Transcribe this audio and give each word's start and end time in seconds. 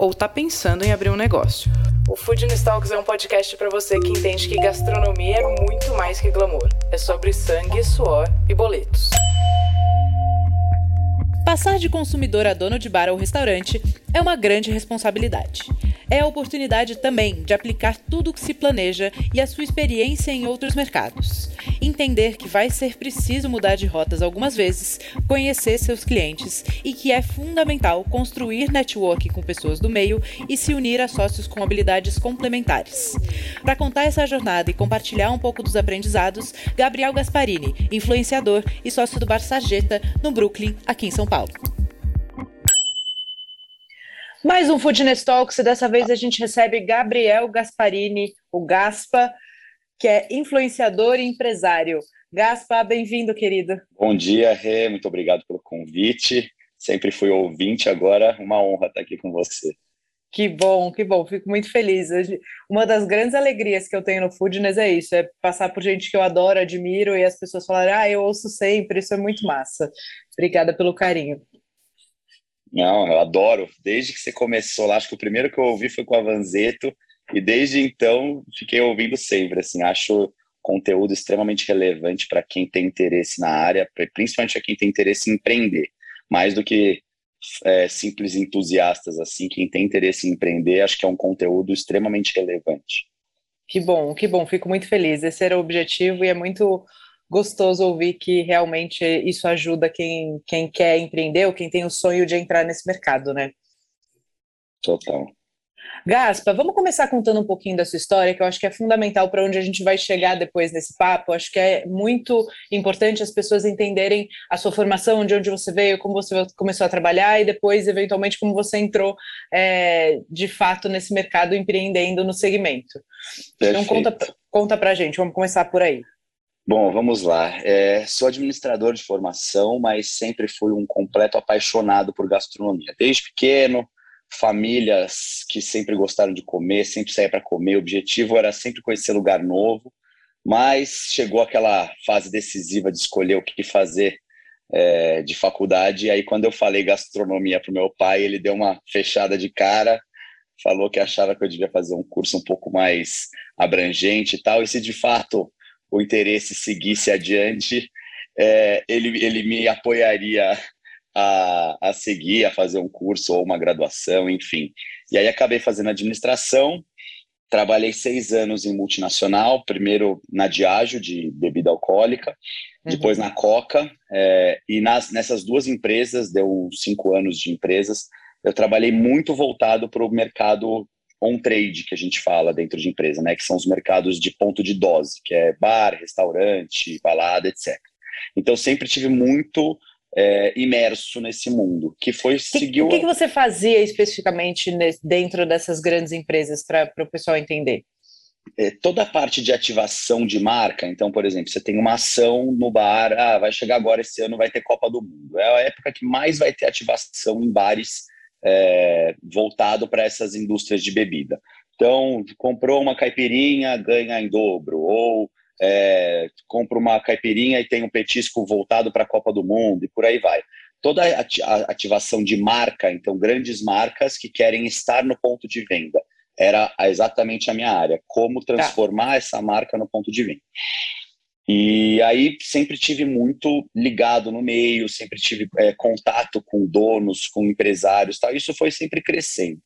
ou 0.00 0.12
está 0.12 0.26
pensando 0.26 0.82
em 0.82 0.92
abrir 0.92 1.10
um 1.10 1.16
negócio. 1.16 1.70
O 2.08 2.16
Food 2.16 2.46
Talks 2.64 2.90
é 2.90 2.98
um 2.98 3.02
podcast 3.02 3.54
para 3.58 3.68
você 3.68 4.00
que 4.00 4.08
entende 4.08 4.48
que 4.48 4.56
gastronomia 4.56 5.36
é 5.36 5.62
muito 5.62 5.94
mais 5.94 6.18
que 6.18 6.30
glamour. 6.30 6.68
É 6.90 6.96
sobre 6.96 7.34
sangue, 7.34 7.84
suor 7.84 8.26
e 8.48 8.54
boletos. 8.54 9.10
Passar 11.44 11.78
de 11.78 11.88
consumidor 11.88 12.46
a 12.46 12.54
dono 12.54 12.78
de 12.78 12.88
bar 12.88 13.08
ou 13.08 13.16
restaurante 13.16 13.80
é 14.12 14.20
uma 14.20 14.36
grande 14.36 14.70
responsabilidade. 14.70 15.62
É 16.10 16.20
a 16.20 16.26
oportunidade 16.26 16.96
também 16.96 17.44
de 17.44 17.54
aplicar 17.54 17.96
tudo 17.96 18.30
o 18.30 18.32
que 18.32 18.40
se 18.40 18.52
planeja 18.52 19.12
e 19.32 19.40
a 19.40 19.46
sua 19.46 19.62
experiência 19.62 20.32
em 20.32 20.44
outros 20.44 20.74
mercados. 20.74 21.48
Entender 21.80 22.36
que 22.36 22.48
vai 22.48 22.68
ser 22.68 22.96
preciso 22.96 23.48
mudar 23.48 23.76
de 23.76 23.86
rotas 23.86 24.20
algumas 24.20 24.56
vezes, 24.56 24.98
conhecer 25.28 25.78
seus 25.78 26.04
clientes 26.04 26.64
e 26.84 26.92
que 26.92 27.12
é 27.12 27.22
fundamental 27.22 28.04
construir 28.04 28.72
networking 28.72 29.28
com 29.28 29.40
pessoas 29.40 29.78
do 29.78 29.88
meio 29.88 30.20
e 30.48 30.56
se 30.56 30.74
unir 30.74 31.00
a 31.00 31.06
sócios 31.06 31.46
com 31.46 31.62
habilidades 31.62 32.18
complementares. 32.18 33.16
Para 33.62 33.76
contar 33.76 34.04
essa 34.04 34.26
jornada 34.26 34.70
e 34.70 34.74
compartilhar 34.74 35.30
um 35.30 35.38
pouco 35.38 35.62
dos 35.62 35.76
aprendizados, 35.76 36.52
Gabriel 36.76 37.12
Gasparini, 37.12 37.88
influenciador 37.92 38.64
e 38.84 38.90
sócio 38.90 39.20
do 39.20 39.26
Bar 39.26 39.40
Sarjeta, 39.40 40.02
no 40.20 40.32
Brooklyn, 40.32 40.74
aqui 40.84 41.06
em 41.06 41.10
São 41.12 41.24
Paulo. 41.24 41.29
Mais 44.44 44.68
um 44.68 44.80
Foodness 44.80 45.22
Talks 45.22 45.56
e 45.58 45.62
dessa 45.62 45.88
vez 45.88 46.10
a 46.10 46.16
gente 46.16 46.40
recebe 46.40 46.80
Gabriel 46.80 47.46
Gasparini, 47.46 48.32
o 48.50 48.66
Gaspa, 48.66 49.32
que 49.96 50.08
é 50.08 50.26
influenciador 50.28 51.20
e 51.20 51.24
empresário. 51.24 52.00
Gaspa, 52.32 52.82
bem-vindo, 52.82 53.32
querido. 53.32 53.80
Bom 53.96 54.16
dia, 54.16 54.52
Rê, 54.54 54.88
muito 54.88 55.06
obrigado 55.06 55.44
pelo 55.46 55.60
convite. 55.62 56.50
Sempre 56.76 57.12
fui 57.12 57.30
ouvinte, 57.30 57.88
agora 57.88 58.36
uma 58.40 58.60
honra 58.60 58.88
estar 58.88 59.00
aqui 59.00 59.16
com 59.16 59.30
você. 59.30 59.72
Que 60.32 60.48
bom, 60.48 60.92
que 60.92 61.02
bom, 61.02 61.26
fico 61.26 61.48
muito 61.48 61.70
feliz. 61.72 62.08
Uma 62.68 62.86
das 62.86 63.04
grandes 63.04 63.34
alegrias 63.34 63.88
que 63.88 63.96
eu 63.96 64.02
tenho 64.02 64.22
no 64.22 64.30
Foodness 64.30 64.78
é 64.78 64.88
isso, 64.88 65.14
é 65.14 65.28
passar 65.42 65.70
por 65.70 65.82
gente 65.82 66.08
que 66.08 66.16
eu 66.16 66.22
adoro, 66.22 66.60
admiro 66.60 67.16
e 67.16 67.24
as 67.24 67.36
pessoas 67.36 67.66
falarem, 67.66 67.92
ah, 67.92 68.08
eu 68.08 68.22
ouço 68.22 68.48
sempre, 68.48 69.00
isso 69.00 69.12
é 69.12 69.16
muito 69.16 69.44
massa. 69.44 69.90
Obrigada 70.38 70.72
pelo 70.76 70.94
carinho. 70.94 71.42
Não, 72.72 73.08
eu 73.08 73.18
adoro. 73.18 73.68
Desde 73.82 74.12
que 74.12 74.20
você 74.20 74.32
começou 74.32 74.86
lá, 74.86 74.96
acho 74.96 75.08
que 75.08 75.14
o 75.14 75.18
primeiro 75.18 75.50
que 75.50 75.58
eu 75.58 75.64
ouvi 75.64 75.88
foi 75.88 76.04
com 76.04 76.14
a 76.14 76.22
Vanzeto, 76.22 76.94
e 77.34 77.40
desde 77.40 77.80
então 77.80 78.44
fiquei 78.56 78.80
ouvindo 78.80 79.16
sempre. 79.16 79.60
Assim, 79.60 79.82
acho 79.82 80.32
conteúdo 80.62 81.12
extremamente 81.12 81.66
relevante 81.66 82.28
para 82.28 82.42
quem 82.42 82.68
tem 82.68 82.86
interesse 82.86 83.40
na 83.40 83.48
área, 83.48 83.88
principalmente 84.14 84.52
para 84.52 84.62
quem 84.62 84.76
tem 84.76 84.88
interesse 84.88 85.30
em 85.30 85.34
empreender, 85.34 85.88
mais 86.30 86.54
do 86.54 86.62
que 86.62 87.02
é, 87.64 87.88
simples 87.88 88.34
entusiastas. 88.34 89.18
Assim, 89.18 89.48
quem 89.48 89.68
tem 89.68 89.84
interesse 89.84 90.28
em 90.28 90.32
empreender, 90.32 90.80
acho 90.80 90.98
que 90.98 91.04
é 91.04 91.08
um 91.08 91.16
conteúdo 91.16 91.72
extremamente 91.72 92.32
relevante. 92.34 93.06
Que 93.68 93.80
bom, 93.80 94.14
que 94.14 94.26
bom. 94.26 94.46
Fico 94.46 94.68
muito 94.68 94.88
feliz. 94.88 95.22
Esse 95.22 95.44
era 95.44 95.56
o 95.56 95.60
objetivo 95.60 96.24
e 96.24 96.28
é 96.28 96.34
muito 96.34 96.84
gostoso 97.30 97.84
ouvir 97.84 98.14
que 98.14 98.42
realmente 98.42 99.04
isso 99.04 99.46
ajuda 99.46 99.88
quem, 99.88 100.42
quem 100.46 100.68
quer 100.68 100.98
empreender 100.98 101.46
ou 101.46 101.52
quem 101.52 101.70
tem 101.70 101.84
o 101.84 101.90
sonho 101.90 102.26
de 102.26 102.34
entrar 102.34 102.64
nesse 102.64 102.84
mercado, 102.86 103.32
né? 103.32 103.52
Total. 104.82 105.26
Gaspa, 106.06 106.52
vamos 106.52 106.74
começar 106.74 107.08
contando 107.08 107.40
um 107.40 107.46
pouquinho 107.46 107.76
da 107.76 107.84
sua 107.84 107.96
história, 107.96 108.34
que 108.34 108.42
eu 108.42 108.46
acho 108.46 108.58
que 108.58 108.66
é 108.66 108.70
fundamental 108.70 109.30
para 109.30 109.44
onde 109.44 109.58
a 109.58 109.60
gente 109.60 109.82
vai 109.82 109.98
chegar 109.98 110.34
depois 110.34 110.72
nesse 110.72 110.96
papo. 110.96 111.32
Acho 111.32 111.50
que 111.50 111.58
é 111.58 111.86
muito 111.86 112.46
importante 112.70 113.22
as 113.22 113.30
pessoas 113.30 113.64
entenderem 113.64 114.28
a 114.50 114.56
sua 114.56 114.72
formação, 114.72 115.24
de 115.24 115.34
onde 115.34 115.50
você 115.50 115.72
veio, 115.72 115.98
como 115.98 116.14
você 116.14 116.46
começou 116.56 116.86
a 116.86 116.90
trabalhar 116.90 117.40
e 117.40 117.44
depois, 117.44 117.86
eventualmente, 117.86 118.38
como 118.38 118.54
você 118.54 118.78
entrou 118.78 119.16
é, 119.52 120.20
de 120.28 120.48
fato 120.48 120.88
nesse 120.88 121.12
mercado 121.12 121.54
empreendendo 121.54 122.24
no 122.24 122.32
segmento. 122.32 123.00
Perfeito. 123.58 123.82
Então, 123.82 123.84
conta, 123.84 124.34
conta 124.50 124.76
para 124.76 124.90
a 124.90 124.94
gente, 124.94 125.16
vamos 125.16 125.34
começar 125.34 125.64
por 125.66 125.82
aí. 125.82 126.02
Bom, 126.66 126.92
vamos 126.92 127.22
lá. 127.22 127.52
É, 127.64 128.04
sou 128.06 128.28
administrador 128.28 128.94
de 128.94 129.02
formação, 129.02 129.80
mas 129.80 130.12
sempre 130.12 130.46
fui 130.46 130.72
um 130.72 130.86
completo 130.86 131.36
apaixonado 131.36 132.12
por 132.12 132.28
gastronomia. 132.28 132.94
Desde 132.98 133.24
pequeno, 133.24 133.88
famílias 134.32 135.44
que 135.48 135.60
sempre 135.60 135.96
gostaram 135.96 136.32
de 136.32 136.42
comer, 136.42 136.84
sempre 136.84 137.12
saía 137.12 137.28
para 137.28 137.40
comer. 137.40 137.76
O 137.76 137.80
objetivo 137.80 138.36
era 138.36 138.52
sempre 138.52 138.82
conhecer 138.82 139.12
lugar 139.12 139.42
novo, 139.42 139.92
mas 140.44 141.08
chegou 141.10 141.40
aquela 141.40 141.92
fase 142.06 142.30
decisiva 142.30 142.90
de 142.90 142.98
escolher 142.98 143.36
o 143.36 143.42
que 143.42 143.62
fazer 143.62 144.18
é, 144.72 145.22
de 145.22 145.34
faculdade. 145.34 146.06
E 146.06 146.10
aí, 146.10 146.22
quando 146.22 146.44
eu 146.44 146.52
falei 146.52 146.82
gastronomia 146.82 147.60
para 147.60 147.72
meu 147.72 147.90
pai, 147.90 148.22
ele 148.22 148.38
deu 148.38 148.54
uma 148.54 148.80
fechada 148.90 149.36
de 149.36 149.50
cara, 149.50 150.00
falou 150.62 150.90
que 150.90 151.00
achava 151.00 151.34
que 151.34 151.44
eu 151.44 151.48
devia 151.48 151.70
fazer 151.70 151.94
um 151.94 152.02
curso 152.02 152.38
um 152.38 152.44
pouco 152.44 152.70
mais 152.70 153.28
abrangente 153.58 154.36
e 154.36 154.42
tal. 154.42 154.62
E 154.62 154.66
se 154.66 154.80
de 154.80 154.92
fato 154.92 155.52
o 155.90 156.00
interesse 156.00 156.54
seguisse 156.54 157.10
adiante, 157.10 157.90
é, 158.38 158.84
ele, 158.88 159.24
ele 159.24 159.42
me 159.42 159.66
apoiaria 159.66 160.56
a, 161.14 161.76
a 161.80 161.92
seguir, 161.92 162.44
a 162.44 162.50
fazer 162.50 162.78
um 162.78 162.88
curso 162.88 163.34
ou 163.34 163.44
uma 163.44 163.58
graduação, 163.58 164.28
enfim. 164.28 164.72
E 165.10 165.18
aí 165.18 165.28
acabei 165.28 165.58
fazendo 165.58 165.90
administração, 165.90 166.84
trabalhei 167.48 167.92
seis 167.92 168.32
anos 168.32 168.64
em 168.64 168.76
multinacional, 168.76 169.64
primeiro 169.64 170.20
na 170.32 170.46
Diageo, 170.46 171.00
de 171.00 171.30
bebida 171.32 171.70
alcoólica, 171.70 172.36
uhum. 172.84 172.92
depois 172.92 173.18
na 173.18 173.30
Coca, 173.30 173.90
é, 174.12 174.60
e 174.68 174.80
nas, 174.80 175.10
nessas 175.10 175.44
duas 175.44 175.66
empresas, 175.66 176.32
deu 176.32 176.68
cinco 176.72 177.14
anos 177.14 177.38
de 177.38 177.50
empresas, 177.50 178.08
eu 178.44 178.52
trabalhei 178.52 178.92
muito 178.92 179.34
voltado 179.34 179.88
para 179.88 180.04
o 180.04 180.10
mercado 180.10 180.88
on-trade, 181.20 181.84
que 181.84 181.94
a 181.94 181.98
gente 181.98 182.20
fala 182.20 182.54
dentro 182.54 182.80
de 182.80 182.88
empresa, 182.88 183.20
né? 183.20 183.36
Que 183.36 183.44
são 183.44 183.56
os 183.56 183.66
mercados 183.66 184.18
de 184.18 184.34
ponto 184.38 184.62
de 184.62 184.72
dose, 184.72 185.20
que 185.22 185.34
é 185.34 185.54
bar, 185.60 185.94
restaurante, 186.00 186.98
balada, 187.02 187.48
etc. 187.48 187.78
Então, 188.34 188.56
sempre 188.56 188.88
tive 188.88 189.08
muito 189.08 189.78
é, 190.16 190.52
imerso 190.58 191.20
nesse 191.20 191.50
mundo, 191.50 191.94
que 192.00 192.12
foi 192.12 192.38
seguir... 192.38 192.82
O 192.82 192.88
que, 192.88 193.00
que 193.00 193.06
você 193.06 193.28
fazia 193.28 193.80
especificamente 193.80 194.70
dentro 195.02 195.46
dessas 195.46 195.80
grandes 195.80 196.12
empresas, 196.12 196.64
para 196.64 196.92
o 196.98 197.10
pessoal 197.10 197.36
entender? 197.36 197.84
É, 198.58 198.70
toda 198.82 199.02
a 199.02 199.06
parte 199.06 199.42
de 199.42 199.52
ativação 199.52 200.26
de 200.26 200.40
marca, 200.40 200.86
então, 200.86 201.12
por 201.12 201.24
exemplo, 201.24 201.50
você 201.50 201.60
tem 201.60 201.78
uma 201.78 201.94
ação 201.94 202.52
no 202.52 202.70
bar, 202.70 203.12
ah, 203.12 203.38
vai 203.38 203.52
chegar 203.52 203.76
agora 203.76 204.00
esse 204.00 204.22
ano, 204.22 204.36
vai 204.36 204.50
ter 204.50 204.62
Copa 204.62 204.90
do 204.90 205.02
Mundo. 205.02 205.38
É 205.38 205.56
a 205.56 205.60
época 205.60 205.92
que 205.92 206.04
mais 206.04 206.38
vai 206.38 206.52
ter 206.52 206.66
ativação 206.66 207.42
em 207.42 207.50
bares 207.50 208.04
é, 208.44 209.14
voltado 209.22 209.86
para 209.86 210.02
essas 210.02 210.34
indústrias 210.34 210.82
de 210.82 210.90
bebida. 210.90 211.40
Então, 211.74 212.24
comprou 212.36 212.82
uma 212.82 212.96
caipirinha, 212.96 213.76
ganha 213.76 214.20
em 214.20 214.28
dobro, 214.28 214.80
ou 214.80 215.30
é, 215.60 216.28
compra 216.46 216.78
uma 216.78 216.98
caipirinha 217.00 217.60
e 217.60 217.68
tem 217.68 217.82
um 217.82 217.88
petisco 217.88 218.46
voltado 218.46 218.92
para 218.92 219.02
a 219.02 219.08
Copa 219.08 219.32
do 219.32 219.44
Mundo, 219.44 219.84
e 219.84 219.88
por 219.88 220.04
aí 220.04 220.18
vai. 220.18 220.42
Toda 220.82 221.02
a 221.04 221.54
ativação 221.70 222.24
de 222.24 222.38
marca, 222.38 222.90
então, 222.90 223.18
grandes 223.18 223.62
marcas 223.62 224.16
que 224.16 224.30
querem 224.30 224.64
estar 224.66 225.04
no 225.04 225.18
ponto 225.20 225.46
de 225.46 225.64
venda, 225.64 226.00
era 226.38 226.72
exatamente 226.82 227.50
a 227.50 227.54
minha 227.54 227.70
área, 227.70 228.00
como 228.06 228.42
transformar 228.42 229.10
tá. 229.10 229.16
essa 229.16 229.42
marca 229.42 229.76
no 229.76 229.86
ponto 229.86 230.10
de 230.10 230.24
venda. 230.24 230.40
E 231.46 232.00
aí 232.02 232.36
sempre 232.40 232.78
tive 232.78 233.04
muito 233.04 233.68
ligado 233.74 234.30
no 234.30 234.40
meio, 234.40 234.88
sempre 234.88 235.18
tive 235.18 235.48
é, 235.58 235.74
contato 235.76 236.40
com 236.46 236.64
donos, 236.64 237.26
com 237.26 237.44
empresários, 237.44 238.20
tal. 238.20 238.32
Isso 238.32 238.54
foi 238.54 238.70
sempre 238.70 239.02
crescendo. 239.02 239.60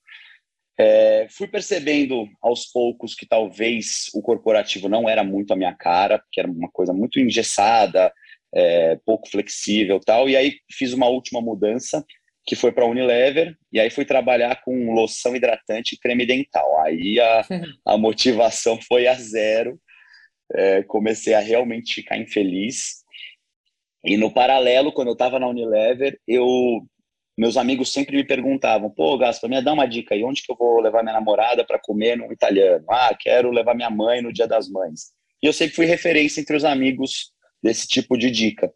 É, 0.78 1.26
fui 1.30 1.46
percebendo 1.46 2.26
aos 2.42 2.66
poucos 2.66 3.14
que 3.14 3.26
talvez 3.26 4.10
o 4.14 4.20
corporativo 4.20 4.88
não 4.88 5.08
era 5.08 5.22
muito 5.22 5.52
a 5.52 5.56
minha 5.56 5.74
cara, 5.74 6.18
porque 6.18 6.40
era 6.40 6.50
uma 6.50 6.68
coisa 6.70 6.92
muito 6.92 7.20
engessada, 7.20 8.12
é, 8.52 8.98
pouco 9.04 9.28
flexível, 9.28 10.00
tal. 10.00 10.28
E 10.28 10.36
aí 10.36 10.56
fiz 10.70 10.92
uma 10.92 11.06
última 11.06 11.40
mudança 11.40 12.04
que 12.46 12.56
foi 12.56 12.72
para 12.72 12.84
a 12.84 12.88
Unilever, 12.88 13.56
e 13.72 13.80
aí 13.80 13.88
fui 13.88 14.04
trabalhar 14.04 14.60
com 14.62 14.92
loção 14.92 15.34
hidratante 15.34 15.94
e 15.94 15.98
creme 15.98 16.26
dental. 16.26 16.78
Aí 16.80 17.18
a, 17.18 17.46
a 17.86 17.96
motivação 17.96 18.78
foi 18.82 19.06
a 19.06 19.14
zero 19.14 19.80
é, 20.52 20.82
comecei 20.82 21.34
a 21.34 21.40
realmente 21.40 21.94
ficar 21.94 22.18
infeliz. 22.18 23.02
E 24.04 24.16
no 24.16 24.32
paralelo, 24.32 24.92
quando 24.92 25.08
eu 25.08 25.14
estava 25.14 25.38
na 25.38 25.48
Unilever, 25.48 26.18
eu 26.26 26.86
meus 27.36 27.56
amigos 27.56 27.92
sempre 27.92 28.16
me 28.16 28.24
perguntavam: 28.24 28.90
pô, 28.90 29.18
Gaspa, 29.18 29.48
me 29.48 29.60
dá 29.60 29.72
uma 29.72 29.86
dica 29.86 30.14
aí, 30.14 30.24
onde 30.24 30.42
que 30.42 30.52
eu 30.52 30.56
vou 30.56 30.80
levar 30.80 31.02
minha 31.02 31.14
namorada 31.14 31.64
para 31.64 31.78
comer 31.78 32.16
no 32.16 32.32
italiano? 32.32 32.84
Ah, 32.88 33.14
quero 33.18 33.50
levar 33.50 33.74
minha 33.74 33.90
mãe 33.90 34.22
no 34.22 34.32
Dia 34.32 34.46
das 34.46 34.68
Mães. 34.68 35.12
E 35.42 35.46
eu 35.46 35.52
sempre 35.52 35.74
fui 35.74 35.86
referência 35.86 36.40
entre 36.40 36.56
os 36.56 36.64
amigos 36.64 37.32
desse 37.62 37.86
tipo 37.86 38.16
de 38.16 38.30
dica. 38.30 38.72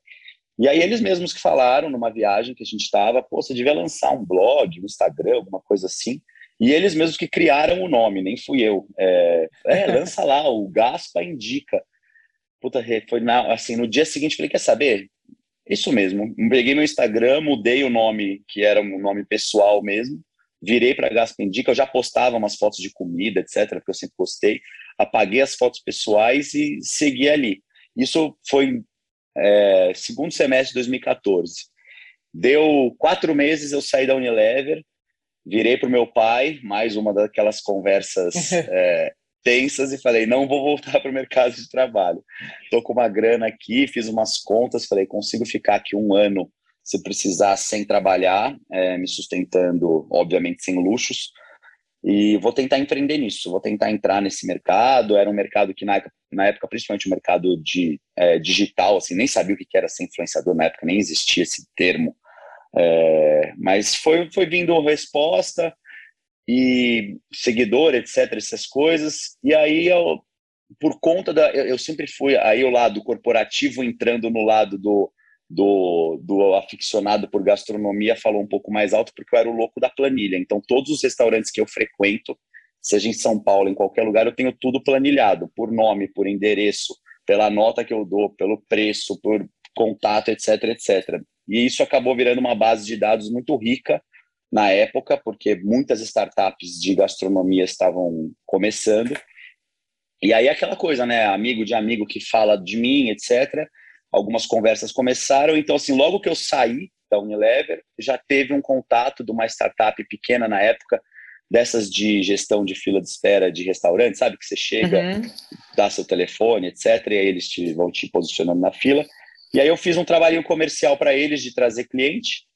E 0.59 0.67
aí 0.67 0.83
eles 0.83 1.01
mesmos 1.01 1.33
que 1.33 1.41
falaram 1.41 1.89
numa 1.89 2.11
viagem 2.11 2.55
que 2.55 2.65
a 2.65 2.67
gente 2.67 2.83
estava, 2.83 3.23
pô, 3.23 3.41
você 3.41 3.55
devia 3.55 3.73
lançar 3.73 4.11
um 4.13 4.25
blog, 4.25 4.81
um 4.81 4.85
Instagram, 4.85 5.37
alguma 5.37 5.61
coisa 5.61 5.87
assim. 5.87 6.21
E 6.61 6.73
eles 6.73 6.95
mesmos 6.95 7.17
que 7.17 7.29
criaram 7.29 7.81
o 7.83 7.89
nome, 7.89 8.21
nem 8.21 8.37
fui 8.37 8.61
eu. 8.61 8.89
É, 8.99 9.49
é 9.67 9.87
lança 9.87 10.25
lá, 10.25 10.49
o 10.49 10.69
Gaspa 10.69 11.23
indica. 11.23 11.81
Puta, 12.61 12.85
foi 13.09 13.21
na, 13.21 13.53
assim, 13.53 13.77
no 13.77 13.87
dia 13.87 14.05
seguinte 14.05 14.35
falei, 14.35 14.51
quer 14.51 14.59
saber? 14.59 15.09
Isso 15.69 15.93
mesmo. 15.93 16.35
Peguei 16.49 16.75
meu 16.75 16.85
Instagram, 16.85 17.43
mudei 17.43 17.85
o 17.85 17.91
nome, 17.91 18.43
que 18.49 18.65
era 18.65 18.81
um 18.81 18.99
nome 18.99 19.25
pessoal 19.25 19.83
mesmo, 19.83 20.21
virei 20.63 20.95
para 20.95 21.09
Gaspa 21.09 21.43
Indica, 21.43 21.71
eu 21.71 21.75
já 21.75 21.87
postava 21.87 22.37
umas 22.37 22.57
fotos 22.57 22.79
de 22.79 22.91
comida, 22.91 23.41
etc, 23.41 23.69
porque 23.71 23.91
eu 23.91 23.95
sempre 23.95 24.15
gostei. 24.19 24.61
Apaguei 24.97 25.41
as 25.41 25.55
fotos 25.55 25.81
pessoais 25.81 26.55
e 26.55 26.79
segui 26.83 27.29
ali. 27.29 27.63
Isso 27.97 28.37
foi 28.49 28.83
é, 29.37 29.93
segundo 29.95 30.33
semestre 30.33 30.69
de 30.69 30.75
2014. 30.75 31.55
Deu 32.33 32.95
quatro 32.99 33.35
meses, 33.35 33.73
eu 33.73 33.81
saí 33.81 34.07
da 34.07 34.17
Unilever, 34.17 34.85
virei 35.47 35.77
para 35.77 35.89
o 35.89 35.93
meu 35.93 36.07
pai, 36.07 36.61
mais 36.63 36.97
uma 36.97 37.13
daquelas 37.13 37.61
conversas 37.61 38.53
é, 38.53 39.13
tensas, 39.49 39.93
e 39.93 39.99
falei: 39.99 40.27
não 40.27 40.47
vou 40.47 40.63
voltar 40.63 41.01
para 41.01 41.11
o 41.11 41.15
mercado 41.15 41.55
de 41.55 41.69
trabalho. 41.71 42.23
Estou 42.65 42.83
com 42.83 42.93
uma 42.93 43.09
grana 43.09 43.47
aqui, 43.47 43.87
fiz 43.87 44.07
umas 44.07 44.37
contas, 44.37 44.85
falei: 44.85 45.07
consigo 45.07 45.47
ficar 45.47 45.77
aqui 45.77 45.97
um 45.97 46.15
ano 46.15 46.51
se 46.85 47.03
precisar 47.03 47.57
sem 47.57 47.85
trabalhar, 47.85 48.57
é, 48.73 48.97
me 48.97 49.07
sustentando, 49.07 50.07
obviamente, 50.11 50.63
sem 50.63 50.77
luxos. 50.77 51.33
E 52.05 52.39
vou 52.39 52.53
tentar 52.53 52.79
empreender 52.79 53.19
nisso, 53.19 53.51
vou 53.51 53.61
tentar 53.61 53.91
entrar 53.91 54.23
nesse 54.23 54.47
mercado. 54.47 55.17
Era 55.17 55.29
um 55.29 55.35
mercado 55.35 55.75
que, 55.75 55.85
na 55.85 55.97
época, 55.97 56.13
na 56.31 56.47
época 56.47 56.69
principalmente 56.69 57.07
o 57.07 57.11
mercado 57.11 57.57
de, 57.63 58.01
é, 58.17 58.39
digital, 58.39 58.97
assim, 58.99 59.15
nem 59.15 59.27
sabia 59.27 59.55
o 59.55 59.59
que 59.59 59.67
era 59.77 59.89
ser 59.89 60.05
influenciador 60.05 60.55
na 60.55 60.65
época, 60.65 60.87
nem 60.87 60.99
existia 60.99 61.43
esse 61.43 61.67
termo. 61.75 62.15
É, 62.77 63.53
mas 63.59 63.95
foi, 63.95 64.31
foi 64.31 64.47
vindo 64.47 64.79
resposta 64.81 65.75
e 66.49 67.19
seguidor, 67.31 67.95
etc., 67.95 68.33
essas 68.33 68.67
coisas. 68.67 69.37
E 69.45 69.55
aí, 69.55 69.87
eu, 69.87 70.23
por 70.81 70.99
conta 70.99 71.35
da. 71.35 71.51
Eu, 71.51 71.67
eu 71.67 71.79
sempre 71.79 72.07
fui 72.07 72.37
aí 72.39 72.65
o 72.65 72.71
lado 72.71 73.05
corporativo 73.05 73.85
entrando 73.85 74.31
no 74.31 74.43
lado 74.43 74.79
do, 74.79 75.13
do, 75.49 76.19
do 76.23 76.55
aficionado 76.55 77.29
por 77.29 77.43
gastronomia 77.43 78.17
falou 78.17 78.43
um 78.43 78.49
pouco 78.49 78.73
mais 78.73 78.95
alto, 78.95 79.13
porque 79.15 79.37
eu 79.37 79.41
era 79.41 79.51
o 79.51 79.57
louco 79.57 79.79
da 79.79 79.91
planilha. 79.91 80.39
Então, 80.39 80.63
todos 80.67 80.91
os 80.91 81.03
restaurantes 81.03 81.51
que 81.51 81.61
eu 81.61 81.67
frequento, 81.67 82.35
seja 82.81 83.11
em 83.11 83.13
São 83.13 83.39
Paulo, 83.39 83.69
em 83.69 83.75
qualquer 83.75 84.05
lugar, 84.05 84.27
eu 84.27 84.35
tenho 84.35 84.53
tudo 84.59 84.83
planilhado, 84.83 85.51
por 85.55 85.71
nome, 85.71 86.09
por 86.09 86.27
endereço, 86.27 86.95
pela 87.27 87.51
nota 87.51 87.85
que 87.85 87.93
eu 87.93 88.07
dou, 88.07 88.31
pelo 88.31 88.63
preço, 88.69 89.21
por 89.21 89.47
contato, 89.77 90.31
etc, 90.31 90.65
etc. 90.65 91.21
E 91.47 91.67
isso 91.67 91.83
acabou 91.83 92.17
virando 92.17 92.39
uma 92.39 92.55
base 92.55 92.87
de 92.87 92.97
dados 92.97 93.31
muito 93.31 93.55
rica 93.57 94.03
na 94.51 94.71
época, 94.71 95.17
porque 95.17 95.55
muitas 95.57 96.01
startups 96.01 96.81
de 96.81 96.95
gastronomia 96.95 97.65
estavam 97.65 98.33
começando. 98.47 99.19
E 100.23 100.33
aí 100.33 100.49
aquela 100.49 100.75
coisa, 100.75 101.07
né, 101.07 101.27
amigo 101.27 101.65
de 101.65 101.75
amigo 101.75 102.07
que 102.07 102.21
fala 102.21 102.57
de 102.57 102.77
mim, 102.77 103.11
etc. 103.11 103.69
Algumas 104.11 104.47
conversas 104.47 104.91
começaram, 104.91 105.57
então 105.57 105.77
assim, 105.77 105.97
logo 105.97 106.21
que 106.21 106.29
eu 106.29 106.35
saí 106.35 106.91
da 107.11 107.19
Unilever, 107.19 107.83
já 107.99 108.19
teve 108.19 108.53
um 108.53 108.61
contato 108.61 109.25
de 109.25 109.31
uma 109.33 109.47
startup 109.47 110.03
pequena 110.09 110.49
na 110.49 110.61
época, 110.61 111.01
dessas 111.51 111.91
de 111.91 112.23
gestão 112.23 112.65
de 112.65 112.75
fila 112.75 113.01
de 113.01 113.09
espera 113.09 113.51
de 113.51 113.65
restaurante, 113.65 114.19
sabe? 114.19 114.37
Que 114.37 114.45
você 114.45 114.57
chega, 114.57 114.99
uhum. 115.01 115.23
dá 115.77 115.89
seu 115.89 116.05
telefone, 116.05 116.69
etc. 116.69 117.07
E 117.07 117.19
aí 117.19 117.27
eles 117.27 117.49
te, 117.49 117.73
vão 117.73 117.91
te 117.91 118.09
posicionando 118.09 118.61
na 118.61 118.73
fila. 118.73 119.05
E 119.55 119.61
aí 119.61 119.69
eu 119.69 119.77
fiz 119.77 119.97
um 119.97 120.05
trabalhinho 120.05 120.43
comercial 120.43 120.97
para 120.99 121.15
eles 121.15 121.43
de 121.43 121.55
trazer 121.55 121.85
cliente. 121.85 122.48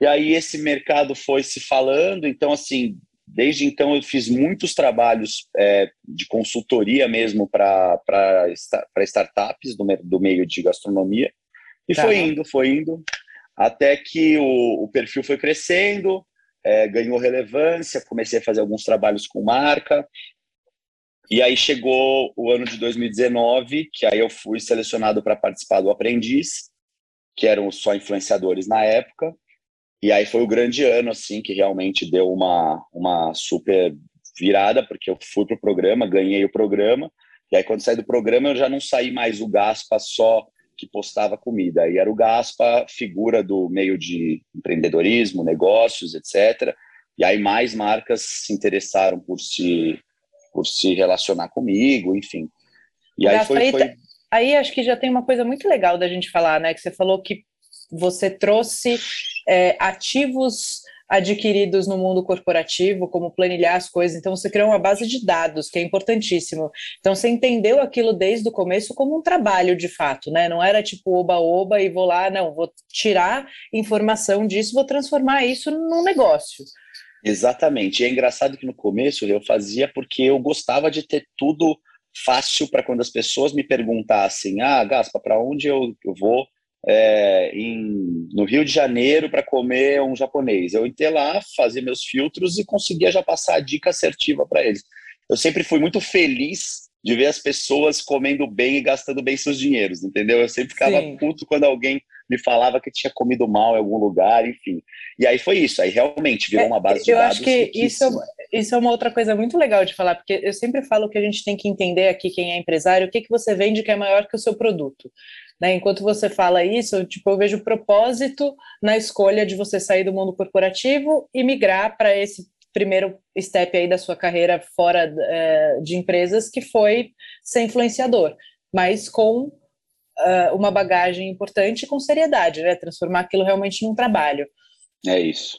E 0.00 0.06
aí 0.06 0.32
esse 0.32 0.58
mercado 0.58 1.14
foi 1.14 1.42
se 1.42 1.60
falando. 1.60 2.26
Então, 2.26 2.52
assim, 2.52 2.98
desde 3.26 3.66
então 3.66 3.94
eu 3.94 4.02
fiz 4.02 4.28
muitos 4.28 4.74
trabalhos 4.74 5.48
é, 5.56 5.90
de 6.06 6.26
consultoria 6.26 7.06
mesmo 7.06 7.48
para 7.48 8.48
startups 8.98 9.76
do, 9.76 9.86
do 10.02 10.20
meio 10.20 10.46
de 10.46 10.62
gastronomia. 10.62 11.32
E 11.88 11.94
tá. 11.94 12.02
foi 12.02 12.16
indo, 12.16 12.44
foi 12.44 12.68
indo, 12.68 13.02
até 13.56 13.96
que 13.96 14.38
o, 14.38 14.84
o 14.84 14.88
perfil 14.88 15.24
foi 15.24 15.36
crescendo, 15.36 16.24
é, 16.64 16.86
ganhou 16.88 17.18
relevância, 17.18 18.04
comecei 18.06 18.38
a 18.38 18.42
fazer 18.42 18.60
alguns 18.60 18.84
trabalhos 18.84 19.26
com 19.26 19.42
marca, 19.42 20.06
e 21.30 21.40
aí 21.40 21.56
chegou 21.56 22.32
o 22.36 22.50
ano 22.50 22.64
de 22.64 22.76
2019, 22.76 23.88
que 23.92 24.04
aí 24.04 24.18
eu 24.18 24.28
fui 24.28 24.58
selecionado 24.58 25.22
para 25.22 25.36
participar 25.36 25.80
do 25.80 25.88
Aprendiz, 25.88 26.70
que 27.36 27.46
eram 27.46 27.70
só 27.70 27.94
influenciadores 27.94 28.66
na 28.66 28.84
época. 28.84 29.32
E 30.02 30.10
aí 30.10 30.24
foi 30.24 30.42
o 30.42 30.46
grande 30.46 30.84
ano, 30.84 31.10
assim, 31.10 31.42
que 31.42 31.52
realmente 31.52 32.10
deu 32.10 32.32
uma, 32.32 32.82
uma 32.92 33.32
super 33.34 33.94
virada, 34.38 34.86
porque 34.86 35.10
eu 35.10 35.18
fui 35.22 35.44
pro 35.46 35.60
programa, 35.60 36.06
ganhei 36.06 36.44
o 36.44 36.50
programa. 36.50 37.12
E 37.52 37.56
aí, 37.56 37.64
quando 37.64 37.82
saí 37.82 37.96
do 37.96 38.04
programa, 38.04 38.48
eu 38.48 38.56
já 38.56 38.68
não 38.68 38.80
saí 38.80 39.10
mais 39.10 39.40
o 39.40 39.48
Gaspa 39.48 39.98
só 39.98 40.46
que 40.80 40.86
postava 40.86 41.36
comida. 41.36 41.82
Aí 41.82 41.98
era 41.98 42.10
o 42.10 42.14
Gaspa, 42.14 42.86
figura 42.88 43.42
do 43.42 43.68
meio 43.68 43.98
de 43.98 44.42
empreendedorismo, 44.54 45.44
negócios, 45.44 46.14
etc. 46.14 46.74
E 47.18 47.24
aí 47.24 47.38
mais 47.38 47.74
marcas 47.74 48.22
se 48.22 48.52
interessaram 48.54 49.20
por 49.20 49.38
se 49.38 49.98
por 50.52 50.66
se 50.66 50.94
relacionar 50.94 51.48
comigo, 51.48 52.16
enfim. 52.16 52.48
E 53.16 53.28
aí 53.28 53.44
foi, 53.44 53.70
foi... 53.70 53.94
Aí 54.32 54.56
acho 54.56 54.72
que 54.72 54.82
já 54.82 54.96
tem 54.96 55.08
uma 55.08 55.24
coisa 55.24 55.44
muito 55.44 55.68
legal 55.68 55.96
da 55.96 56.08
gente 56.08 56.30
falar, 56.30 56.58
né? 56.58 56.74
Que 56.74 56.80
você 56.80 56.90
falou 56.90 57.22
que 57.22 57.44
você 57.92 58.30
trouxe 58.30 58.98
é, 59.50 59.76
ativos 59.80 60.82
adquiridos 61.08 61.88
no 61.88 61.98
mundo 61.98 62.22
corporativo, 62.22 63.08
como 63.08 63.32
planilhar 63.32 63.74
as 63.74 63.88
coisas. 63.88 64.16
Então, 64.16 64.36
você 64.36 64.48
criou 64.48 64.68
uma 64.68 64.78
base 64.78 65.08
de 65.08 65.26
dados, 65.26 65.68
que 65.68 65.80
é 65.80 65.82
importantíssimo. 65.82 66.70
Então, 67.00 67.16
você 67.16 67.28
entendeu 67.28 67.82
aquilo 67.82 68.12
desde 68.12 68.48
o 68.48 68.52
começo 68.52 68.94
como 68.94 69.18
um 69.18 69.22
trabalho, 69.22 69.76
de 69.76 69.88
fato, 69.88 70.30
né? 70.30 70.48
Não 70.48 70.62
era 70.62 70.84
tipo 70.84 71.12
oba-oba 71.12 71.82
e 71.82 71.88
vou 71.88 72.04
lá, 72.04 72.30
não, 72.30 72.54
vou 72.54 72.72
tirar 72.88 73.48
informação 73.72 74.46
disso, 74.46 74.72
vou 74.72 74.84
transformar 74.84 75.44
isso 75.44 75.72
num 75.72 76.04
negócio. 76.04 76.64
Exatamente. 77.24 78.02
E 78.02 78.06
é 78.06 78.08
engraçado 78.08 78.56
que 78.56 78.64
no 78.64 78.72
começo 78.72 79.24
eu 79.24 79.42
fazia 79.42 79.90
porque 79.92 80.22
eu 80.22 80.38
gostava 80.38 80.92
de 80.92 81.02
ter 81.02 81.26
tudo 81.36 81.76
fácil 82.24 82.68
para 82.70 82.84
quando 82.84 83.00
as 83.00 83.10
pessoas 83.10 83.52
me 83.52 83.64
perguntassem: 83.64 84.60
ah, 84.62 84.84
Gaspa, 84.84 85.18
para 85.18 85.42
onde 85.42 85.66
eu, 85.66 85.92
eu 86.04 86.14
vou 86.16 86.46
é, 86.86 87.50
em, 87.54 88.28
no 88.32 88.44
Rio 88.44 88.64
de 88.64 88.72
Janeiro 88.72 89.30
para 89.30 89.42
comer 89.42 90.02
um 90.02 90.16
japonês? 90.16 90.74
Eu 90.74 90.86
ia 90.86 91.10
lá, 91.10 91.40
fazer 91.56 91.80
meus 91.80 92.04
filtros 92.04 92.58
e 92.58 92.64
conseguia 92.64 93.10
já 93.10 93.22
passar 93.22 93.56
a 93.56 93.60
dica 93.60 93.90
assertiva 93.90 94.46
para 94.46 94.64
eles. 94.64 94.84
Eu 95.28 95.36
sempre 95.36 95.62
fui 95.62 95.78
muito 95.78 96.00
feliz 96.00 96.90
de 97.02 97.14
ver 97.14 97.26
as 97.26 97.38
pessoas 97.38 98.02
comendo 98.02 98.46
bem 98.46 98.76
e 98.76 98.82
gastando 98.82 99.22
bem 99.22 99.36
seus 99.36 99.58
dinheiros, 99.58 100.04
entendeu? 100.04 100.40
Eu 100.40 100.48
sempre 100.48 100.74
ficava 100.74 101.00
Sim. 101.00 101.16
puto 101.16 101.46
quando 101.46 101.64
alguém 101.64 102.02
me 102.28 102.38
falava 102.38 102.80
que 102.80 102.90
tinha 102.90 103.10
comido 103.12 103.48
mal 103.48 103.74
em 103.74 103.78
algum 103.78 103.96
lugar, 103.96 104.46
enfim. 104.46 104.82
E 105.18 105.26
aí 105.26 105.38
foi 105.38 105.58
isso, 105.58 105.82
aí 105.82 105.90
realmente 105.90 106.50
virou 106.50 106.66
é, 106.66 106.68
uma 106.68 106.78
base 106.78 107.02
de 107.02 107.10
eu 107.10 107.16
dados. 107.16 107.40
Eu 107.40 107.44
acho 107.44 107.44
que 107.44 107.70
isso, 107.74 108.04
isso 108.52 108.74
é 108.74 108.78
uma 108.78 108.90
outra 108.90 109.10
coisa 109.10 109.34
muito 109.34 109.58
legal 109.58 109.84
de 109.84 109.94
falar, 109.94 110.14
porque 110.14 110.40
eu 110.42 110.52
sempre 110.52 110.82
falo 110.82 111.08
que 111.08 111.18
a 111.18 111.22
gente 111.22 111.42
tem 111.42 111.56
que 111.56 111.68
entender 111.68 112.08
aqui 112.08 112.30
quem 112.30 112.52
é 112.52 112.58
empresário, 112.58 113.08
o 113.08 113.10
que, 113.10 113.22
que 113.22 113.30
você 113.30 113.54
vende 113.54 113.82
que 113.82 113.90
é 113.90 113.96
maior 113.96 114.28
que 114.28 114.36
o 114.36 114.38
seu 114.38 114.54
produto. 114.54 115.10
Né? 115.60 115.74
Enquanto 115.74 116.02
você 116.02 116.30
fala 116.30 116.64
isso, 116.64 116.96
eu, 116.96 117.06
tipo, 117.06 117.28
eu 117.30 117.36
vejo 117.36 117.62
propósito 117.62 118.54
na 118.82 118.96
escolha 118.96 119.44
de 119.44 119.54
você 119.54 119.78
sair 119.78 120.04
do 120.04 120.12
mundo 120.12 120.34
corporativo 120.34 121.28
e 121.34 121.44
migrar 121.44 121.96
para 121.96 122.16
esse 122.16 122.46
primeiro 122.72 123.18
step 123.38 123.76
aí 123.76 123.88
da 123.88 123.98
sua 123.98 124.16
carreira 124.16 124.62
fora 124.74 125.12
é, 125.18 125.80
de 125.82 125.96
empresas, 125.96 126.48
que 126.48 126.60
foi 126.60 127.10
ser 127.42 127.62
influenciador, 127.62 128.36
mas 128.72 129.08
com 129.08 129.50
uh, 130.20 130.54
uma 130.54 130.70
bagagem 130.70 131.28
importante 131.28 131.82
e 131.82 131.86
com 131.86 131.98
seriedade, 131.98 132.62
né? 132.62 132.74
Transformar 132.76 133.20
aquilo 133.20 133.44
realmente 133.44 133.84
num 133.84 133.94
trabalho. 133.94 134.46
É 135.06 135.18
isso. 135.18 135.58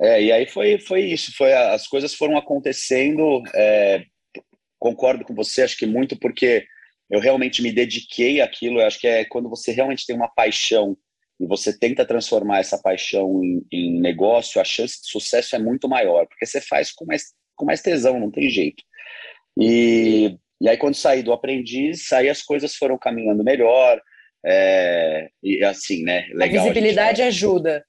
É, 0.00 0.22
e 0.22 0.30
aí 0.30 0.46
foi, 0.46 0.78
foi 0.78 1.00
isso, 1.00 1.32
foi 1.36 1.52
as 1.52 1.86
coisas 1.86 2.14
foram 2.14 2.36
acontecendo. 2.36 3.42
É, 3.54 4.04
concordo 4.78 5.24
com 5.24 5.34
você, 5.34 5.62
acho 5.62 5.76
que 5.76 5.86
muito 5.86 6.16
porque 6.16 6.64
eu 7.10 7.20
realmente 7.20 7.62
me 7.62 7.72
dediquei 7.72 8.40
àquilo. 8.40 8.80
Eu 8.80 8.86
acho 8.86 9.00
que 9.00 9.06
é 9.06 9.24
quando 9.24 9.48
você 9.48 9.72
realmente 9.72 10.06
tem 10.06 10.14
uma 10.14 10.28
paixão 10.28 10.96
e 11.40 11.46
você 11.46 11.76
tenta 11.76 12.04
transformar 12.04 12.58
essa 12.58 12.78
paixão 12.78 13.42
em, 13.42 13.64
em, 13.72 14.00
negócio, 14.00 14.60
a 14.60 14.64
chance 14.64 15.00
de 15.00 15.08
sucesso 15.08 15.54
é 15.54 15.58
muito 15.58 15.88
maior, 15.88 16.26
porque 16.26 16.44
você 16.44 16.60
faz 16.60 16.90
com 16.90 17.04
mais, 17.06 17.32
com 17.56 17.64
mais 17.64 17.80
tesão, 17.80 18.18
não 18.18 18.30
tem 18.30 18.50
jeito. 18.50 18.82
E, 19.56 20.36
e 20.60 20.68
aí, 20.68 20.76
quando 20.76 20.94
saí 20.94 21.22
do 21.22 21.32
aprendiz, 21.32 22.12
aí 22.12 22.28
as 22.28 22.42
coisas 22.42 22.74
foram 22.74 22.98
caminhando 22.98 23.44
melhor, 23.44 24.00
é, 24.44 25.28
e 25.42 25.62
assim, 25.64 26.02
né? 26.02 26.26
Legal, 26.32 26.60
a 26.60 26.68
visibilidade 26.68 27.22
a 27.22 27.26
ajuda. 27.26 27.84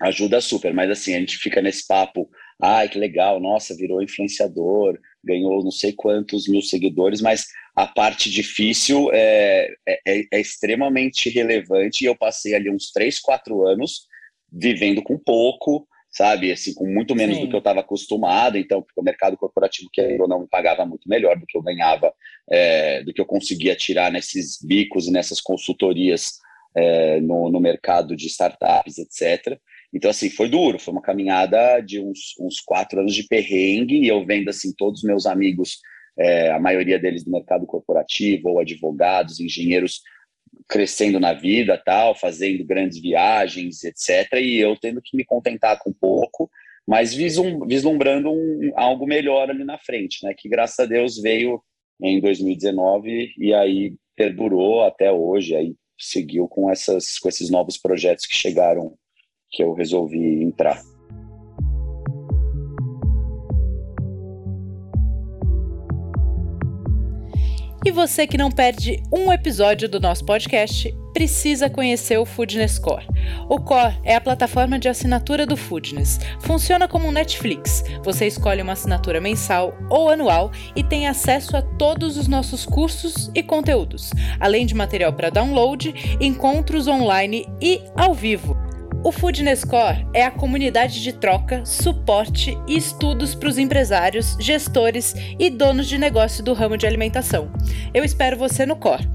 Ajuda 0.00 0.40
super, 0.40 0.72
mas 0.72 0.90
assim, 0.90 1.14
a 1.14 1.18
gente 1.18 1.36
fica 1.36 1.60
nesse 1.60 1.86
papo, 1.86 2.30
ai, 2.60 2.88
que 2.88 2.98
legal, 2.98 3.40
nossa, 3.40 3.76
virou 3.76 4.02
influenciador, 4.02 4.98
ganhou 5.22 5.62
não 5.62 5.70
sei 5.70 5.92
quantos 5.92 6.48
mil 6.48 6.62
seguidores, 6.62 7.20
mas 7.20 7.46
a 7.74 7.86
parte 7.86 8.30
difícil 8.30 9.10
é, 9.12 9.72
é, 9.86 10.00
é, 10.06 10.22
é 10.32 10.40
extremamente 10.40 11.30
relevante 11.30 12.02
e 12.02 12.06
eu 12.06 12.16
passei 12.16 12.54
ali 12.54 12.68
uns 12.68 12.90
três, 12.90 13.18
quatro 13.20 13.66
anos 13.66 14.06
vivendo 14.50 15.02
com 15.02 15.18
pouco, 15.18 15.86
sabe, 16.10 16.50
assim, 16.50 16.74
com 16.74 16.86
muito 16.86 17.14
menos 17.14 17.36
Sim. 17.36 17.42
do 17.44 17.48
que 17.50 17.54
eu 17.54 17.60
estava 17.60 17.80
acostumado, 17.80 18.56
então, 18.56 18.82
porque 18.82 19.00
o 19.00 19.04
mercado 19.04 19.36
corporativo, 19.36 19.88
que 19.92 20.00
eu 20.00 20.26
não 20.26 20.40
me 20.40 20.48
pagava 20.48 20.84
muito 20.84 21.08
melhor 21.08 21.38
do 21.38 21.46
que 21.46 21.56
eu 21.56 21.62
ganhava, 21.62 22.12
é, 22.50 23.02
do 23.04 23.12
que 23.12 23.20
eu 23.20 23.26
conseguia 23.26 23.76
tirar 23.76 24.10
nesses 24.10 24.58
bicos 24.60 25.06
e 25.06 25.12
nessas 25.12 25.40
consultorias 25.40 26.38
é, 26.74 27.20
no, 27.20 27.50
no 27.50 27.60
mercado 27.60 28.16
de 28.16 28.26
startups, 28.26 28.98
etc., 28.98 29.58
então, 29.92 30.10
assim, 30.10 30.28
foi 30.28 30.48
duro, 30.48 30.78
foi 30.78 30.92
uma 30.92 31.02
caminhada 31.02 31.80
de 31.80 32.00
uns, 32.00 32.34
uns 32.40 32.60
quatro 32.60 33.00
anos 33.00 33.14
de 33.14 33.24
perrengue, 33.24 34.00
e 34.00 34.08
eu 34.08 34.24
vendo, 34.24 34.48
assim, 34.48 34.72
todos 34.76 35.00
os 35.00 35.04
meus 35.04 35.26
amigos, 35.26 35.78
é, 36.18 36.50
a 36.50 36.60
maioria 36.60 36.98
deles 36.98 37.24
do 37.24 37.30
mercado 37.30 37.66
corporativo, 37.66 38.50
ou 38.50 38.60
advogados, 38.60 39.40
engenheiros, 39.40 40.02
crescendo 40.68 41.18
na 41.18 41.32
vida, 41.32 41.80
tal, 41.82 42.14
fazendo 42.14 42.64
grandes 42.64 43.00
viagens, 43.00 43.82
etc., 43.84 44.34
e 44.34 44.58
eu 44.58 44.76
tendo 44.76 45.00
que 45.02 45.16
me 45.16 45.24
contentar 45.24 45.78
com 45.78 45.92
pouco, 45.92 46.50
mas 46.86 47.14
vislum, 47.14 47.66
vislumbrando 47.66 48.30
um, 48.30 48.72
algo 48.74 49.06
melhor 49.06 49.50
ali 49.50 49.64
na 49.64 49.78
frente, 49.78 50.24
né, 50.24 50.34
que 50.36 50.48
graças 50.48 50.78
a 50.78 50.86
Deus 50.86 51.18
veio 51.20 51.62
em 52.00 52.20
2019 52.20 53.34
e 53.38 53.52
aí 53.52 53.94
perdurou 54.14 54.84
até 54.84 55.10
hoje, 55.10 55.54
aí 55.54 55.74
seguiu 55.98 56.46
com, 56.46 56.70
essas, 56.70 57.18
com 57.18 57.28
esses 57.28 57.50
novos 57.50 57.76
projetos 57.76 58.26
que 58.26 58.36
chegaram 58.36 58.96
que 59.50 59.62
eu 59.62 59.72
resolvi 59.72 60.42
entrar. 60.42 60.82
E 67.88 67.90
você 67.90 68.26
que 68.26 68.36
não 68.36 68.50
perde 68.50 69.02
um 69.10 69.32
episódio 69.32 69.88
do 69.88 69.98
nosso 69.98 70.24
podcast, 70.24 70.94
precisa 71.14 71.70
conhecer 71.70 72.18
o 72.18 72.26
Foodness 72.26 72.78
Core. 72.78 73.06
O 73.48 73.58
Core 73.58 73.98
é 74.04 74.14
a 74.14 74.20
plataforma 74.20 74.78
de 74.78 74.88
assinatura 74.88 75.46
do 75.46 75.56
Foodness. 75.56 76.18
Funciona 76.40 76.86
como 76.86 77.08
um 77.08 77.10
Netflix. 77.10 77.82
Você 78.04 78.26
escolhe 78.26 78.60
uma 78.60 78.72
assinatura 78.72 79.20
mensal 79.20 79.72
ou 79.88 80.10
anual 80.10 80.50
e 80.76 80.82
tem 80.82 81.08
acesso 81.08 81.56
a 81.56 81.62
todos 81.62 82.18
os 82.18 82.28
nossos 82.28 82.66
cursos 82.66 83.30
e 83.34 83.42
conteúdos, 83.42 84.10
além 84.38 84.66
de 84.66 84.74
material 84.74 85.12
para 85.12 85.30
download, 85.30 85.94
encontros 86.20 86.88
online 86.88 87.46
e 87.58 87.80
ao 87.96 88.12
vivo. 88.12 88.67
O 89.04 89.12
Foodness 89.12 89.64
Core 89.64 90.06
é 90.12 90.24
a 90.24 90.30
comunidade 90.30 91.00
de 91.00 91.12
troca, 91.12 91.64
suporte 91.64 92.58
e 92.66 92.76
estudos 92.76 93.32
para 93.32 93.48
os 93.48 93.56
empresários, 93.56 94.36
gestores 94.40 95.14
e 95.38 95.48
donos 95.48 95.86
de 95.86 95.96
negócio 95.96 96.42
do 96.42 96.52
ramo 96.52 96.76
de 96.76 96.86
alimentação. 96.86 97.50
Eu 97.94 98.04
espero 98.04 98.36
você 98.36 98.66
no 98.66 98.74
Core. 98.74 99.08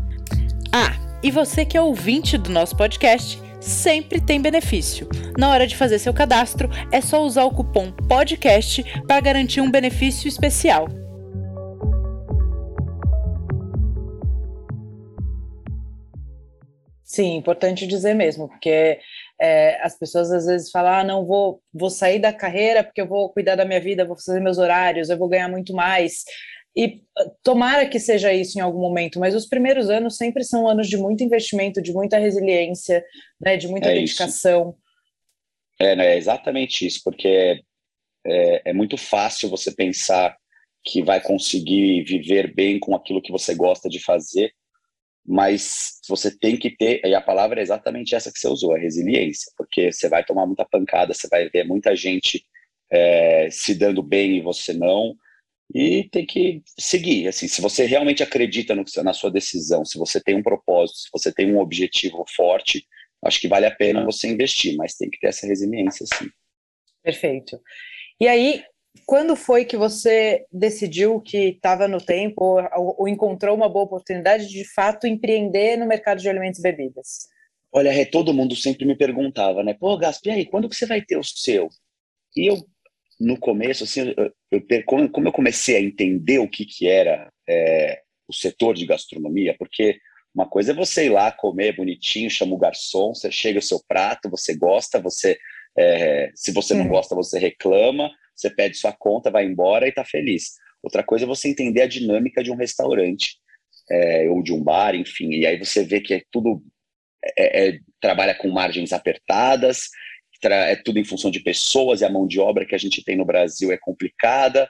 Ah, 0.71 0.95
e 1.21 1.29
você 1.29 1.65
que 1.65 1.77
é 1.77 1.81
ouvinte 1.81 2.37
do 2.37 2.49
nosso 2.49 2.77
podcast, 2.77 3.37
sempre 3.59 4.21
tem 4.21 4.41
benefício. 4.41 5.07
Na 5.37 5.49
hora 5.49 5.67
de 5.67 5.75
fazer 5.75 5.99
seu 5.99 6.13
cadastro, 6.13 6.69
é 6.89 7.01
só 7.01 7.21
usar 7.21 7.43
o 7.43 7.51
cupom 7.51 7.91
PODCAST 7.91 9.03
para 9.05 9.19
garantir 9.19 9.59
um 9.59 9.69
benefício 9.69 10.29
especial. 10.29 10.87
Sim, 17.13 17.35
importante 17.35 17.85
dizer 17.85 18.15
mesmo, 18.15 18.49
porque 18.49 18.99
é, 19.43 19.77
as 19.81 19.99
pessoas 19.99 20.31
às 20.31 20.45
vezes 20.45 20.71
falam, 20.71 20.93
ah, 20.93 21.03
não, 21.03 21.25
vou, 21.25 21.61
vou 21.73 21.89
sair 21.89 22.17
da 22.17 22.31
carreira 22.31 22.81
porque 22.81 23.01
eu 23.01 23.07
vou 23.07 23.27
cuidar 23.29 23.55
da 23.55 23.65
minha 23.65 23.81
vida, 23.81 24.05
vou 24.05 24.15
fazer 24.15 24.39
meus 24.39 24.57
horários, 24.57 25.09
eu 25.09 25.17
vou 25.17 25.27
ganhar 25.27 25.49
muito 25.49 25.73
mais. 25.73 26.23
E 26.73 27.01
ah, 27.17 27.29
tomara 27.43 27.85
que 27.85 27.99
seja 27.99 28.33
isso 28.33 28.57
em 28.57 28.61
algum 28.61 28.79
momento, 28.79 29.19
mas 29.19 29.35
os 29.35 29.45
primeiros 29.45 29.89
anos 29.89 30.15
sempre 30.15 30.45
são 30.45 30.65
anos 30.65 30.87
de 30.87 30.95
muito 30.95 31.25
investimento, 31.25 31.81
de 31.81 31.91
muita 31.91 32.17
resiliência, 32.17 33.03
né, 33.37 33.57
de 33.57 33.67
muita 33.67 33.89
é 33.89 33.95
dedicação. 33.95 34.77
É, 35.77 35.93
né, 35.93 36.13
é 36.13 36.17
exatamente 36.17 36.87
isso, 36.87 37.01
porque 37.03 37.61
é, 38.25 38.69
é 38.69 38.73
muito 38.73 38.95
fácil 38.95 39.49
você 39.49 39.75
pensar 39.75 40.37
que 40.85 41.03
vai 41.03 41.19
conseguir 41.19 42.03
viver 42.03 42.53
bem 42.53 42.79
com 42.79 42.95
aquilo 42.95 43.21
que 43.21 43.31
você 43.31 43.53
gosta 43.53 43.89
de 43.89 43.99
fazer, 43.99 44.53
mas 45.25 45.99
você 46.07 46.35
tem 46.37 46.57
que 46.57 46.75
ter, 46.75 47.01
e 47.05 47.15
a 47.15 47.21
palavra 47.21 47.59
é 47.59 47.63
exatamente 47.63 48.13
essa 48.13 48.31
que 48.31 48.39
você 48.39 48.47
usou, 48.47 48.73
a 48.73 48.79
resiliência, 48.79 49.51
porque 49.57 49.91
você 49.91 50.09
vai 50.09 50.23
tomar 50.23 50.45
muita 50.45 50.65
pancada, 50.65 51.13
você 51.13 51.27
vai 51.29 51.49
ver 51.49 51.63
muita 51.63 51.95
gente 51.95 52.45
é, 52.91 53.49
se 53.49 53.73
dando 53.73 54.03
bem 54.03 54.37
e 54.37 54.41
você 54.41 54.73
não, 54.73 55.15
e 55.73 56.07
tem 56.09 56.25
que 56.25 56.61
seguir. 56.77 57.27
Assim, 57.27 57.47
se 57.47 57.61
você 57.61 57.85
realmente 57.85 58.21
acredita 58.21 58.75
no, 58.75 58.83
na 59.03 59.13
sua 59.13 59.31
decisão, 59.31 59.85
se 59.85 59.97
você 59.97 60.21
tem 60.21 60.35
um 60.35 60.43
propósito, 60.43 60.99
se 60.99 61.09
você 61.11 61.33
tem 61.33 61.51
um 61.51 61.59
objetivo 61.59 62.25
forte, 62.35 62.85
acho 63.23 63.39
que 63.39 63.47
vale 63.47 63.65
a 63.65 63.75
pena 63.75 64.03
você 64.03 64.27
investir, 64.27 64.75
mas 64.75 64.95
tem 64.95 65.09
que 65.09 65.19
ter 65.19 65.27
essa 65.27 65.47
resiliência, 65.47 66.05
sim. 66.05 66.29
Perfeito. 67.01 67.59
E 68.19 68.27
aí, 68.27 68.63
quando 69.05 69.35
foi 69.35 69.65
que 69.65 69.77
você 69.77 70.45
decidiu 70.51 71.19
que 71.21 71.49
estava 71.49 71.87
no 71.87 71.99
tempo 71.99 72.61
ou, 72.75 72.95
ou, 72.99 73.07
encontrou 73.07 73.55
uma 73.55 73.69
boa 73.69 73.85
oportunidade 73.85 74.47
de, 74.47 74.53
de 74.53 74.73
fato 74.73 75.07
empreender 75.07 75.77
no 75.77 75.85
mercado 75.85 76.21
de 76.21 76.29
alimentos 76.29 76.59
e 76.59 76.63
bebidas? 76.63 77.27
Olha, 77.71 77.89
é, 77.89 78.05
todo 78.05 78.33
mundo 78.33 78.55
sempre 78.55 78.85
me 78.85 78.95
perguntava, 78.95 79.63
né? 79.63 79.73
Pô, 79.73 79.97
Gaspi, 79.97 80.29
aí, 80.29 80.45
quando 80.45 80.69
que 80.69 80.75
você 80.75 80.85
vai 80.85 81.01
ter 81.01 81.17
o 81.17 81.23
seu? 81.23 81.69
E 82.35 82.49
eu, 82.49 82.57
no 83.19 83.37
começo, 83.37 83.83
assim, 83.83 84.13
eu, 84.15 84.31
eu, 84.51 84.83
como 84.85 85.27
eu 85.27 85.31
comecei 85.31 85.75
a 85.77 85.81
entender 85.81 86.39
o 86.39 86.49
que, 86.49 86.65
que 86.65 86.87
era 86.87 87.31
é, 87.49 88.01
o 88.27 88.33
setor 88.33 88.75
de 88.75 88.85
gastronomia, 88.85 89.55
porque 89.57 89.97
uma 90.33 90.47
coisa 90.47 90.71
é 90.71 90.75
você 90.75 91.05
ir 91.05 91.09
lá 91.09 91.31
comer 91.31 91.75
bonitinho, 91.75 92.29
chama 92.29 92.55
o 92.55 92.59
garçom, 92.59 93.13
você 93.13 93.31
chega 93.31 93.59
o 93.59 93.61
seu 93.61 93.79
prato, 93.87 94.29
você 94.29 94.55
gosta, 94.55 94.99
você 94.99 95.37
é, 95.77 96.31
se 96.35 96.51
você 96.51 96.73
não 96.73 96.87
gosta, 96.87 97.15
você 97.15 97.39
reclama, 97.39 98.11
você 98.35 98.49
pede 98.49 98.77
sua 98.77 98.91
conta, 98.91 99.31
vai 99.31 99.45
embora 99.45 99.85
e 99.85 99.89
está 99.89 100.03
feliz. 100.03 100.53
Outra 100.81 101.03
coisa 101.03 101.25
é 101.25 101.27
você 101.27 101.47
entender 101.47 101.81
a 101.81 101.87
dinâmica 101.87 102.43
de 102.43 102.51
um 102.51 102.55
restaurante 102.55 103.37
é, 103.89 104.29
ou 104.29 104.43
de 104.43 104.53
um 104.53 104.61
bar, 104.61 104.95
enfim, 104.95 105.29
e 105.31 105.45
aí 105.45 105.57
você 105.57 105.83
vê 105.83 106.01
que 106.01 106.13
é 106.13 106.23
tudo 106.31 106.63
é, 107.37 107.69
é, 107.69 107.79
trabalha 108.01 108.35
com 108.35 108.49
margens 108.49 108.91
apertadas, 108.91 109.89
é 110.43 110.75
tudo 110.75 110.99
em 110.99 111.05
função 111.05 111.31
de 111.31 111.39
pessoas 111.39 112.01
e 112.01 112.05
a 112.05 112.09
mão 112.09 112.27
de 112.27 112.37
obra 112.37 112.65
que 112.65 112.75
a 112.75 112.77
gente 112.77 113.01
tem 113.01 113.15
no 113.15 113.23
Brasil 113.23 113.71
é 113.71 113.77
complicada, 113.77 114.69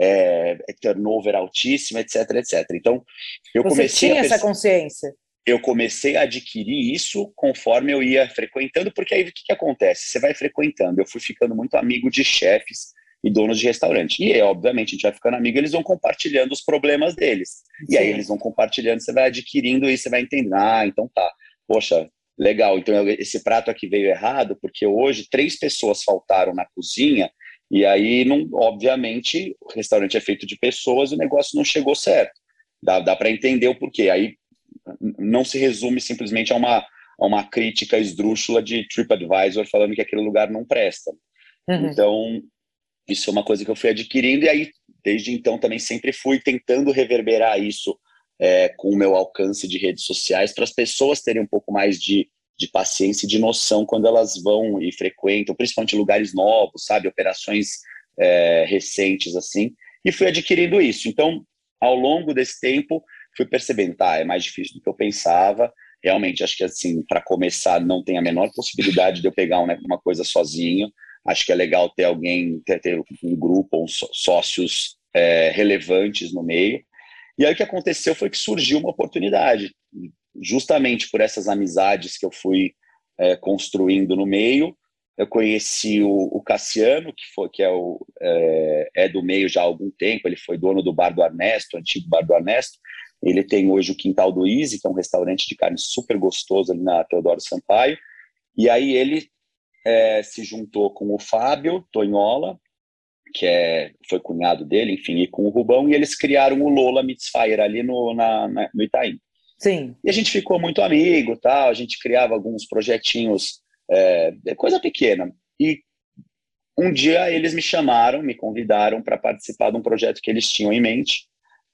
é, 0.00 0.52
é 0.66 0.72
turnover 0.80 1.34
altíssimo, 1.34 1.98
etc, 1.98 2.30
etc. 2.36 2.66
Então, 2.72 3.04
eu 3.54 3.62
você 3.62 3.68
comecei 3.68 4.08
tinha 4.08 4.20
essa 4.22 4.38
consciência? 4.38 5.12
Eu 5.44 5.60
comecei 5.60 6.16
a 6.16 6.22
adquirir 6.22 6.94
isso 6.94 7.30
conforme 7.36 7.92
eu 7.92 8.02
ia 8.02 8.28
frequentando, 8.30 8.92
porque 8.94 9.14
aí 9.14 9.22
o 9.22 9.26
que, 9.26 9.44
que 9.44 9.52
acontece? 9.52 10.08
Você 10.08 10.20
vai 10.20 10.34
frequentando. 10.34 11.00
Eu 11.00 11.06
fui 11.06 11.20
ficando 11.20 11.54
muito 11.54 11.74
amigo 11.74 12.10
de 12.10 12.24
chefes 12.24 12.92
e 13.22 13.30
donos 13.30 13.58
de 13.58 13.66
restaurante. 13.66 14.22
E, 14.22 14.40
obviamente, 14.40 14.88
a 14.88 14.92
gente 14.92 15.02
vai 15.02 15.12
ficando 15.12 15.36
amigo, 15.36 15.58
eles 15.58 15.72
vão 15.72 15.82
compartilhando 15.82 16.52
os 16.52 16.62
problemas 16.62 17.14
deles. 17.14 17.62
E 17.88 17.92
Sim. 17.92 17.98
aí 17.98 18.08
eles 18.08 18.28
vão 18.28 18.38
compartilhando, 18.38 19.00
você 19.00 19.12
vai 19.12 19.24
adquirindo 19.24 19.88
e 19.88 19.96
você 19.96 20.08
vai 20.08 20.22
entendendo. 20.22 20.54
Ah, 20.54 20.86
então 20.86 21.08
tá. 21.14 21.30
Poxa, 21.66 22.08
legal. 22.38 22.78
Então 22.78 23.06
esse 23.08 23.44
prato 23.44 23.70
aqui 23.70 23.86
veio 23.86 24.08
errado, 24.08 24.56
porque 24.60 24.86
hoje 24.86 25.28
três 25.30 25.58
pessoas 25.58 26.02
faltaram 26.02 26.54
na 26.54 26.66
cozinha. 26.74 27.30
E 27.70 27.84
aí, 27.84 28.24
não, 28.24 28.48
obviamente, 28.54 29.56
o 29.60 29.72
restaurante 29.72 30.16
é 30.16 30.20
feito 30.20 30.46
de 30.46 30.58
pessoas 30.58 31.12
e 31.12 31.14
o 31.14 31.18
negócio 31.18 31.56
não 31.56 31.64
chegou 31.64 31.94
certo. 31.94 32.32
Dá, 32.82 32.98
dá 32.98 33.14
para 33.14 33.30
entender 33.30 33.68
o 33.68 33.78
porquê. 33.78 34.10
Aí 34.10 34.34
não 35.18 35.44
se 35.44 35.58
resume 35.58 36.00
simplesmente 36.00 36.52
a 36.52 36.56
uma, 36.56 36.78
a 36.78 37.26
uma 37.26 37.44
crítica 37.44 37.98
esdrúxula 37.98 38.62
de 38.62 38.88
TripAdvisor 38.88 39.66
falando 39.66 39.94
que 39.94 40.00
aquele 40.00 40.22
lugar 40.22 40.50
não 40.50 40.64
presta. 40.64 41.12
Uhum. 41.68 41.90
Então, 41.90 42.42
isso 43.10 43.28
é 43.30 43.32
uma 43.32 43.44
coisa 43.44 43.64
que 43.64 43.70
eu 43.70 43.76
fui 43.76 43.90
adquirindo, 43.90 44.44
e 44.44 44.48
aí, 44.48 44.70
desde 45.04 45.32
então, 45.32 45.58
também 45.58 45.78
sempre 45.78 46.12
fui 46.12 46.40
tentando 46.40 46.90
reverberar 46.90 47.62
isso 47.62 47.98
é, 48.40 48.70
com 48.76 48.90
o 48.90 48.96
meu 48.96 49.14
alcance 49.14 49.68
de 49.68 49.78
redes 49.78 50.04
sociais 50.04 50.52
para 50.54 50.64
as 50.64 50.72
pessoas 50.72 51.20
terem 51.20 51.42
um 51.42 51.46
pouco 51.46 51.72
mais 51.72 52.00
de, 52.00 52.28
de 52.58 52.68
paciência 52.68 53.26
e 53.26 53.28
de 53.28 53.38
noção 53.38 53.84
quando 53.84 54.06
elas 54.06 54.42
vão 54.42 54.80
e 54.80 54.92
frequentam, 54.92 55.54
principalmente 55.54 55.96
lugares 55.96 56.34
novos, 56.34 56.84
sabe? 56.84 57.06
Operações 57.06 57.80
é, 58.18 58.64
recentes, 58.66 59.36
assim, 59.36 59.72
e 60.04 60.10
fui 60.10 60.26
adquirindo 60.26 60.80
isso. 60.80 61.08
Então, 61.08 61.44
ao 61.80 61.94
longo 61.94 62.32
desse 62.32 62.60
tempo, 62.60 63.02
fui 63.36 63.46
percebendo, 63.46 63.96
tá, 63.96 64.18
é 64.18 64.24
mais 64.24 64.44
difícil 64.44 64.74
do 64.74 64.82
que 64.82 64.88
eu 64.88 64.94
pensava. 64.94 65.72
Realmente, 66.02 66.42
acho 66.42 66.56
que, 66.56 66.64
assim, 66.64 67.02
para 67.02 67.22
começar, 67.22 67.80
não 67.80 68.02
tem 68.02 68.16
a 68.16 68.22
menor 68.22 68.50
possibilidade 68.54 69.20
de 69.20 69.28
eu 69.28 69.32
pegar 69.32 69.60
uma, 69.60 69.78
uma 69.84 69.98
coisa 69.98 70.24
sozinho. 70.24 70.90
Acho 71.26 71.44
que 71.44 71.52
é 71.52 71.54
legal 71.54 71.90
ter 71.90 72.04
alguém, 72.04 72.60
ter, 72.60 72.80
ter 72.80 73.00
um 73.22 73.36
grupo 73.36 73.76
ou 73.76 73.86
sócios 73.88 74.96
é, 75.14 75.50
relevantes 75.50 76.32
no 76.32 76.42
meio. 76.42 76.82
E 77.38 77.44
aí 77.44 77.52
o 77.52 77.56
que 77.56 77.62
aconteceu 77.62 78.14
foi 78.14 78.30
que 78.30 78.38
surgiu 78.38 78.78
uma 78.78 78.90
oportunidade, 78.90 79.74
justamente 80.40 81.10
por 81.10 81.20
essas 81.20 81.48
amizades 81.48 82.16
que 82.18 82.26
eu 82.26 82.30
fui 82.32 82.74
é, 83.18 83.36
construindo 83.36 84.16
no 84.16 84.26
meio. 84.26 84.76
eu 85.16 85.26
conheci 85.26 86.02
o, 86.02 86.10
o, 86.10 86.42
Cassiano, 86.42 87.12
que 87.12 87.24
foi 87.34 87.48
que 87.50 87.62
é, 87.62 87.68
o, 87.70 88.04
é, 88.20 88.90
é, 88.96 89.08
do 89.08 89.22
meio 89.22 89.48
já 89.48 89.60
há 89.60 89.64
algum 89.64 89.90
tempo, 89.90 90.26
ele 90.26 90.36
foi 90.36 90.56
dono 90.56 90.82
do 90.82 90.92
Bar 90.92 91.14
do 91.14 91.22
Ernesto, 91.22 91.76
antigo 91.76 92.08
Bar 92.08 92.26
do 92.26 92.34
Ernesto. 92.34 92.78
Ele 93.22 93.44
tem 93.44 93.70
hoje 93.70 93.92
o 93.92 93.96
Quintal 93.96 94.32
do 94.32 94.46
Easy, 94.46 94.80
que 94.80 94.86
é 94.86 94.90
um 94.90 94.94
restaurante 94.94 95.46
de 95.46 95.54
carne 95.54 95.78
super 95.78 96.16
gostoso 96.16 96.72
ali 96.72 96.82
na 96.82 97.04
Teodoro 97.04 97.40
Sampaio. 97.40 97.98
E 98.56 98.70
aí 98.70 98.96
ele 98.96 99.28
é, 99.84 100.22
se 100.22 100.44
juntou 100.44 100.92
com 100.92 101.14
o 101.14 101.18
Fábio 101.18 101.86
Tonhola, 101.92 102.58
que 103.32 103.46
é, 103.46 103.92
foi 104.08 104.20
cunhado 104.20 104.64
dele, 104.64 104.94
enfim, 104.94 105.18
e 105.20 105.26
com 105.26 105.42
o 105.44 105.50
Rubão, 105.50 105.88
e 105.88 105.94
eles 105.94 106.14
criaram 106.14 106.62
o 106.62 106.68
Lola 106.68 107.02
Mitzfire 107.02 107.60
ali 107.60 107.82
no, 107.82 108.14
na, 108.14 108.48
na, 108.48 108.70
no 108.74 108.82
Itaim. 108.82 109.18
Sim. 109.58 109.94
E 110.02 110.10
a 110.10 110.12
gente 110.12 110.30
ficou 110.30 110.58
muito 110.58 110.82
amigo, 110.82 111.36
tal, 111.36 111.68
a 111.68 111.74
gente 111.74 111.98
criava 111.98 112.34
alguns 112.34 112.66
projetinhos, 112.66 113.60
é, 113.90 114.32
coisa 114.56 114.80
pequena. 114.80 115.32
E 115.60 115.80
um 116.78 116.92
dia 116.92 117.30
eles 117.30 117.52
me 117.52 117.60
chamaram, 117.60 118.22
me 118.22 118.34
convidaram 118.34 119.02
para 119.02 119.18
participar 119.18 119.70
de 119.70 119.76
um 119.76 119.82
projeto 119.82 120.20
que 120.22 120.30
eles 120.30 120.50
tinham 120.50 120.72
em 120.72 120.80
mente, 120.80 121.26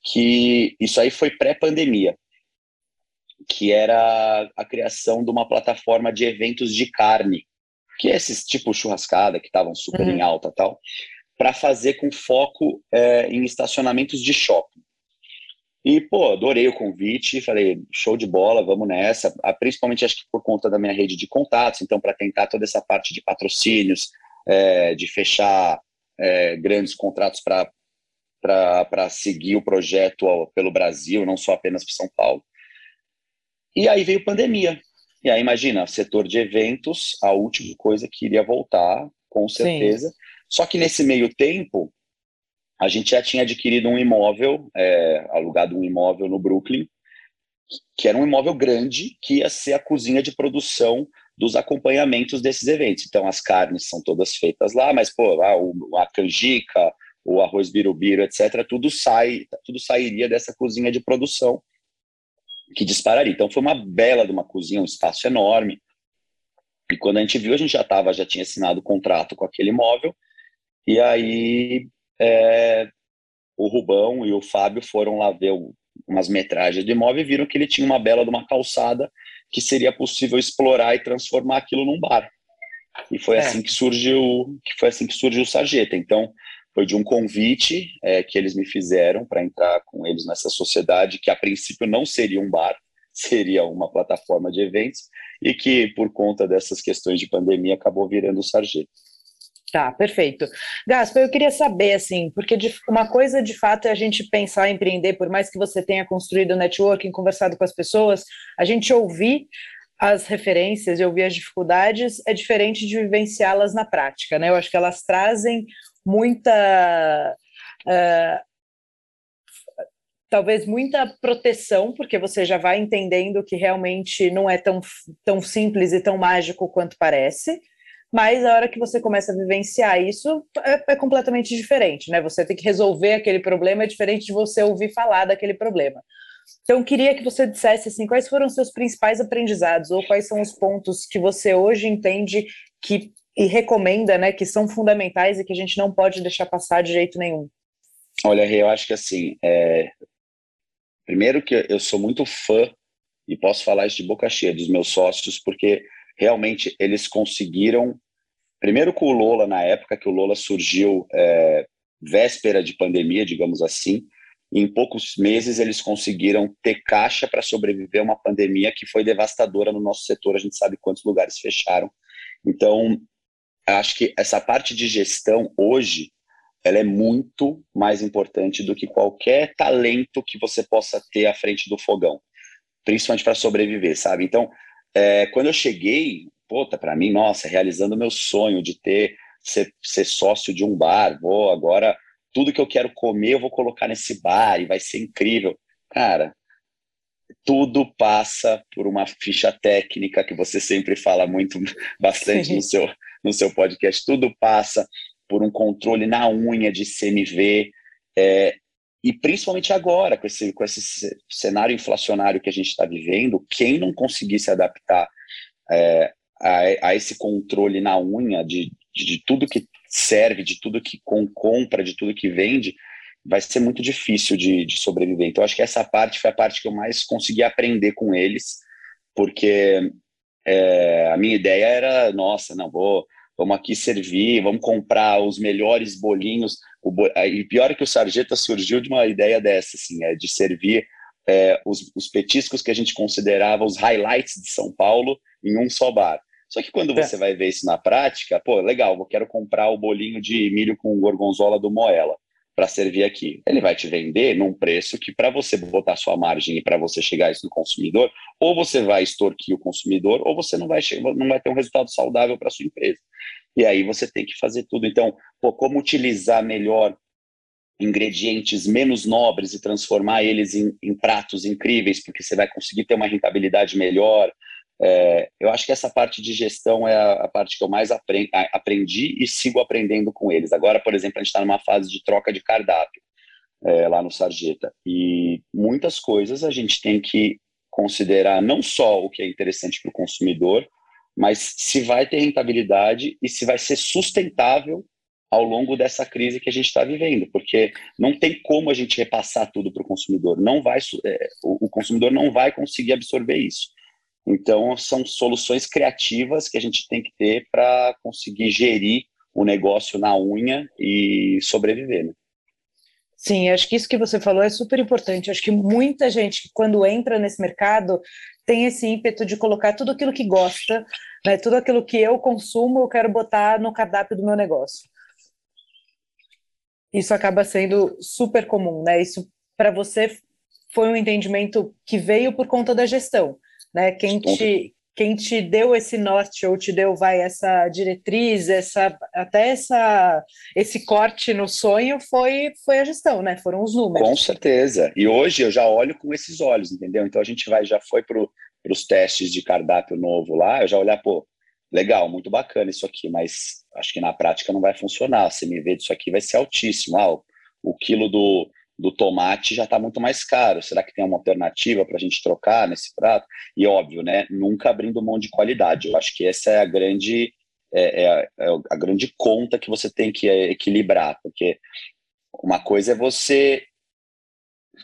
que 0.02 0.76
isso 0.80 1.00
aí 1.00 1.10
foi 1.10 1.30
pré-pandemia, 1.30 2.16
que 3.48 3.72
era 3.72 4.50
a 4.56 4.64
criação 4.64 5.24
de 5.24 5.30
uma 5.30 5.48
plataforma 5.48 6.12
de 6.12 6.24
eventos 6.24 6.74
de 6.74 6.90
carne, 6.90 7.46
que 7.98 8.10
é 8.10 8.16
esses 8.16 8.44
tipo 8.44 8.74
churrascada 8.74 9.40
que 9.40 9.46
estavam 9.46 9.74
super 9.74 10.06
uhum. 10.06 10.16
em 10.16 10.20
alta 10.20 10.52
tal, 10.54 10.80
para 11.38 11.52
fazer 11.52 11.94
com 11.94 12.10
foco 12.10 12.82
é, 12.92 13.28
em 13.28 13.44
estacionamentos 13.44 14.20
de 14.20 14.32
shopping. 14.32 14.80
E, 15.84 16.00
pô, 16.00 16.32
adorei 16.32 16.66
o 16.66 16.74
convite, 16.74 17.40
falei, 17.40 17.80
show 17.92 18.16
de 18.16 18.26
bola, 18.26 18.64
vamos 18.64 18.88
nessa. 18.88 19.32
Ah, 19.40 19.52
principalmente, 19.52 20.04
acho 20.04 20.16
que 20.16 20.24
por 20.32 20.42
conta 20.42 20.68
da 20.68 20.80
minha 20.80 20.92
rede 20.92 21.14
de 21.14 21.28
contatos, 21.28 21.80
então, 21.80 22.00
para 22.00 22.12
tentar 22.12 22.48
toda 22.48 22.64
essa 22.64 22.82
parte 22.82 23.14
de 23.14 23.22
patrocínios, 23.22 24.10
é, 24.48 24.96
de 24.96 25.06
fechar 25.06 25.80
é, 26.18 26.56
grandes 26.56 26.92
contratos 26.92 27.40
para 27.40 29.08
seguir 29.10 29.54
o 29.54 29.62
projeto 29.62 30.26
ao, 30.26 30.48
pelo 30.48 30.72
Brasil, 30.72 31.24
não 31.24 31.36
só 31.36 31.52
apenas 31.52 31.84
para 31.84 31.94
São 31.94 32.08
Paulo. 32.16 32.44
E 33.76 33.88
aí 33.88 34.02
veio 34.02 34.24
pandemia. 34.24 34.80
E 35.26 35.30
aí, 35.30 35.40
imagina, 35.40 35.88
setor 35.88 36.28
de 36.28 36.38
eventos, 36.38 37.16
a 37.20 37.32
última 37.32 37.74
coisa 37.76 38.08
que 38.08 38.26
iria 38.26 38.44
voltar, 38.44 39.10
com 39.28 39.48
certeza. 39.48 40.08
Sim. 40.08 40.14
Só 40.48 40.64
que 40.64 40.78
nesse 40.78 41.02
meio 41.02 41.28
tempo, 41.34 41.92
a 42.80 42.86
gente 42.86 43.10
já 43.10 43.20
tinha 43.20 43.42
adquirido 43.42 43.88
um 43.88 43.98
imóvel, 43.98 44.70
é, 44.76 45.26
alugado 45.30 45.76
um 45.76 45.82
imóvel 45.82 46.28
no 46.28 46.38
Brooklyn, 46.38 46.88
que 47.98 48.06
era 48.06 48.16
um 48.16 48.24
imóvel 48.24 48.54
grande, 48.54 49.18
que 49.20 49.38
ia 49.38 49.50
ser 49.50 49.72
a 49.72 49.80
cozinha 49.80 50.22
de 50.22 50.30
produção 50.30 51.08
dos 51.36 51.56
acompanhamentos 51.56 52.40
desses 52.40 52.68
eventos. 52.68 53.04
Então, 53.08 53.26
as 53.26 53.40
carnes 53.40 53.88
são 53.88 54.00
todas 54.00 54.36
feitas 54.36 54.74
lá, 54.74 54.92
mas, 54.92 55.12
pô, 55.12 55.42
a, 55.42 56.02
a 56.02 56.06
canjica, 56.06 56.94
o 57.24 57.40
arroz 57.40 57.68
birubiru, 57.68 58.22
etc., 58.22 58.64
tudo 58.68 58.88
sai, 58.92 59.46
tudo 59.64 59.80
sairia 59.80 60.28
dessa 60.28 60.54
cozinha 60.56 60.92
de 60.92 61.00
produção 61.00 61.60
que 62.74 62.84
dispararia. 62.84 63.32
Então, 63.32 63.50
foi 63.50 63.62
uma 63.62 63.74
bela 63.74 64.26
de 64.26 64.32
uma 64.32 64.44
cozinha, 64.44 64.80
um 64.80 64.84
espaço 64.84 65.26
enorme. 65.26 65.80
E 66.90 66.96
quando 66.96 67.18
a 67.18 67.20
gente 67.20 67.38
viu, 67.38 67.54
a 67.54 67.56
gente 67.56 67.72
já 67.72 67.84
tava, 67.84 68.12
já 68.12 68.24
tinha 68.24 68.42
assinado 68.42 68.80
o 68.80 68.82
contrato 68.82 69.34
com 69.34 69.44
aquele 69.44 69.70
imóvel, 69.70 70.14
e 70.86 71.00
aí 71.00 71.88
é, 72.20 72.88
o 73.56 73.66
Rubão 73.66 74.24
e 74.24 74.32
o 74.32 74.40
Fábio 74.40 74.82
foram 74.82 75.18
lá 75.18 75.32
ver 75.32 75.52
umas 76.06 76.28
metragens 76.28 76.84
de 76.84 76.92
imóvel 76.92 77.22
e 77.22 77.24
viram 77.24 77.46
que 77.46 77.58
ele 77.58 77.66
tinha 77.66 77.84
uma 77.84 77.98
bela 77.98 78.22
de 78.22 78.30
uma 78.30 78.46
calçada 78.46 79.10
que 79.50 79.60
seria 79.60 79.92
possível 79.92 80.38
explorar 80.38 80.94
e 80.94 81.02
transformar 81.02 81.58
aquilo 81.58 81.84
num 81.84 81.98
bar. 81.98 82.30
E 83.10 83.18
foi 83.18 83.36
é. 83.36 83.40
assim 83.40 83.62
que 83.62 83.70
surgiu, 83.70 84.58
que 84.64 84.74
foi 84.78 84.88
assim 84.88 85.06
que 85.06 85.14
surgiu 85.14 85.42
o 85.42 85.46
Sarjeta. 85.46 85.96
Então, 85.96 86.32
foi 86.76 86.84
de 86.84 86.94
um 86.94 87.02
convite 87.02 87.98
é, 88.04 88.22
que 88.22 88.36
eles 88.36 88.54
me 88.54 88.66
fizeram 88.66 89.24
para 89.24 89.42
entrar 89.42 89.80
com 89.86 90.06
eles 90.06 90.26
nessa 90.26 90.50
sociedade, 90.50 91.18
que 91.18 91.30
a 91.30 91.34
princípio 91.34 91.86
não 91.86 92.04
seria 92.04 92.38
um 92.38 92.50
bar, 92.50 92.76
seria 93.14 93.64
uma 93.64 93.90
plataforma 93.90 94.52
de 94.52 94.60
eventos, 94.60 95.08
e 95.40 95.54
que 95.54 95.88
por 95.94 96.12
conta 96.12 96.46
dessas 96.46 96.82
questões 96.82 97.18
de 97.18 97.30
pandemia 97.30 97.74
acabou 97.74 98.06
virando 98.06 98.40
o 98.40 98.42
Sarjeta. 98.42 98.90
Tá, 99.72 99.90
perfeito. 99.90 100.46
Gaspa, 100.86 101.20
eu 101.20 101.30
queria 101.30 101.50
saber, 101.50 101.94
assim, 101.94 102.30
porque 102.34 102.58
de, 102.58 102.74
uma 102.88 103.08
coisa 103.08 103.42
de 103.42 103.54
fato 103.54 103.88
é 103.88 103.90
a 103.90 103.94
gente 103.94 104.28
pensar 104.28 104.68
em 104.68 104.74
empreender, 104.74 105.14
por 105.14 105.30
mais 105.30 105.50
que 105.50 105.58
você 105.58 105.82
tenha 105.82 106.04
construído 106.04 106.52
o 106.52 106.56
networking, 106.56 107.10
conversado 107.10 107.56
com 107.56 107.64
as 107.64 107.74
pessoas, 107.74 108.22
a 108.58 108.66
gente 108.66 108.92
ouvir 108.92 109.48
as 109.98 110.26
referências 110.26 111.00
e 111.00 111.04
ouvir 111.04 111.22
as 111.22 111.34
dificuldades 111.34 112.20
é 112.26 112.34
diferente 112.34 112.86
de 112.86 113.00
vivenciá-las 113.00 113.74
na 113.74 113.84
prática, 113.84 114.38
né? 114.38 114.50
Eu 114.50 114.54
acho 114.54 114.70
que 114.70 114.76
elas 114.76 115.02
trazem 115.02 115.66
muita. 116.06 117.36
Uh, 117.86 118.46
talvez 120.30 120.66
muita 120.66 121.06
proteção, 121.20 121.92
porque 121.92 122.18
você 122.18 122.44
já 122.44 122.58
vai 122.58 122.78
entendendo 122.78 123.44
que 123.44 123.56
realmente 123.56 124.30
não 124.30 124.48
é 124.48 124.58
tão, 124.58 124.80
tão 125.24 125.40
simples 125.40 125.92
e 125.92 126.00
tão 126.00 126.18
mágico 126.18 126.68
quanto 126.68 126.96
parece 126.98 127.60
mas 128.12 128.44
a 128.44 128.54
hora 128.54 128.68
que 128.68 128.78
você 128.78 129.00
começa 129.00 129.32
a 129.32 129.36
vivenciar 129.36 130.00
isso 130.00 130.42
é, 130.64 130.92
é, 130.92 130.96
completamente 130.96 131.54
diferente, 131.56 132.10
né? 132.10 132.20
Você 132.22 132.44
tem 132.46 132.56
que 132.56 132.64
resolver 132.64 133.14
aquele 133.14 133.40
problema, 133.40 133.84
é 133.84 133.86
diferente 133.86 134.26
de 134.26 134.32
você 134.32 134.62
ouvir 134.62 134.92
falar 134.92 135.26
daquele 135.26 135.54
problema. 135.54 136.02
Então, 136.62 136.84
queria 136.84 137.14
que 137.14 137.24
você 137.24 137.46
dissesse 137.46 137.88
assim, 137.88 138.06
quais 138.06 138.28
foram 138.28 138.46
os 138.46 138.54
seus 138.54 138.72
principais 138.72 139.20
aprendizados 139.20 139.90
ou 139.90 140.02
quais 140.06 140.28
são 140.28 140.40
os 140.40 140.52
pontos 140.52 141.04
que 141.04 141.18
você 141.18 141.54
hoje 141.54 141.88
entende 141.88 142.46
que 142.80 143.12
e 143.36 143.46
recomenda, 143.46 144.16
né, 144.16 144.32
que 144.32 144.46
são 144.46 144.68
fundamentais 144.68 145.38
e 145.38 145.44
que 145.44 145.52
a 145.52 145.56
gente 145.56 145.76
não 145.76 145.92
pode 145.92 146.22
deixar 146.22 146.46
passar 146.46 146.82
de 146.82 146.92
jeito 146.92 147.18
nenhum. 147.18 147.48
Olha, 148.24 148.50
eu 148.50 148.68
acho 148.68 148.86
que 148.86 148.94
assim, 148.94 149.36
é... 149.44 149.90
primeiro 151.04 151.42
que 151.42 151.66
eu 151.68 151.78
sou 151.78 151.98
muito 151.98 152.24
fã 152.24 152.70
e 153.28 153.36
posso 153.36 153.64
falar 153.64 153.86
isso 153.86 153.98
de 153.98 154.04
boca 154.04 154.28
cheia 154.28 154.54
dos 154.54 154.68
meus 154.68 154.88
sócios, 154.88 155.38
porque 155.38 155.84
realmente 156.16 156.74
eles 156.78 157.06
conseguiram 157.06 158.00
Primeiro 158.60 158.92
com 158.92 159.06
o 159.06 159.12
Lola, 159.12 159.46
na 159.46 159.62
época 159.62 159.96
que 159.96 160.08
o 160.08 160.12
Lola 160.12 160.34
surgiu 160.34 161.06
é, 161.14 161.66
véspera 162.00 162.62
de 162.62 162.74
pandemia, 162.74 163.24
digamos 163.24 163.60
assim, 163.60 164.06
em 164.52 164.66
poucos 164.66 165.14
meses 165.18 165.58
eles 165.58 165.82
conseguiram 165.82 166.54
ter 166.62 166.82
caixa 166.84 167.28
para 167.28 167.42
sobreviver 167.42 168.00
a 168.00 168.04
uma 168.04 168.16
pandemia 168.16 168.72
que 168.74 168.86
foi 168.86 169.04
devastadora 169.04 169.72
no 169.72 169.80
nosso 169.80 170.04
setor. 170.04 170.36
A 170.36 170.38
gente 170.38 170.56
sabe 170.56 170.78
quantos 170.80 171.04
lugares 171.04 171.38
fecharam. 171.38 171.90
Então, 172.46 172.98
acho 173.74 173.96
que 173.96 174.14
essa 174.18 174.40
parte 174.40 174.74
de 174.74 174.86
gestão 174.86 175.52
hoje 175.56 176.10
ela 176.64 176.78
é 176.78 176.84
muito 176.84 177.62
mais 177.74 178.02
importante 178.02 178.62
do 178.62 178.74
que 178.74 178.86
qualquer 178.86 179.54
talento 179.56 180.22
que 180.26 180.38
você 180.38 180.64
possa 180.64 181.00
ter 181.12 181.26
à 181.26 181.34
frente 181.34 181.70
do 181.70 181.78
fogão, 181.78 182.20
principalmente 182.84 183.22
para 183.22 183.36
sobreviver, 183.36 183.96
sabe? 183.96 184.24
Então, 184.24 184.50
é, 184.92 185.26
quando 185.26 185.46
eu 185.46 185.52
cheguei, 185.52 186.26
puta, 186.48 186.76
para 186.76 186.96
mim, 186.96 187.12
nossa, 187.12 187.46
realizando 187.46 187.96
meu 187.96 188.10
sonho 188.10 188.60
de 188.62 188.80
ter 188.80 189.16
ser, 189.40 189.72
ser 189.80 190.04
sócio 190.04 190.52
de 190.52 190.64
um 190.64 190.76
bar, 190.76 191.18
vou 191.20 191.52
agora 191.52 191.96
tudo 192.32 192.52
que 192.52 192.60
eu 192.60 192.66
quero 192.66 192.92
comer 192.94 193.34
eu 193.34 193.40
vou 193.40 193.50
colocar 193.50 193.88
nesse 193.88 194.20
bar 194.20 194.60
e 194.60 194.66
vai 194.66 194.80
ser 194.80 194.98
incrível. 194.98 195.56
Cara, 195.90 196.34
tudo 197.44 197.94
passa 197.96 198.62
por 198.74 198.86
uma 198.86 199.06
ficha 199.06 199.52
técnica 199.52 200.24
que 200.24 200.34
você 200.34 200.60
sempre 200.60 200.96
fala 200.96 201.26
muito 201.26 201.58
bastante 202.00 202.54
no 202.54 202.60
seu, 202.60 202.88
no 203.26 203.32
seu 203.32 203.52
podcast. 203.52 204.04
Tudo 204.06 204.34
passa 204.40 204.88
por 205.28 205.42
um 205.42 205.50
controle 205.50 206.06
na 206.06 206.28
unha 206.28 206.72
de 206.72 206.84
CMV. 206.84 207.70
É, 208.16 208.54
e 209.04 209.12
principalmente 209.12 209.72
agora, 209.72 210.16
com 210.16 210.26
esse, 210.26 210.52
com 210.52 210.64
esse 210.64 211.16
cenário 211.30 211.74
inflacionário 211.74 212.40
que 212.40 212.48
a 212.48 212.52
gente 212.52 212.68
está 212.68 212.86
vivendo, 212.86 213.44
quem 213.50 213.78
não 213.78 213.92
conseguir 213.92 214.38
se 214.38 214.50
adaptar 214.50 215.08
é, 215.70 216.12
a, 216.40 216.88
a 216.88 216.94
esse 216.94 217.18
controle 217.18 217.80
na 217.80 217.98
unha 217.98 218.44
de, 218.44 218.72
de, 218.94 219.04
de, 219.04 219.22
tudo 219.26 219.46
que 219.46 219.66
serve, 219.88 220.42
de 220.42 220.60
tudo 220.60 220.80
que 220.80 221.00
com, 221.04 221.26
compra, 221.26 221.82
de 221.82 221.96
tudo 221.96 222.14
que 222.14 222.28
vende, 222.28 222.74
vai 223.24 223.40
ser 223.40 223.60
muito 223.60 223.82
difícil 223.82 224.36
de, 224.36 224.64
de 224.64 224.78
sobreviver. 224.78 225.28
Então, 225.28 225.42
acho 225.42 225.56
que 225.56 225.62
essa 225.62 225.84
parte 225.84 226.18
foi 226.18 226.30
a 226.30 226.34
parte 226.34 226.62
que 226.62 226.68
eu 226.68 226.72
mais 226.72 227.04
consegui 227.04 227.42
aprender 227.42 227.92
com 227.92 228.14
eles, 228.14 228.58
porque 229.14 229.90
é, 230.46 231.10
a 231.12 231.16
minha 231.16 231.34
ideia 231.34 231.64
era, 231.64 232.12
nossa, 232.12 232.54
não 232.54 232.70
vou, 232.70 233.06
vamos 233.36 233.56
aqui 233.56 233.74
servir, 233.74 234.42
vamos 234.42 234.60
comprar 234.60 235.20
os 235.20 235.38
melhores 235.38 235.98
bolinhos. 235.98 236.58
O 236.82 236.90
bo... 236.90 237.06
E 237.16 237.44
pior 237.44 237.70
é 237.70 237.74
que 237.74 237.84
o 237.84 237.86
Sarjeta 237.86 238.36
surgiu 238.36 238.80
de 238.80 238.88
uma 238.88 239.06
ideia 239.06 239.40
dessa, 239.40 239.76
assim, 239.76 240.02
é, 240.04 240.14
de 240.14 240.28
servir 240.28 240.86
é, 241.28 241.60
os, 241.66 241.92
os 241.94 242.08
petiscos 242.08 242.62
que 242.62 242.70
a 242.70 242.74
gente 242.74 242.94
considerava 242.94 243.64
os 243.64 243.76
highlights 243.76 244.40
de 244.40 244.50
São 244.50 244.72
Paulo 244.72 245.18
em 245.44 245.58
um 245.58 245.68
só 245.68 245.90
bar. 245.90 246.20
Só 246.48 246.62
que 246.62 246.70
quando 246.70 246.96
é. 246.98 247.02
você 247.02 247.16
vai 247.16 247.34
ver 247.34 247.48
isso 247.48 247.66
na 247.66 247.76
prática, 247.76 248.40
pô, 248.44 248.60
legal, 248.60 248.96
eu 248.96 249.04
quero 249.04 249.26
comprar 249.26 249.68
o 249.70 249.78
bolinho 249.78 250.20
de 250.20 250.50
milho 250.50 250.76
com 250.76 250.98
gorgonzola 251.00 251.58
do 251.58 251.70
Moela. 251.70 252.16
Para 252.56 252.66
servir 252.66 253.04
aqui. 253.04 253.42
Ele 253.46 253.60
vai 253.60 253.76
te 253.76 253.86
vender 253.86 254.34
num 254.34 254.52
preço 254.52 254.98
que, 254.98 255.12
para 255.14 255.28
você 255.28 255.58
botar 255.58 255.94
sua 255.94 256.16
margem 256.16 256.56
e 256.56 256.62
para 256.62 256.78
você 256.78 257.02
chegar 257.02 257.30
isso 257.30 257.44
no 257.44 257.50
consumidor, 257.50 258.10
ou 258.40 258.54
você 258.54 258.82
vai 258.82 259.02
extorquir 259.02 259.54
o 259.54 259.58
consumidor, 259.58 260.26
ou 260.26 260.34
você 260.34 260.56
não 260.56 260.66
vai, 260.66 260.80
não 261.14 261.28
vai 261.28 261.38
ter 261.38 261.50
um 261.50 261.54
resultado 261.54 261.90
saudável 261.90 262.38
para 262.38 262.48
sua 262.48 262.64
empresa. 262.64 262.98
E 263.54 263.66
aí 263.66 263.82
você 263.82 264.10
tem 264.10 264.24
que 264.24 264.36
fazer 264.38 264.64
tudo. 264.68 264.86
Então, 264.86 265.14
pô, 265.40 265.52
como 265.52 265.78
utilizar 265.78 266.42
melhor 266.42 266.96
ingredientes 267.78 268.66
menos 268.66 269.04
nobres 269.04 269.52
e 269.52 269.60
transformar 269.60 270.24
eles 270.24 270.54
em, 270.54 270.74
em 270.82 270.94
pratos 270.94 271.44
incríveis, 271.44 272.02
porque 272.02 272.22
você 272.22 272.34
vai 272.34 272.48
conseguir 272.48 272.86
ter 272.86 272.94
uma 272.94 273.06
rentabilidade 273.06 273.76
melhor, 273.76 274.32
é, 274.80 275.30
eu 275.40 275.50
acho 275.50 275.64
que 275.64 275.72
essa 275.72 275.88
parte 275.88 276.20
de 276.20 276.32
gestão 276.32 276.86
é 276.86 276.94
a, 276.94 277.12
a 277.24 277.28
parte 277.28 277.56
que 277.56 277.64
eu 277.64 277.68
mais 277.68 277.90
aprendi, 277.90 278.30
aprendi, 278.52 279.16
e 279.18 279.26
sigo 279.26 279.60
aprendendo 279.60 280.12
com 280.12 280.30
eles. 280.30 280.52
Agora, 280.52 280.80
por 280.80 280.94
exemplo, 280.94 281.18
a 281.18 281.20
gente 281.20 281.28
está 281.28 281.40
numa 281.40 281.58
fase 281.58 281.90
de 281.90 282.02
troca 282.04 282.32
de 282.32 282.42
cardápio 282.42 283.00
é, 283.64 283.88
lá 283.88 284.02
no 284.02 284.10
Sarjeta. 284.10 284.72
E 284.84 285.42
muitas 285.52 285.98
coisas 285.98 286.44
a 286.44 286.50
gente 286.50 286.80
tem 286.80 287.00
que 287.00 287.38
considerar 287.70 288.42
não 288.42 288.62
só 288.62 289.02
o 289.02 289.10
que 289.10 289.22
é 289.22 289.28
interessante 289.28 289.80
para 289.82 289.90
o 289.90 289.92
consumidor, 289.92 290.66
mas 291.16 291.54
se 291.56 291.80
vai 291.80 292.06
ter 292.06 292.20
rentabilidade 292.20 293.16
e 293.22 293.28
se 293.28 293.46
vai 293.46 293.58
ser 293.58 293.76
sustentável 293.76 294.84
ao 295.30 295.42
longo 295.42 295.76
dessa 295.76 296.06
crise 296.06 296.38
que 296.38 296.48
a 296.48 296.52
gente 296.52 296.66
está 296.66 296.84
vivendo, 296.84 297.26
porque 297.32 297.72
não 297.98 298.16
tem 298.18 298.40
como 298.42 298.70
a 298.70 298.74
gente 298.74 298.96
repassar 298.96 299.50
tudo 299.50 299.72
para 299.72 299.82
o 299.82 299.86
consumidor. 299.86 300.40
Não 300.40 300.62
vai, 300.62 300.78
é, 301.04 301.28
o, 301.42 301.66
o 301.66 301.68
consumidor 301.68 302.12
não 302.12 302.30
vai 302.30 302.52
conseguir 302.52 302.92
absorver 302.92 303.36
isso. 303.36 303.75
Então, 304.26 304.76
são 304.76 305.06
soluções 305.06 305.66
criativas 305.66 306.48
que 306.48 306.58
a 306.58 306.60
gente 306.60 306.88
tem 306.88 307.00
que 307.00 307.12
ter 307.16 307.46
para 307.50 307.94
conseguir 308.02 308.50
gerir 308.50 309.04
o 309.32 309.44
negócio 309.44 309.98
na 309.98 310.18
unha 310.18 310.68
e 310.78 311.38
sobreviver. 311.42 312.06
Né? 312.06 312.12
Sim, 313.16 313.50
acho 313.50 313.68
que 313.68 313.76
isso 313.76 313.88
que 313.88 313.96
você 313.96 314.18
falou 314.18 314.42
é 314.42 314.48
super 314.48 314.80
importante. 314.80 315.30
Acho 315.30 315.42
que 315.42 315.52
muita 315.52 316.10
gente, 316.10 316.50
quando 316.52 316.84
entra 316.84 317.18
nesse 317.18 317.40
mercado, 317.40 318.00
tem 318.44 318.66
esse 318.66 318.86
ímpeto 318.86 319.24
de 319.24 319.36
colocar 319.36 319.74
tudo 319.74 319.92
aquilo 319.92 320.12
que 320.12 320.26
gosta, 320.26 320.84
né, 321.24 321.36
tudo 321.36 321.56
aquilo 321.56 321.84
que 321.84 321.98
eu 321.98 322.18
consumo, 322.18 322.80
eu 322.80 322.88
quero 322.88 323.08
botar 323.08 323.60
no 323.60 323.72
cardápio 323.72 324.16
do 324.16 324.24
meu 324.24 324.36
negócio. 324.36 324.88
Isso 326.92 327.14
acaba 327.14 327.44
sendo 327.44 327.96
super 328.00 328.46
comum, 328.46 328.82
né? 328.82 329.00
Isso 329.02 329.28
para 329.56 329.70
você 329.70 330.18
foi 330.72 330.88
um 330.88 330.96
entendimento 330.96 331.74
que 331.84 331.98
veio 331.98 332.32
por 332.32 332.46
conta 332.46 332.74
da 332.74 332.86
gestão 332.86 333.38
né? 333.74 333.92
Quem 333.92 334.20
te, 334.20 334.74
quem 334.94 335.14
te 335.14 335.42
deu 335.42 335.74
esse 335.74 335.98
norte 335.98 336.46
ou 336.46 336.56
te 336.56 336.72
deu 336.72 336.96
vai 336.96 337.20
essa 337.20 337.68
diretriz, 337.68 338.48
essa 338.48 338.96
até 339.14 339.50
essa 339.50 340.24
esse 340.56 340.84
corte 340.84 341.34
no 341.34 341.46
sonho 341.46 341.98
foi 342.00 342.52
foi 342.64 342.78
a 342.78 342.84
gestão, 342.84 343.22
né? 343.22 343.36
Foram 343.36 343.62
os 343.62 343.74
números. 343.74 344.08
Com 344.08 344.16
certeza. 344.16 344.90
E 344.96 345.06
hoje 345.06 345.42
eu 345.42 345.50
já 345.50 345.68
olho 345.68 345.96
com 345.98 346.14
esses 346.14 346.40
olhos, 346.40 346.72
entendeu? 346.72 347.06
Então 347.06 347.20
a 347.20 347.24
gente 347.24 347.48
vai 347.50 347.64
já 347.64 347.78
foi 347.80 348.02
para 348.02 348.18
os 348.70 348.86
testes 348.86 349.30
de 349.30 349.42
cardápio 349.42 349.96
novo 349.96 350.34
lá, 350.34 350.62
eu 350.62 350.68
já 350.68 350.78
olhar, 350.78 350.96
pô, 351.02 351.26
legal, 351.70 352.08
muito 352.08 352.30
bacana 352.30 352.70
isso 352.70 352.86
aqui, 352.86 353.08
mas 353.08 353.64
acho 353.76 353.92
que 353.92 354.00
na 354.00 354.12
prática 354.12 354.52
não 354.52 354.60
vai 354.60 354.74
funcionar. 354.74 355.30
Se 355.30 355.46
me 355.46 355.60
vê 355.60 355.76
disso 355.76 355.92
aqui 355.92 356.10
vai 356.10 356.20
ser 356.20 356.38
altíssimo. 356.38 356.96
Ah, 356.96 357.12
o, 357.12 357.24
o 357.62 357.76
quilo 357.76 358.08
do 358.08 358.48
do 358.78 358.92
tomate 358.92 359.54
já 359.54 359.64
está 359.64 359.78
muito 359.78 360.00
mais 360.00 360.24
caro. 360.24 360.62
Será 360.62 360.82
que 360.82 360.92
tem 360.92 361.04
uma 361.04 361.16
alternativa 361.16 361.84
para 361.84 361.96
a 361.96 362.00
gente 362.00 362.22
trocar 362.22 362.68
nesse 362.68 362.94
prato? 362.94 363.26
E 363.56 363.66
óbvio, 363.66 364.02
né? 364.02 364.26
Nunca 364.30 364.70
abrindo 364.70 365.02
mão 365.02 365.18
de 365.18 365.30
qualidade. 365.30 365.88
Eu 365.88 365.96
acho 365.96 366.14
que 366.14 366.26
essa 366.26 366.50
é 366.50 366.58
a 366.58 366.66
grande 366.66 367.32
é, 367.74 368.04
é, 368.04 368.28
é 368.38 368.46
a 368.70 368.76
grande 368.76 369.12
conta 369.16 369.58
que 369.58 369.68
você 369.68 369.90
tem 369.90 370.12
que 370.12 370.28
equilibrar, 370.28 371.18
porque 371.22 371.58
uma 372.42 372.58
coisa 372.58 372.92
é 372.92 372.94
você 372.94 373.64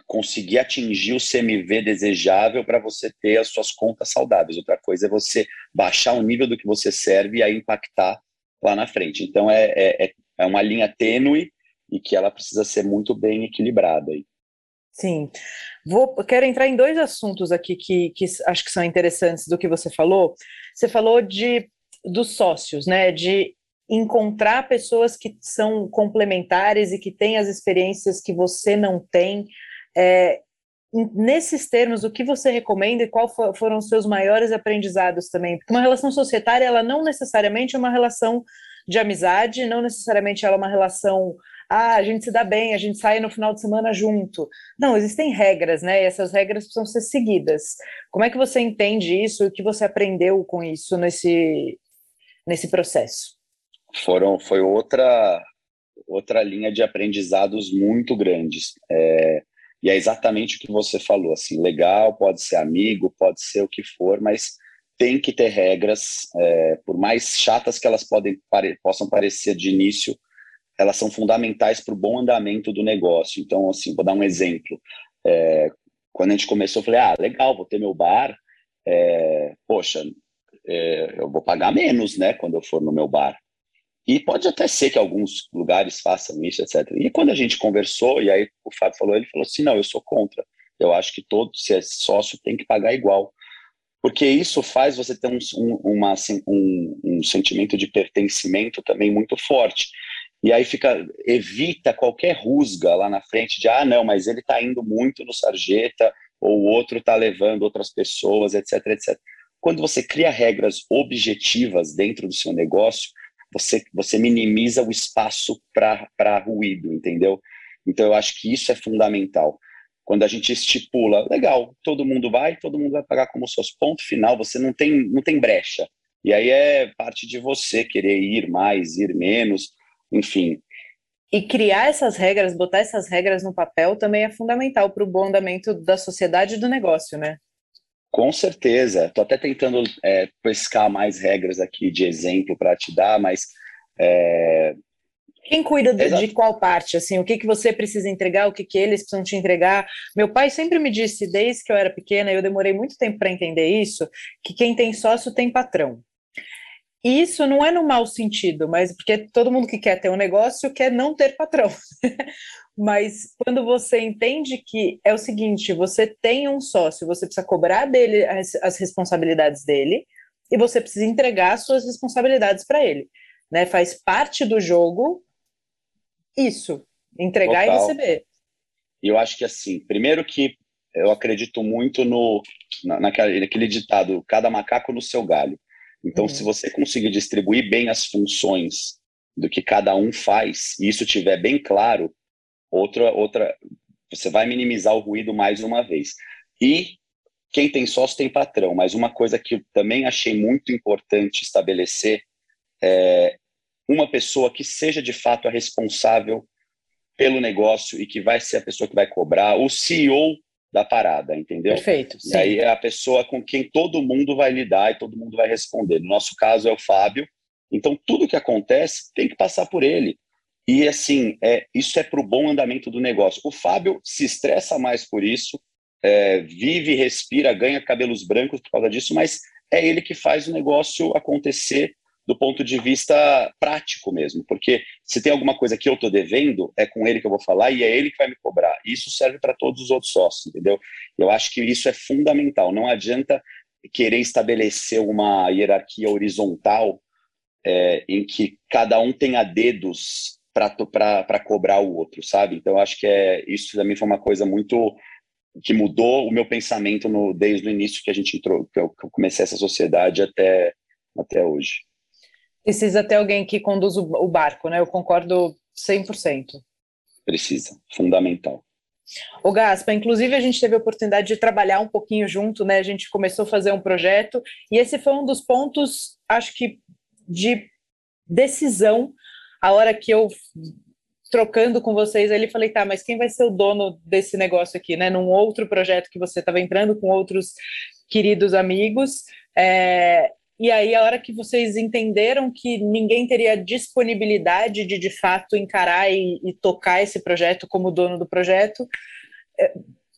conseguir 0.06 0.58
atingir 0.58 1.12
o 1.12 1.18
CMV 1.18 1.82
desejável 1.82 2.64
para 2.64 2.78
você 2.78 3.12
ter 3.20 3.36
as 3.38 3.48
suas 3.48 3.70
contas 3.70 4.10
saudáveis. 4.10 4.56
Outra 4.56 4.78
coisa 4.78 5.06
é 5.06 5.10
você 5.10 5.46
baixar 5.74 6.14
o 6.14 6.22
nível 6.22 6.46
do 6.46 6.56
que 6.56 6.66
você 6.66 6.90
serve 6.90 7.38
e 7.38 7.42
aí 7.42 7.56
impactar 7.56 8.20
lá 8.62 8.74
na 8.74 8.86
frente. 8.86 9.22
Então 9.22 9.50
é, 9.50 9.72
é, 9.76 10.12
é 10.38 10.46
uma 10.46 10.62
linha 10.62 10.92
tênue 10.96 11.52
e 11.92 12.00
que 12.00 12.16
ela 12.16 12.30
precisa 12.30 12.64
ser 12.64 12.82
muito 12.82 13.14
bem 13.14 13.44
equilibrada. 13.44 14.10
Sim. 14.92 15.30
Vou, 15.86 16.14
quero 16.24 16.46
entrar 16.46 16.66
em 16.66 16.76
dois 16.76 16.96
assuntos 16.98 17.52
aqui 17.52 17.76
que, 17.76 18.10
que 18.10 18.24
acho 18.46 18.64
que 18.64 18.70
são 18.70 18.82
interessantes 18.82 19.46
do 19.46 19.58
que 19.58 19.68
você 19.68 19.90
falou. 19.90 20.34
Você 20.74 20.88
falou 20.88 21.20
de 21.20 21.70
dos 22.04 22.34
sócios, 22.34 22.86
né? 22.86 23.12
De 23.12 23.54
encontrar 23.88 24.68
pessoas 24.68 25.16
que 25.16 25.36
são 25.40 25.88
complementares 25.88 26.92
e 26.92 26.98
que 26.98 27.12
têm 27.12 27.36
as 27.36 27.46
experiências 27.46 28.20
que 28.20 28.32
você 28.32 28.74
não 28.74 29.06
tem. 29.10 29.44
É, 29.96 30.40
nesses 31.14 31.68
termos, 31.68 32.02
o 32.04 32.10
que 32.10 32.24
você 32.24 32.50
recomenda 32.50 33.02
e 33.02 33.08
qual 33.08 33.28
for, 33.28 33.56
foram 33.56 33.78
os 33.78 33.88
seus 33.88 34.06
maiores 34.06 34.50
aprendizados 34.50 35.28
também? 35.28 35.58
Porque 35.58 35.72
uma 35.72 35.82
relação 35.82 36.10
societária, 36.10 36.64
ela 36.64 36.82
não 36.82 37.02
necessariamente 37.02 37.76
é 37.76 37.78
uma 37.78 37.90
relação 37.90 38.44
de 38.86 38.98
amizade, 38.98 39.66
não 39.66 39.82
necessariamente 39.82 40.44
ela 40.44 40.56
é 40.56 40.58
uma 40.58 40.68
relação 40.68 41.34
ah, 41.72 41.94
a 41.94 42.02
gente 42.02 42.26
se 42.26 42.30
dá 42.30 42.44
bem, 42.44 42.74
a 42.74 42.78
gente 42.78 42.98
sai 42.98 43.18
no 43.18 43.30
final 43.30 43.54
de 43.54 43.62
semana 43.62 43.94
junto. 43.94 44.46
Não, 44.78 44.94
existem 44.94 45.32
regras, 45.32 45.82
né? 45.82 46.02
E 46.02 46.04
essas 46.04 46.30
regras 46.30 46.64
precisam 46.64 46.84
ser 46.84 47.00
seguidas. 47.00 47.76
Como 48.10 48.22
é 48.22 48.28
que 48.28 48.36
você 48.36 48.60
entende 48.60 49.24
isso? 49.24 49.46
O 49.46 49.50
que 49.50 49.62
você 49.62 49.86
aprendeu 49.86 50.44
com 50.44 50.62
isso 50.62 50.98
nesse, 50.98 51.78
nesse 52.46 52.70
processo? 52.70 53.38
Foram, 54.04 54.38
foi 54.38 54.60
outra 54.60 55.42
outra 56.06 56.42
linha 56.42 56.70
de 56.70 56.82
aprendizados 56.82 57.72
muito 57.72 58.14
grandes. 58.18 58.72
É, 58.90 59.42
e 59.82 59.88
é 59.88 59.96
exatamente 59.96 60.56
o 60.56 60.60
que 60.60 60.70
você 60.70 60.98
falou, 60.98 61.32
assim, 61.32 61.58
legal, 61.62 62.14
pode 62.18 62.42
ser 62.42 62.56
amigo, 62.56 63.14
pode 63.18 63.42
ser 63.42 63.62
o 63.62 63.68
que 63.68 63.82
for, 63.96 64.20
mas 64.20 64.56
tem 65.02 65.20
que 65.20 65.32
ter 65.32 65.48
regras, 65.48 66.28
é, 66.36 66.76
por 66.86 66.96
mais 66.96 67.36
chatas 67.36 67.76
que 67.76 67.88
elas 67.88 68.04
podem, 68.04 68.40
pare, 68.48 68.78
possam 68.84 69.08
parecer 69.08 69.56
de 69.56 69.68
início, 69.68 70.16
elas 70.78 70.94
são 70.94 71.10
fundamentais 71.10 71.80
para 71.80 71.92
o 71.92 71.96
bom 71.96 72.20
andamento 72.20 72.72
do 72.72 72.84
negócio. 72.84 73.42
Então, 73.42 73.68
assim, 73.68 73.96
vou 73.96 74.04
dar 74.04 74.12
um 74.12 74.22
exemplo. 74.22 74.80
É, 75.26 75.68
quando 76.12 76.30
a 76.30 76.36
gente 76.36 76.46
começou, 76.46 76.78
eu 76.82 76.84
falei, 76.84 77.00
ah, 77.00 77.16
legal, 77.18 77.56
vou 77.56 77.66
ter 77.66 77.80
meu 77.80 77.92
bar, 77.92 78.38
é, 78.86 79.56
poxa, 79.66 80.04
é, 80.68 81.16
eu 81.18 81.28
vou 81.28 81.42
pagar 81.42 81.74
menos, 81.74 82.16
né, 82.16 82.32
quando 82.34 82.54
eu 82.54 82.62
for 82.62 82.80
no 82.80 82.92
meu 82.92 83.08
bar. 83.08 83.36
E 84.06 84.20
pode 84.20 84.46
até 84.46 84.68
ser 84.68 84.90
que 84.90 84.98
alguns 85.00 85.48
lugares 85.52 86.00
façam 86.00 86.40
isso, 86.44 86.62
etc. 86.62 86.88
E 86.92 87.10
quando 87.10 87.30
a 87.30 87.34
gente 87.34 87.58
conversou, 87.58 88.22
e 88.22 88.30
aí 88.30 88.48
o 88.64 88.72
Fábio 88.72 88.98
falou, 88.98 89.16
ele 89.16 89.26
falou 89.26 89.42
assim, 89.42 89.64
não, 89.64 89.74
eu 89.74 89.82
sou 89.82 90.00
contra. 90.00 90.46
Eu 90.78 90.92
acho 90.92 91.12
que 91.12 91.24
todo, 91.28 91.50
se 91.56 91.74
é 91.74 91.82
sócio, 91.82 92.38
tem 92.44 92.56
que 92.56 92.64
pagar 92.64 92.94
igual. 92.94 93.34
Porque 94.02 94.26
isso 94.26 94.62
faz 94.62 94.96
você 94.96 95.16
ter 95.18 95.28
um, 95.28 95.38
um, 95.56 95.76
uma, 95.84 96.12
assim, 96.12 96.42
um, 96.46 97.00
um 97.04 97.22
sentimento 97.22 97.76
de 97.76 97.86
pertencimento 97.86 98.82
também 98.82 99.12
muito 99.12 99.36
forte. 99.36 99.88
E 100.42 100.52
aí 100.52 100.64
fica 100.64 101.06
evita 101.24 101.94
qualquer 101.94 102.36
rusga 102.42 102.96
lá 102.96 103.08
na 103.08 103.20
frente 103.20 103.60
de 103.60 103.68
ah, 103.68 103.84
não, 103.84 104.02
mas 104.02 104.26
ele 104.26 104.40
está 104.40 104.60
indo 104.60 104.82
muito 104.82 105.24
no 105.24 105.32
sarjeta, 105.32 106.12
ou 106.40 106.62
o 106.62 106.64
outro 106.64 106.98
está 106.98 107.14
levando 107.14 107.62
outras 107.62 107.94
pessoas, 107.94 108.54
etc, 108.54 108.84
etc. 108.88 109.16
Quando 109.60 109.80
você 109.80 110.02
cria 110.02 110.30
regras 110.30 110.84
objetivas 110.90 111.94
dentro 111.94 112.26
do 112.26 112.34
seu 112.34 112.52
negócio, 112.52 113.10
você, 113.52 113.84
você 113.94 114.18
minimiza 114.18 114.82
o 114.82 114.90
espaço 114.90 115.62
para 115.72 116.38
ruído, 116.44 116.92
entendeu? 116.92 117.40
Então 117.86 118.06
eu 118.06 118.14
acho 118.14 118.40
que 118.40 118.52
isso 118.52 118.72
é 118.72 118.74
fundamental. 118.74 119.60
Quando 120.04 120.24
a 120.24 120.28
gente 120.28 120.52
estipula, 120.52 121.26
legal, 121.30 121.74
todo 121.82 122.04
mundo 122.04 122.30
vai, 122.30 122.56
todo 122.56 122.78
mundo 122.78 122.92
vai 122.92 123.02
pagar 123.02 123.28
como 123.28 123.48
seus 123.48 123.70
ponto 123.70 124.02
final, 124.02 124.36
você 124.36 124.58
não 124.58 124.72
tem, 124.72 125.08
não 125.08 125.22
tem 125.22 125.38
brecha. 125.38 125.86
E 126.24 126.32
aí 126.32 126.50
é 126.50 126.92
parte 126.96 127.26
de 127.26 127.38
você 127.38 127.84
querer 127.84 128.18
ir 128.18 128.48
mais, 128.48 128.96
ir 128.96 129.14
menos, 129.14 129.70
enfim. 130.12 130.60
E 131.32 131.40
criar 131.40 131.88
essas 131.88 132.16
regras, 132.16 132.56
botar 132.56 132.78
essas 132.78 133.08
regras 133.08 133.42
no 133.42 133.54
papel 133.54 133.96
também 133.96 134.24
é 134.24 134.30
fundamental 134.30 134.90
para 134.90 135.02
o 135.02 135.10
bom 135.10 135.26
andamento 135.26 135.72
da 135.72 135.96
sociedade 135.96 136.56
e 136.56 136.60
do 136.60 136.68
negócio, 136.68 137.18
né? 137.18 137.38
Com 138.10 138.30
certeza. 138.30 139.06
Estou 139.06 139.24
até 139.24 139.38
tentando 139.38 139.82
é, 140.04 140.28
pescar 140.42 140.90
mais 140.90 141.18
regras 141.18 141.58
aqui 141.58 141.90
de 141.90 142.04
exemplo 142.04 142.56
para 142.56 142.76
te 142.76 142.94
dar, 142.94 143.18
mas. 143.18 143.46
É... 143.98 144.74
Quem 145.44 145.62
cuida 145.62 145.92
de, 145.92 146.08
de, 146.08 146.28
qual 146.28 146.58
parte? 146.58 146.96
Assim, 146.96 147.18
o 147.18 147.24
que, 147.24 147.36
que 147.36 147.46
você 147.46 147.72
precisa 147.72 148.08
entregar, 148.08 148.46
o 148.46 148.52
que, 148.52 148.64
que 148.64 148.78
eles 148.78 149.00
precisam 149.00 149.24
te 149.24 149.34
entregar? 149.34 149.88
Meu 150.16 150.32
pai 150.32 150.48
sempre 150.50 150.78
me 150.78 150.90
disse, 150.90 151.30
desde 151.30 151.64
que 151.64 151.72
eu 151.72 151.76
era 151.76 151.90
pequena, 151.90 152.30
e 152.30 152.34
eu 152.34 152.42
demorei 152.42 152.72
muito 152.72 152.96
tempo 152.96 153.18
para 153.18 153.30
entender 153.30 153.66
isso, 153.66 154.08
que 154.42 154.54
quem 154.54 154.76
tem 154.76 154.92
sócio 154.92 155.34
tem 155.34 155.50
patrão. 155.50 156.00
E 157.04 157.20
isso 157.20 157.44
não 157.46 157.64
é 157.64 157.72
no 157.72 157.82
mau 157.82 158.06
sentido, 158.06 158.68
mas 158.68 158.94
porque 158.94 159.26
todo 159.32 159.50
mundo 159.50 159.66
que 159.66 159.78
quer 159.78 160.00
ter 160.00 160.08
um 160.08 160.16
negócio 160.16 160.72
quer 160.72 160.92
não 160.92 161.16
ter 161.16 161.36
patrão. 161.36 161.68
mas 162.78 163.34
quando 163.44 163.64
você 163.64 163.98
entende 163.98 164.62
que 164.64 165.00
é 165.04 165.12
o 165.12 165.18
seguinte, 165.18 165.72
você 165.72 166.06
tem 166.06 166.48
um 166.48 166.60
sócio, 166.60 167.06
você 167.06 167.26
precisa 167.26 167.44
cobrar 167.44 167.86
dele 167.86 168.24
as, 168.24 168.54
as 168.56 168.78
responsabilidades 168.78 169.64
dele 169.64 170.06
e 170.50 170.56
você 170.56 170.80
precisa 170.80 171.04
entregar 171.04 171.54
as 171.54 171.66
suas 171.66 171.84
responsabilidades 171.84 172.64
para 172.64 172.84
ele, 172.84 173.08
né? 173.50 173.66
Faz 173.66 173.94
parte 173.94 174.44
do 174.44 174.60
jogo 174.60 175.24
isso, 176.36 176.84
entregar 177.18 177.66
Total. 177.66 177.76
e 177.76 177.80
receber. 177.80 178.24
E 179.02 179.08
eu 179.08 179.18
acho 179.18 179.36
que 179.36 179.44
assim, 179.44 179.80
primeiro 179.80 180.24
que 180.24 180.56
eu 180.94 181.10
acredito 181.10 181.62
muito 181.62 182.04
no 182.04 182.42
na, 182.84 183.00
naquele, 183.00 183.40
naquele 183.40 183.66
ditado, 183.66 184.22
cada 184.28 184.50
macaco 184.50 184.92
no 184.92 185.00
seu 185.00 185.24
galho. 185.24 185.58
Então, 186.04 186.24
uhum. 186.24 186.28
se 186.28 186.42
você 186.42 186.70
conseguir 186.70 187.10
distribuir 187.10 187.70
bem 187.70 187.88
as 187.88 188.06
funções 188.06 188.98
do 189.36 189.48
que 189.48 189.62
cada 189.62 189.94
um 189.94 190.12
faz, 190.12 190.78
e 190.78 190.88
isso 190.88 191.06
tiver 191.06 191.36
bem 191.38 191.62
claro, 191.62 192.12
outra 192.70 193.12
outra 193.12 193.56
você 194.10 194.28
vai 194.28 194.46
minimizar 194.46 194.94
o 194.94 195.00
ruído 195.00 195.32
mais 195.32 195.62
uma 195.62 195.82
vez. 195.82 196.14
E 196.60 196.98
quem 197.50 197.70
tem 197.70 197.86
sócio 197.86 198.16
tem 198.16 198.28
patrão, 198.28 198.74
mas 198.74 198.94
uma 198.94 199.10
coisa 199.10 199.38
que 199.38 199.56
eu 199.56 199.62
também 199.72 200.06
achei 200.06 200.38
muito 200.38 200.72
importante 200.72 201.42
estabelecer 201.42 202.22
é 202.82 203.38
uma 203.88 204.10
pessoa 204.10 204.52
que 204.52 204.64
seja 204.64 205.02
de 205.02 205.12
fato 205.12 205.48
a 205.48 205.50
responsável 205.50 206.46
pelo 207.16 207.40
negócio 207.40 208.00
e 208.00 208.06
que 208.06 208.20
vai 208.20 208.40
ser 208.40 208.58
a 208.58 208.62
pessoa 208.62 208.88
que 208.88 208.94
vai 208.94 209.06
cobrar, 209.06 209.56
o 209.56 209.68
CEO 209.68 210.36
da 210.72 210.84
parada, 210.84 211.36
entendeu? 211.36 211.74
Perfeito. 211.74 212.18
Sim. 212.18 212.30
E 212.30 212.36
aí 212.36 212.58
é 212.58 212.68
a 212.68 212.76
pessoa 212.76 213.24
com 213.24 213.42
quem 213.42 213.68
todo 213.70 214.02
mundo 214.02 214.34
vai 214.34 214.50
lidar 214.50 214.90
e 214.90 214.98
todo 214.98 215.16
mundo 215.16 215.36
vai 215.36 215.46
responder. 215.46 216.00
No 216.00 216.08
nosso 216.08 216.34
caso 216.36 216.68
é 216.68 216.72
o 216.72 216.78
Fábio. 216.78 217.26
Então 217.70 217.98
tudo 218.06 218.26
que 218.26 218.36
acontece 218.36 219.12
tem 219.14 219.28
que 219.28 219.36
passar 219.36 219.66
por 219.66 219.82
ele. 219.82 220.18
E 220.66 220.88
assim, 220.88 221.36
é, 221.42 221.66
isso 221.74 221.98
é 221.98 222.02
para 222.02 222.20
o 222.20 222.26
bom 222.26 222.48
andamento 222.48 222.90
do 222.90 223.00
negócio. 223.00 223.40
O 223.44 223.50
Fábio 223.50 224.00
se 224.02 224.24
estressa 224.24 224.78
mais 224.78 225.08
por 225.08 225.22
isso, 225.22 225.60
é, 226.02 226.40
vive, 226.40 226.94
respira, 226.94 227.52
ganha 227.52 227.84
cabelos 227.84 228.24
brancos 228.24 228.60
por 228.60 228.70
causa 228.70 228.88
disso, 228.88 229.14
mas 229.14 229.40
é 229.72 229.86
ele 229.86 230.00
que 230.00 230.14
faz 230.14 230.48
o 230.48 230.52
negócio 230.52 231.16
acontecer 231.16 231.94
do 232.26 232.38
ponto 232.38 232.62
de 232.62 232.78
vista 232.78 233.52
prático 233.58 234.12
mesmo, 234.12 234.44
porque 234.46 234.82
se 235.04 235.20
tem 235.20 235.32
alguma 235.32 235.56
coisa 235.56 235.76
que 235.76 235.88
eu 235.88 235.94
estou 235.94 236.10
devendo, 236.10 236.72
é 236.76 236.86
com 236.86 237.06
ele 237.06 237.20
que 237.20 237.26
eu 237.26 237.30
vou 237.30 237.42
falar 237.42 237.70
e 237.70 237.82
é 237.82 237.96
ele 237.96 238.10
que 238.10 238.16
vai 238.16 238.28
me 238.28 238.36
cobrar. 238.40 238.78
Isso 238.84 239.10
serve 239.10 239.38
para 239.38 239.54
todos 239.54 239.82
os 239.82 239.90
outros 239.90 240.12
sócios, 240.12 240.46
entendeu? 240.46 240.78
Eu 241.18 241.30
acho 241.30 241.50
que 241.50 241.62
isso 241.62 241.88
é 241.88 241.92
fundamental. 241.92 242.72
Não 242.72 242.86
adianta 242.86 243.42
querer 243.92 244.18
estabelecer 244.18 245.00
uma 245.00 245.48
hierarquia 245.50 246.08
horizontal 246.08 247.02
é, 247.64 248.04
em 248.08 248.24
que 248.24 248.58
cada 248.70 248.98
um 249.00 249.12
tenha 249.12 249.42
dedos 249.42 250.38
para 250.52 251.40
cobrar 251.40 251.80
o 251.80 251.96
outro, 251.96 252.22
sabe? 252.22 252.56
Então, 252.56 252.78
acho 252.78 252.98
que 252.98 253.06
é, 253.06 253.44
isso 253.48 253.76
também 253.76 253.96
foi 253.96 254.06
uma 254.06 254.20
coisa 254.20 254.44
muito 254.44 254.94
que 255.62 255.74
mudou 255.74 256.26
o 256.26 256.32
meu 256.32 256.46
pensamento 256.46 257.08
no, 257.08 257.34
desde 257.34 257.68
o 257.68 257.70
início 257.70 258.02
que 258.02 258.10
a 258.10 258.14
gente 258.14 258.36
entrou, 258.36 258.68
eu, 258.74 258.88
que 258.88 259.06
eu 259.06 259.10
comecei 259.10 259.42
essa 259.42 259.56
sociedade 259.56 260.22
até, 260.22 260.72
até 261.18 261.44
hoje. 261.44 261.80
Precisa 262.64 263.02
ter 263.02 263.16
alguém 263.16 263.44
que 263.44 263.60
conduz 263.60 263.96
o 263.96 264.28
barco, 264.28 264.68
né? 264.68 264.78
Eu 264.78 264.86
concordo 264.86 265.56
100%. 265.76 266.62
Precisa, 267.24 267.76
fundamental. 267.92 268.64
O 269.42 269.52
Gaspa, 269.52 269.92
inclusive 269.92 270.34
a 270.34 270.40
gente 270.40 270.60
teve 270.60 270.74
a 270.74 270.78
oportunidade 270.78 271.28
de 271.28 271.36
trabalhar 271.36 271.80
um 271.80 271.88
pouquinho 271.88 272.26
junto, 272.28 272.64
né? 272.64 272.78
A 272.78 272.82
gente 272.82 273.10
começou 273.10 273.44
a 273.44 273.48
fazer 273.48 273.72
um 273.72 273.80
projeto 273.80 274.42
e 274.70 274.78
esse 274.78 274.98
foi 274.98 275.12
um 275.12 275.24
dos 275.24 275.40
pontos, 275.40 276.18
acho 276.28 276.54
que 276.54 276.78
de 277.28 277.68
decisão, 278.26 279.12
a 279.60 279.72
hora 279.72 279.92
que 279.92 280.10
eu 280.10 280.28
trocando 281.30 281.80
com 281.80 281.94
vocês, 281.94 282.30
ele 282.30 282.48
falei, 282.48 282.68
tá, 282.68 282.84
mas 282.84 283.02
quem 283.02 283.16
vai 283.16 283.28
ser 283.28 283.44
o 283.44 283.50
dono 283.50 283.98
desse 284.04 284.36
negócio 284.36 284.76
aqui, 284.76 284.96
né? 284.96 285.10
Num 285.10 285.28
outro 285.28 285.66
projeto 285.66 286.10
que 286.10 286.18
você 286.18 286.40
estava 286.40 286.60
entrando 286.60 286.94
com 286.98 287.08
outros 287.08 287.54
queridos 288.08 288.52
amigos, 288.52 289.24
é, 289.56 290.30
e 290.62 290.70
aí, 290.70 290.94
a 290.94 291.02
hora 291.02 291.18
que 291.18 291.32
vocês 291.32 291.76
entenderam 291.76 292.48
que 292.54 292.78
ninguém 292.78 293.26
teria 293.26 293.56
disponibilidade 293.56 294.86
de, 294.86 294.96
de 294.96 295.10
fato, 295.10 295.56
encarar 295.56 296.08
e, 296.08 296.40
e 296.44 296.52
tocar 296.52 297.02
esse 297.02 297.20
projeto 297.20 297.66
como 297.68 297.90
dono 297.90 298.16
do 298.16 298.28
projeto, 298.28 298.86
é, 299.58 299.72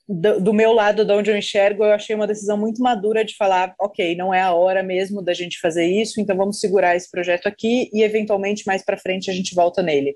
do, 0.06 0.42
do, 0.42 0.52
meu 0.52 0.74
lado, 0.74 1.02
de 1.02 1.14
onde 1.14 1.30
eu 1.30 1.36
enxergo, 1.38 1.82
eu 1.82 1.92
achei 1.92 2.14
uma 2.14 2.26
decisão 2.26 2.58
muito 2.58 2.82
madura 2.82 3.24
de 3.24 3.34
falar, 3.34 3.74
ok, 3.80 4.14
não 4.16 4.34
é 4.34 4.42
a 4.42 4.52
hora 4.52 4.82
mesmo 4.82 5.22
da 5.22 5.32
gente 5.32 5.58
fazer 5.58 5.86
isso, 5.86 6.20
então 6.20 6.36
vamos 6.36 6.60
segurar 6.60 6.94
esse 6.94 7.10
projeto 7.10 7.46
aqui 7.46 7.88
e, 7.90 8.02
eventualmente, 8.02 8.66
mais 8.66 8.84
para 8.84 8.98
frente 8.98 9.30
a 9.30 9.34
gente 9.34 9.54
volta 9.54 9.82
nele. 9.82 10.14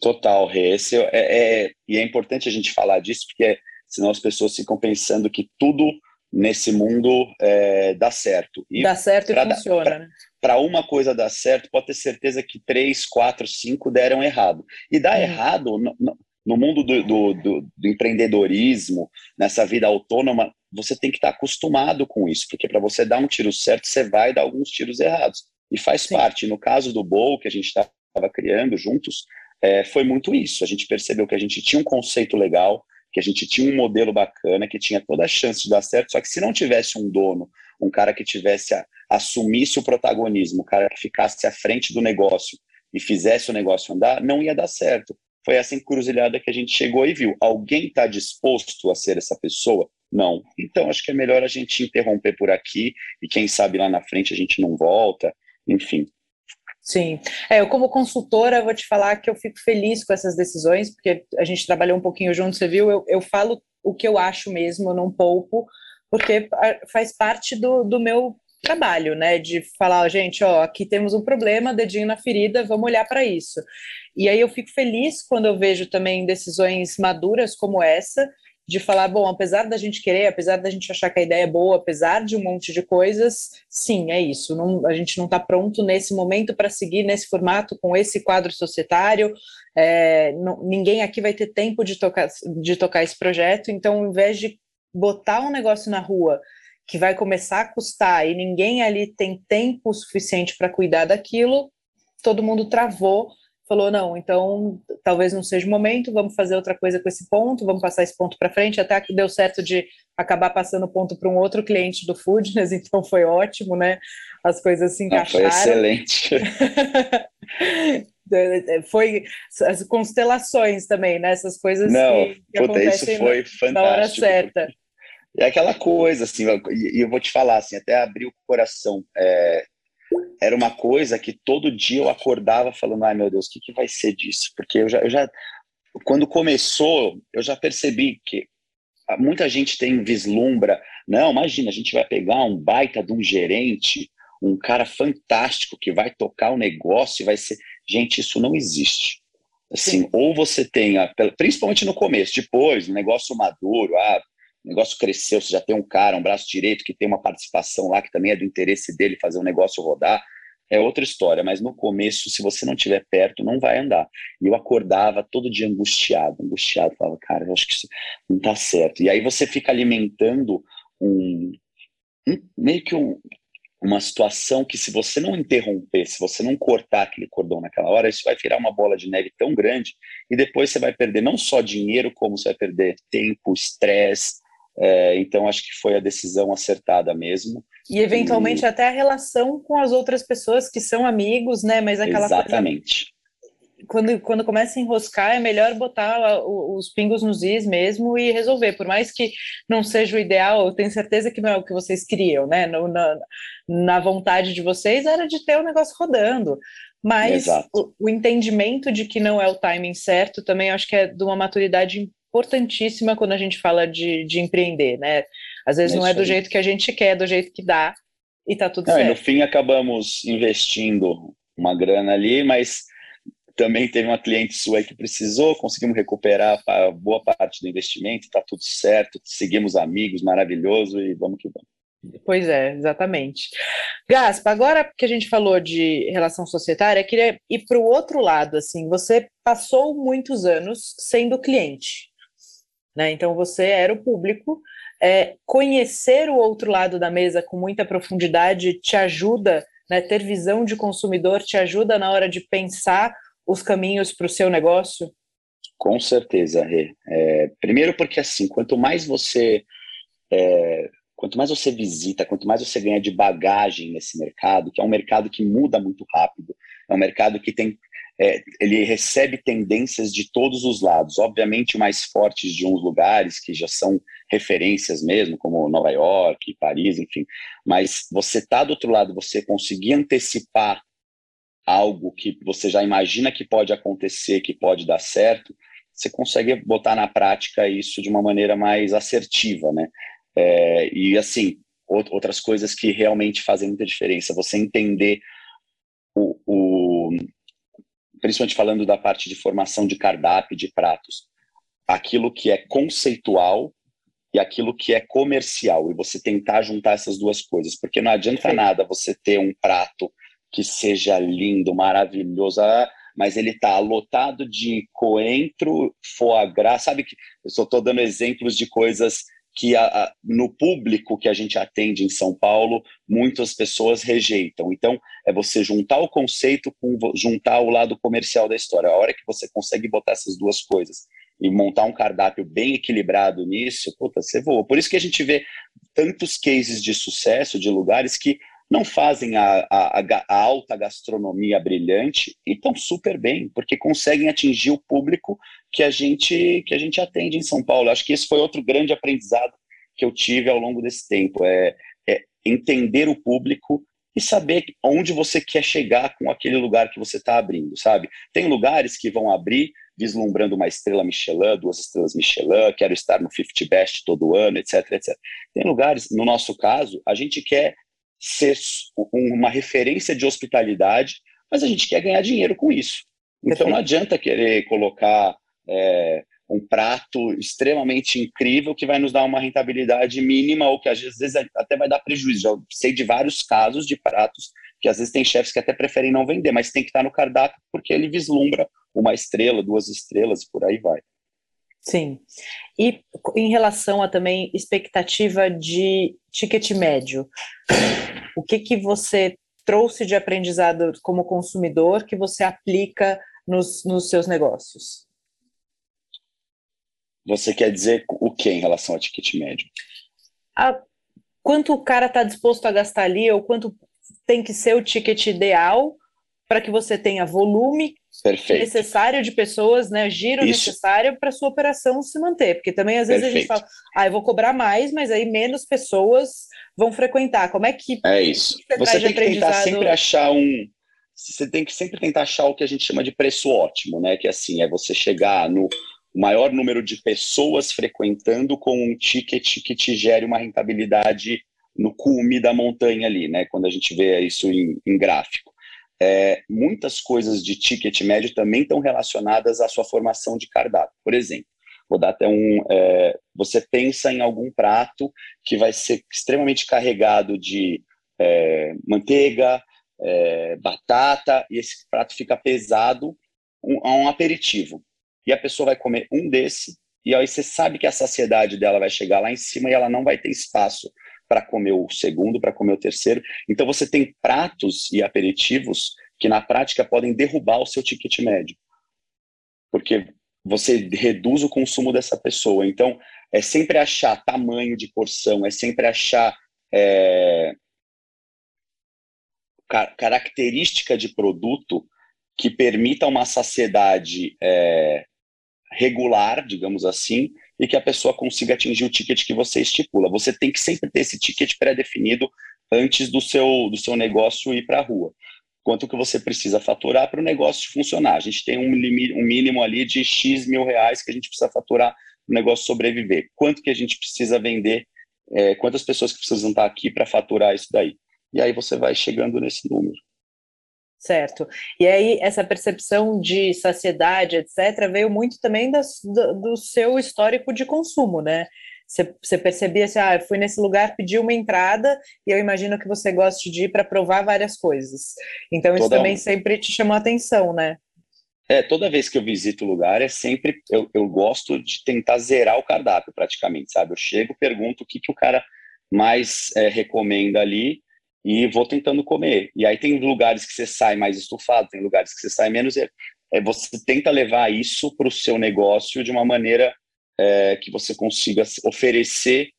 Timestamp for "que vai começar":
96.88-97.60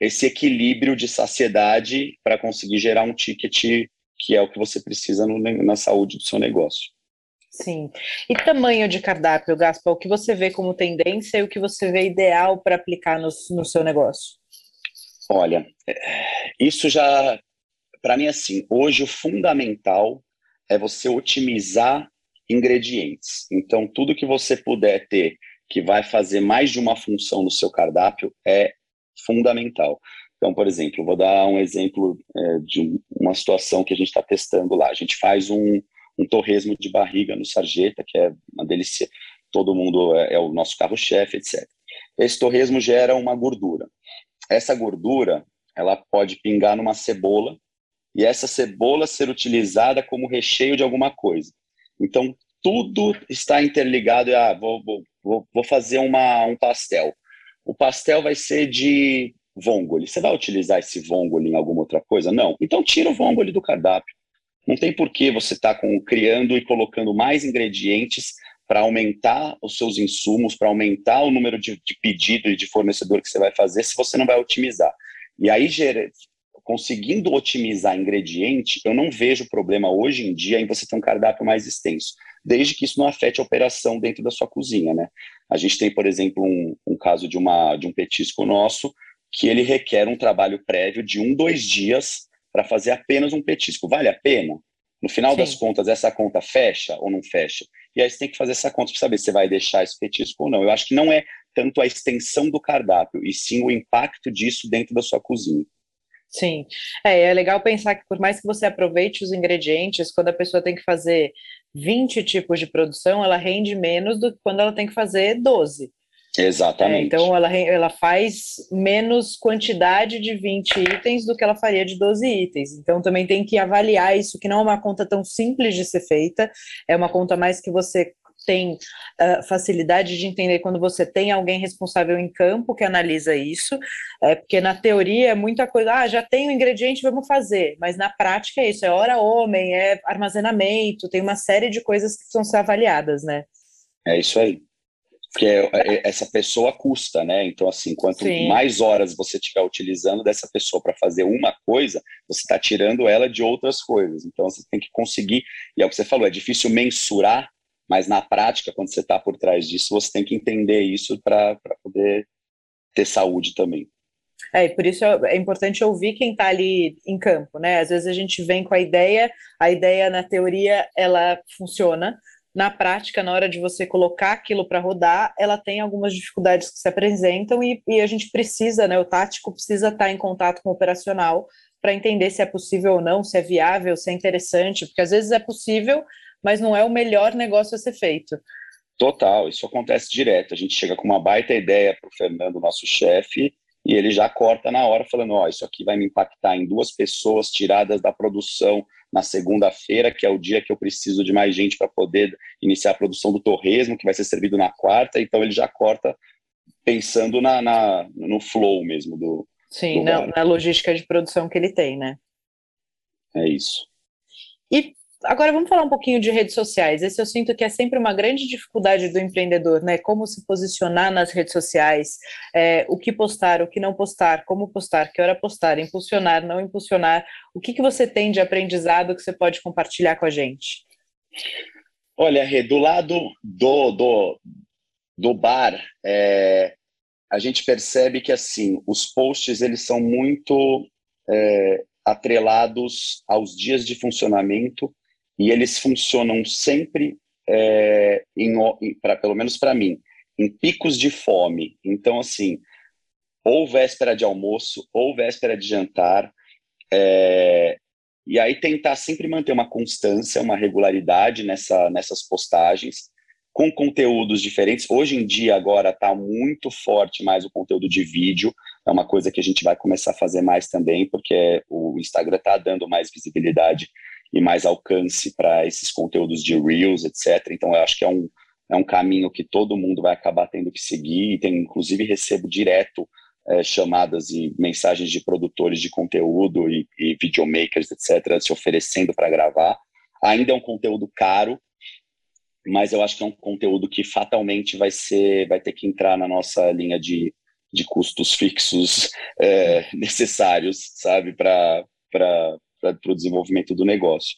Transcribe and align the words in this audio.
esse 0.00 0.24
equilíbrio 0.24 0.96
de 0.96 1.06
saciedade 1.06 2.18
para 2.24 2.38
conseguir 2.38 2.78
gerar 2.78 3.02
um 3.02 3.14
ticket 3.14 3.86
que 4.16 4.34
é 4.34 4.40
o 4.40 4.50
que 4.50 4.58
você 4.58 4.80
precisa 4.80 5.26
no, 5.26 5.38
na 5.38 5.76
saúde 5.76 6.16
do 6.16 6.22
seu 6.22 6.38
negócio. 6.38 6.90
Sim. 7.50 7.90
E 8.28 8.34
tamanho 8.34 8.88
de 8.88 9.00
cardápio, 9.00 9.54
Gaspar, 9.54 9.92
o 9.92 9.98
que 9.98 10.08
você 10.08 10.34
vê 10.34 10.50
como 10.50 10.72
tendência 10.72 11.38
e 11.38 11.42
o 11.42 11.48
que 11.48 11.58
você 11.58 11.92
vê 11.92 12.06
ideal 12.06 12.58
para 12.62 12.76
aplicar 12.76 13.18
no, 13.18 13.28
no 13.50 13.64
seu 13.64 13.84
negócio? 13.84 14.38
Olha, 15.30 15.66
é, 15.86 15.94
isso 16.58 16.88
já 16.88 17.38
para 18.04 18.18
mim, 18.18 18.26
assim, 18.26 18.66
hoje 18.68 19.02
o 19.02 19.06
fundamental 19.06 20.22
é 20.68 20.76
você 20.76 21.08
otimizar 21.08 22.06
ingredientes. 22.50 23.46
Então, 23.50 23.88
tudo 23.88 24.14
que 24.14 24.26
você 24.26 24.58
puder 24.58 25.08
ter 25.08 25.38
que 25.70 25.80
vai 25.80 26.02
fazer 26.02 26.40
mais 26.40 26.70
de 26.70 26.78
uma 26.78 26.96
função 26.96 27.42
no 27.42 27.50
seu 27.50 27.70
cardápio 27.70 28.30
é 28.46 28.74
fundamental. 29.24 29.98
Então, 30.36 30.52
por 30.52 30.66
exemplo, 30.66 31.02
vou 31.02 31.16
dar 31.16 31.46
um 31.46 31.58
exemplo 31.58 32.18
é, 32.36 32.58
de 32.58 33.00
uma 33.10 33.32
situação 33.32 33.82
que 33.82 33.94
a 33.94 33.96
gente 33.96 34.08
está 34.08 34.22
testando 34.22 34.74
lá. 34.74 34.90
A 34.90 34.94
gente 34.94 35.16
faz 35.16 35.48
um, 35.48 35.80
um 36.18 36.26
torresmo 36.28 36.76
de 36.78 36.90
barriga 36.90 37.34
no 37.34 37.46
sarjeta, 37.46 38.04
que 38.06 38.18
é 38.18 38.34
uma 38.52 38.66
delícia. 38.66 39.08
Todo 39.50 39.74
mundo 39.74 40.14
é, 40.14 40.34
é 40.34 40.38
o 40.38 40.52
nosso 40.52 40.76
carro-chefe, 40.76 41.38
etc. 41.38 41.66
Esse 42.18 42.38
torresmo 42.38 42.78
gera 42.82 43.16
uma 43.16 43.34
gordura. 43.34 43.88
Essa 44.50 44.74
gordura, 44.74 45.42
ela 45.74 45.96
pode 46.10 46.36
pingar 46.42 46.76
numa 46.76 46.92
cebola 46.92 47.56
e 48.14 48.24
essa 48.24 48.46
cebola 48.46 49.06
ser 49.06 49.28
utilizada 49.28 50.02
como 50.02 50.28
recheio 50.28 50.76
de 50.76 50.82
alguma 50.82 51.10
coisa. 51.10 51.52
Então, 52.00 52.34
tudo 52.62 53.16
está 53.28 53.62
interligado. 53.62 54.34
Ah, 54.34 54.54
vou, 54.54 54.82
vou, 55.22 55.46
vou 55.52 55.64
fazer 55.64 55.98
uma, 55.98 56.44
um 56.46 56.56
pastel. 56.56 57.14
O 57.64 57.74
pastel 57.74 58.22
vai 58.22 58.34
ser 58.34 58.68
de 58.68 59.34
vongole. 59.54 60.06
Você 60.06 60.20
vai 60.20 60.34
utilizar 60.34 60.78
esse 60.78 61.00
vongole 61.00 61.50
em 61.50 61.56
alguma 61.56 61.80
outra 61.80 62.00
coisa? 62.00 62.30
Não. 62.30 62.56
Então, 62.60 62.82
tira 62.82 63.10
o 63.10 63.14
vongole 63.14 63.52
do 63.52 63.62
cardápio. 63.62 64.14
Não 64.66 64.76
tem 64.76 64.92
por 64.92 65.10
que 65.10 65.30
você 65.30 65.54
estar 65.54 65.74
tá 65.74 65.88
criando 66.06 66.56
e 66.56 66.64
colocando 66.64 67.12
mais 67.12 67.44
ingredientes 67.44 68.34
para 68.66 68.80
aumentar 68.80 69.56
os 69.60 69.76
seus 69.76 69.98
insumos, 69.98 70.56
para 70.56 70.68
aumentar 70.68 71.22
o 71.22 71.30
número 71.30 71.58
de, 71.58 71.80
de 71.84 71.98
pedido 72.00 72.48
e 72.48 72.56
de 72.56 72.66
fornecedor 72.66 73.20
que 73.20 73.28
você 73.28 73.38
vai 73.38 73.52
fazer, 73.54 73.82
se 73.82 73.94
você 73.94 74.16
não 74.16 74.24
vai 74.24 74.40
otimizar. 74.40 74.92
E 75.38 75.50
aí 75.50 75.68
conseguindo 76.64 77.32
otimizar 77.32 77.96
ingrediente, 77.96 78.80
eu 78.84 78.94
não 78.94 79.10
vejo 79.10 79.48
problema 79.48 79.90
hoje 79.90 80.26
em 80.26 80.34
dia 80.34 80.58
em 80.58 80.66
você 80.66 80.86
ter 80.86 80.96
um 80.96 81.00
cardápio 81.00 81.44
mais 81.44 81.66
extenso, 81.66 82.14
desde 82.42 82.74
que 82.74 82.86
isso 82.86 82.98
não 82.98 83.06
afete 83.06 83.40
a 83.40 83.44
operação 83.44 84.00
dentro 84.00 84.24
da 84.24 84.30
sua 84.30 84.48
cozinha, 84.48 84.94
né? 84.94 85.08
A 85.50 85.58
gente 85.58 85.78
tem, 85.78 85.92
por 85.92 86.06
exemplo, 86.06 86.42
um, 86.42 86.74
um 86.86 86.96
caso 86.96 87.28
de, 87.28 87.36
uma, 87.36 87.76
de 87.76 87.86
um 87.86 87.92
petisco 87.92 88.46
nosso 88.46 88.92
que 89.30 89.46
ele 89.46 89.62
requer 89.62 90.08
um 90.08 90.16
trabalho 90.16 90.62
prévio 90.64 91.02
de 91.02 91.20
um, 91.20 91.34
dois 91.34 91.62
dias 91.62 92.28
para 92.52 92.64
fazer 92.64 92.92
apenas 92.92 93.32
um 93.32 93.42
petisco. 93.42 93.88
Vale 93.88 94.08
a 94.08 94.14
pena? 94.14 94.58
No 95.02 95.08
final 95.08 95.32
sim. 95.32 95.38
das 95.38 95.54
contas, 95.54 95.86
essa 95.86 96.10
conta 96.10 96.40
fecha 96.40 96.96
ou 96.98 97.10
não 97.10 97.22
fecha? 97.22 97.66
E 97.94 98.00
aí 98.00 98.08
você 98.08 98.18
tem 98.18 98.28
que 98.30 98.38
fazer 98.38 98.52
essa 98.52 98.70
conta 98.70 98.92
para 98.92 98.98
saber 98.98 99.18
se 99.18 99.30
vai 99.30 99.48
deixar 99.48 99.82
esse 99.82 99.98
petisco 99.98 100.44
ou 100.44 100.50
não. 100.50 100.62
Eu 100.62 100.70
acho 100.70 100.86
que 100.86 100.94
não 100.94 101.12
é 101.12 101.24
tanto 101.54 101.80
a 101.80 101.86
extensão 101.86 102.48
do 102.48 102.60
cardápio, 102.60 103.24
e 103.24 103.32
sim 103.32 103.62
o 103.62 103.70
impacto 103.70 104.30
disso 104.30 104.68
dentro 104.68 104.94
da 104.94 105.02
sua 105.02 105.20
cozinha. 105.20 105.64
Sim, 106.34 106.66
é, 107.06 107.20
é 107.20 107.32
legal 107.32 107.60
pensar 107.60 107.94
que 107.94 108.02
por 108.08 108.18
mais 108.18 108.40
que 108.40 108.46
você 108.46 108.66
aproveite 108.66 109.22
os 109.22 109.32
ingredientes, 109.32 110.12
quando 110.12 110.28
a 110.28 110.32
pessoa 110.32 110.60
tem 110.60 110.74
que 110.74 110.82
fazer 110.82 111.32
20 111.72 112.24
tipos 112.24 112.58
de 112.58 112.66
produção, 112.66 113.24
ela 113.24 113.36
rende 113.36 113.76
menos 113.76 114.18
do 114.18 114.32
que 114.32 114.38
quando 114.42 114.58
ela 114.58 114.72
tem 114.72 114.86
que 114.86 114.92
fazer 114.92 115.40
12. 115.40 115.92
Exatamente. 116.36 117.02
É, 117.02 117.06
então 117.06 117.36
ela, 117.36 117.56
ela 117.56 117.88
faz 117.88 118.54
menos 118.72 119.36
quantidade 119.36 120.18
de 120.18 120.34
20 120.34 120.80
itens 120.80 121.24
do 121.24 121.36
que 121.36 121.44
ela 121.44 121.54
faria 121.54 121.84
de 121.84 121.96
12 121.96 122.26
itens. 122.26 122.72
Então 122.72 123.00
também 123.00 123.24
tem 123.28 123.44
que 123.44 123.56
avaliar 123.56 124.18
isso, 124.18 124.38
que 124.40 124.48
não 124.48 124.58
é 124.58 124.62
uma 124.62 124.80
conta 124.80 125.06
tão 125.06 125.22
simples 125.22 125.76
de 125.76 125.84
ser 125.84 126.00
feita, 126.00 126.50
é 126.88 126.96
uma 126.96 127.08
conta 127.08 127.36
mais 127.36 127.60
que 127.60 127.70
você 127.70 128.12
tem 128.44 128.74
uh, 128.74 129.42
facilidade 129.48 130.18
de 130.18 130.26
entender 130.26 130.58
quando 130.60 130.78
você 130.78 131.04
tem 131.04 131.30
alguém 131.30 131.58
responsável 131.58 132.18
em 132.18 132.30
campo 132.30 132.74
que 132.74 132.84
analisa 132.84 133.34
isso, 133.34 133.78
é, 134.22 134.34
porque 134.34 134.60
na 134.60 134.74
teoria 134.74 135.30
é 135.30 135.34
muita 135.34 135.66
coisa, 135.66 135.92
ah, 135.94 136.06
já 136.06 136.22
tem 136.22 136.48
o 136.48 136.50
ingrediente, 136.50 137.02
vamos 137.02 137.26
fazer, 137.26 137.76
mas 137.80 137.96
na 137.96 138.10
prática 138.10 138.60
é 138.60 138.70
isso, 138.70 138.84
é 138.84 138.90
hora 138.90 139.18
homem, 139.18 139.74
é 139.74 140.00
armazenamento, 140.04 141.08
tem 141.08 141.20
uma 141.20 141.36
série 141.36 141.70
de 141.70 141.80
coisas 141.80 142.12
que 142.12 142.24
precisam 142.24 142.44
ser 142.44 142.58
avaliadas, 142.58 143.22
né? 143.22 143.44
É 144.06 144.18
isso 144.18 144.38
aí. 144.38 144.60
Porque 145.34 145.46
é, 145.46 145.68
é, 145.72 146.02
essa 146.04 146.26
pessoa 146.26 146.72
custa, 146.72 147.24
né? 147.24 147.44
Então, 147.44 147.68
assim, 147.68 147.96
quanto 147.96 148.22
Sim. 148.22 148.46
mais 148.46 148.80
horas 148.80 149.16
você 149.16 149.36
estiver 149.36 149.62
utilizando 149.62 150.22
dessa 150.22 150.48
pessoa 150.52 150.80
para 150.80 150.94
fazer 150.94 151.24
uma 151.24 151.52
coisa, 151.66 152.00
você 152.28 152.42
está 152.42 152.56
tirando 152.56 153.08
ela 153.08 153.28
de 153.28 153.42
outras 153.42 153.82
coisas. 153.82 154.24
Então, 154.24 154.48
você 154.48 154.62
tem 154.70 154.78
que 154.78 154.88
conseguir, 154.92 155.42
e 155.76 155.82
é 155.82 155.86
o 155.86 155.88
que 155.88 155.96
você 155.96 156.04
falou, 156.04 156.24
é 156.24 156.30
difícil 156.30 156.70
mensurar 156.70 157.50
mas 157.88 158.08
na 158.08 158.22
prática, 158.22 158.72
quando 158.74 158.92
você 158.92 159.00
está 159.00 159.18
por 159.18 159.36
trás 159.36 159.68
disso, 159.68 159.94
você 159.94 160.10
tem 160.12 160.24
que 160.24 160.34
entender 160.34 160.80
isso 160.80 161.20
para 161.22 161.58
poder 161.82 162.26
ter 162.94 163.04
saúde 163.04 163.54
também. 163.54 163.88
É, 164.52 164.68
por 164.68 164.86
isso 164.86 165.04
é 165.04 165.36
importante 165.36 165.82
ouvir 165.82 166.14
quem 166.14 166.32
está 166.32 166.46
ali 166.46 166.96
em 167.06 167.18
campo, 167.18 167.58
né? 167.58 167.80
Às 167.80 167.88
vezes 167.88 168.06
a 168.06 168.12
gente 168.12 168.42
vem 168.42 168.62
com 168.62 168.74
a 168.74 168.80
ideia, 168.80 169.30
a 169.58 169.70
ideia 169.70 170.10
na 170.10 170.22
teoria 170.22 170.88
ela 170.96 171.40
funciona, 171.56 172.18
na 172.54 172.70
prática, 172.70 173.22
na 173.22 173.32
hora 173.32 173.48
de 173.48 173.58
você 173.58 173.84
colocar 173.84 174.32
aquilo 174.32 174.68
para 174.68 174.78
rodar, 174.78 175.34
ela 175.36 175.58
tem 175.58 175.80
algumas 175.80 176.14
dificuldades 176.14 176.70
que 176.70 176.78
se 176.78 176.88
apresentam 176.88 177.62
e, 177.64 177.82
e, 177.88 178.00
a 178.00 178.06
gente 178.06 178.30
precisa, 178.30 178.86
né? 178.86 178.96
O 178.98 179.04
tático 179.04 179.52
precisa 179.52 179.88
estar 179.88 180.04
tá 180.04 180.10
em 180.10 180.16
contato 180.16 180.62
com 180.62 180.70
o 180.70 180.72
operacional 180.72 181.48
para 181.82 181.92
entender 181.92 182.30
se 182.30 182.40
é 182.40 182.46
possível 182.46 182.94
ou 182.94 183.00
não, 183.00 183.24
se 183.24 183.36
é 183.36 183.42
viável, 183.42 183.96
se 183.96 184.08
é 184.08 184.14
interessante, 184.14 184.86
porque 184.86 185.02
às 185.02 185.10
vezes 185.10 185.32
é 185.32 185.40
possível, 185.40 186.04
mas 186.44 186.60
não 186.60 186.76
é 186.76 186.84
o 186.84 186.90
melhor 186.90 187.34
negócio 187.34 187.74
a 187.74 187.78
ser 187.78 187.94
feito. 187.94 188.38
Total, 188.98 189.48
isso 189.48 189.66
acontece 189.66 190.08
direto. 190.10 190.54
A 190.54 190.56
gente 190.56 190.74
chega 190.74 190.94
com 190.94 191.04
uma 191.04 191.20
baita 191.20 191.54
ideia 191.54 191.96
para 192.00 192.08
o 192.08 192.14
Fernando, 192.14 192.60
nosso 192.60 192.86
chefe, 192.86 193.52
e 193.84 193.94
ele 193.94 194.10
já 194.10 194.28
corta 194.28 194.70
na 194.70 194.86
hora, 194.86 195.04
falando: 195.10 195.32
Ó, 195.32 195.44
oh, 195.44 195.48
isso 195.48 195.64
aqui 195.64 195.82
vai 195.82 195.96
me 195.96 196.06
impactar 196.06 196.56
em 196.56 196.66
duas 196.66 196.92
pessoas 196.92 197.50
tiradas 197.50 198.00
da 198.00 198.12
produção 198.12 198.86
na 199.12 199.22
segunda-feira, 199.22 200.12
que 200.12 200.26
é 200.26 200.28
o 200.28 200.38
dia 200.38 200.60
que 200.60 200.72
eu 200.72 200.76
preciso 200.76 201.22
de 201.22 201.32
mais 201.32 201.54
gente 201.54 201.76
para 201.76 201.88
poder 201.88 202.36
iniciar 202.60 202.92
a 202.92 202.94
produção 202.94 203.32
do 203.32 203.40
torresmo, 203.40 203.96
que 203.96 204.04
vai 204.04 204.14
ser 204.14 204.24
servido 204.24 204.56
na 204.56 204.70
quarta, 204.70 205.20
então 205.20 205.42
ele 205.42 205.52
já 205.52 205.68
corta 205.68 206.16
pensando 206.84 207.40
na, 207.40 207.62
na 207.62 208.08
no 208.14 208.40
flow 208.40 208.84
mesmo 208.84 209.16
do. 209.16 209.46
Sim, 209.70 210.00
do 210.00 210.04
na, 210.04 210.26
na 210.26 210.42
logística 210.42 210.94
de 210.94 211.04
produção 211.04 211.48
que 211.48 211.58
ele 211.58 211.72
tem, 211.72 211.96
né? 211.96 212.16
É 213.36 213.48
isso. 213.48 213.86
E 214.70 214.94
agora 215.24 215.52
vamos 215.52 215.68
falar 215.68 215.82
um 215.82 215.88
pouquinho 215.88 216.20
de 216.20 216.30
redes 216.30 216.54
sociais. 216.54 217.02
Esse 217.02 217.20
eu 217.20 217.26
sinto 217.26 217.54
que 217.54 217.64
é 217.64 217.68
sempre 217.68 217.98
uma 217.98 218.12
grande 218.12 218.46
dificuldade 218.46 219.08
do 219.08 219.18
empreendedor, 219.18 219.82
né? 219.82 219.98
Como 219.98 220.26
se 220.26 220.44
posicionar 220.46 221.10
nas 221.12 221.32
redes 221.32 221.52
sociais, 221.52 222.18
é, 222.54 222.86
o 222.88 222.96
que 222.96 223.12
postar, 223.12 223.62
o 223.62 223.68
que 223.68 223.80
não 223.80 223.94
postar, 223.94 224.44
como 224.44 224.68
postar, 224.68 225.12
que 225.12 225.20
hora 225.20 225.34
postar, 225.34 225.78
impulsionar, 225.78 226.46
não 226.46 226.60
impulsionar. 226.60 227.26
O 227.54 227.60
que, 227.60 227.72
que 227.72 227.82
você 227.82 228.06
tem 228.06 228.30
de 228.30 228.40
aprendizado 228.40 229.14
que 229.14 229.22
você 229.22 229.32
pode 229.32 229.62
compartilhar 229.62 230.16
com 230.16 230.26
a 230.26 230.30
gente? 230.30 230.84
Olha, 232.16 232.44
Rê, 232.44 232.62
do 232.62 232.78
lado 232.78 233.18
do, 233.42 233.90
do, 233.90 234.40
do 235.18 235.34
bar, 235.34 235.82
é, 236.04 236.74
a 237.32 237.38
gente 237.38 237.64
percebe 237.64 238.20
que 238.20 238.30
assim 238.30 238.80
os 238.86 239.06
posts 239.06 239.60
eles 239.60 239.84
são 239.84 240.00
muito 240.00 240.88
é, 241.28 241.84
atrelados 242.04 243.24
aos 243.26 243.56
dias 243.56 243.84
de 243.84 243.94
funcionamento 243.94 244.94
e 245.38 245.50
eles 245.50 245.78
funcionam 245.78 246.44
sempre, 246.44 247.16
é, 247.48 248.24
em, 248.36 248.54
pra, 249.00 249.16
pelo 249.16 249.34
menos 249.34 249.56
para 249.56 249.74
mim, 249.74 250.00
em 250.38 250.48
picos 250.48 250.98
de 250.98 251.10
fome. 251.10 251.76
Então, 251.84 252.18
assim, 252.18 252.60
ou 253.44 253.66
véspera 253.66 254.14
de 254.14 254.24
almoço, 254.24 254.88
ou 254.92 255.14
véspera 255.14 255.56
de 255.56 255.66
jantar, 255.66 256.32
é, 256.92 257.78
e 258.26 258.38
aí 258.38 258.54
tentar 258.58 258.96
sempre 258.96 259.28
manter 259.28 259.52
uma 259.52 259.68
constância, 259.68 260.40
uma 260.40 260.56
regularidade 260.56 261.42
nessa, 261.42 261.90
nessas 261.90 262.26
postagens, 262.26 263.10
com 263.52 263.70
conteúdos 263.70 264.40
diferentes. 264.40 264.90
Hoje 264.90 265.16
em 265.16 265.26
dia, 265.26 265.54
agora, 265.54 265.90
está 265.90 266.14
muito 266.14 266.70
forte 266.70 267.22
mais 267.22 267.44
o 267.44 267.50
conteúdo 267.50 267.88
de 267.88 268.02
vídeo, 268.02 268.52
é 268.86 268.90
uma 268.90 269.06
coisa 269.06 269.30
que 269.30 269.40
a 269.40 269.42
gente 269.42 269.62
vai 269.62 269.76
começar 269.76 270.10
a 270.10 270.14
fazer 270.14 270.42
mais 270.42 270.68
também, 270.68 271.08
porque 271.08 271.62
o 271.68 271.96
Instagram 271.98 272.36
está 272.36 272.56
dando 272.56 272.88
mais 272.88 273.10
visibilidade 273.12 273.88
e 274.34 274.40
mais 274.40 274.66
alcance 274.66 275.34
para 275.36 275.64
esses 275.64 275.92
conteúdos 275.92 276.42
de 276.42 276.58
Reels, 276.58 277.04
etc. 277.04 277.52
Então, 277.52 277.72
eu 277.72 277.80
acho 277.80 277.96
que 277.96 278.04
é 278.04 278.08
um, 278.08 278.28
é 278.68 278.76
um 278.76 278.82
caminho 278.82 279.30
que 279.30 279.44
todo 279.44 279.76
mundo 279.76 280.02
vai 280.02 280.12
acabar 280.12 280.48
tendo 280.48 280.72
que 280.72 280.80
seguir. 280.80 281.34
E 281.34 281.38
tem, 281.38 281.56
inclusive, 281.58 282.04
recebo 282.04 282.48
direto 282.48 283.08
é, 283.48 283.62
chamadas 283.62 284.30
e 284.30 284.52
mensagens 284.58 285.08
de 285.08 285.22
produtores 285.22 285.80
de 285.80 285.88
conteúdo 285.88 286.68
e, 286.68 286.88
e 286.98 287.16
videomakers, 287.20 287.90
etc., 287.92 288.40
se 288.40 288.52
oferecendo 288.52 289.14
para 289.14 289.30
gravar. 289.30 289.78
Ainda 290.22 290.52
é 290.52 290.54
um 290.54 290.60
conteúdo 290.60 291.08
caro, 291.14 291.60
mas 292.66 292.92
eu 292.92 293.02
acho 293.02 293.16
que 293.16 293.22
é 293.22 293.26
um 293.26 293.30
conteúdo 293.30 293.88
que 293.88 294.02
fatalmente 294.02 294.76
vai 294.76 294.90
ser, 294.90 295.46
vai 295.46 295.60
ter 295.60 295.72
que 295.72 295.86
entrar 295.86 296.18
na 296.18 296.26
nossa 296.26 296.72
linha 296.72 296.98
de, 296.98 297.32
de 297.72 297.84
custos 297.84 298.34
fixos 298.34 299.10
é, 299.40 299.86
necessários, 299.94 300.90
sabe, 300.94 301.34
para 301.34 301.84
para 302.92 303.12
o 303.12 303.14
desenvolvimento 303.14 303.74
do 303.74 303.84
negócio. 303.84 304.36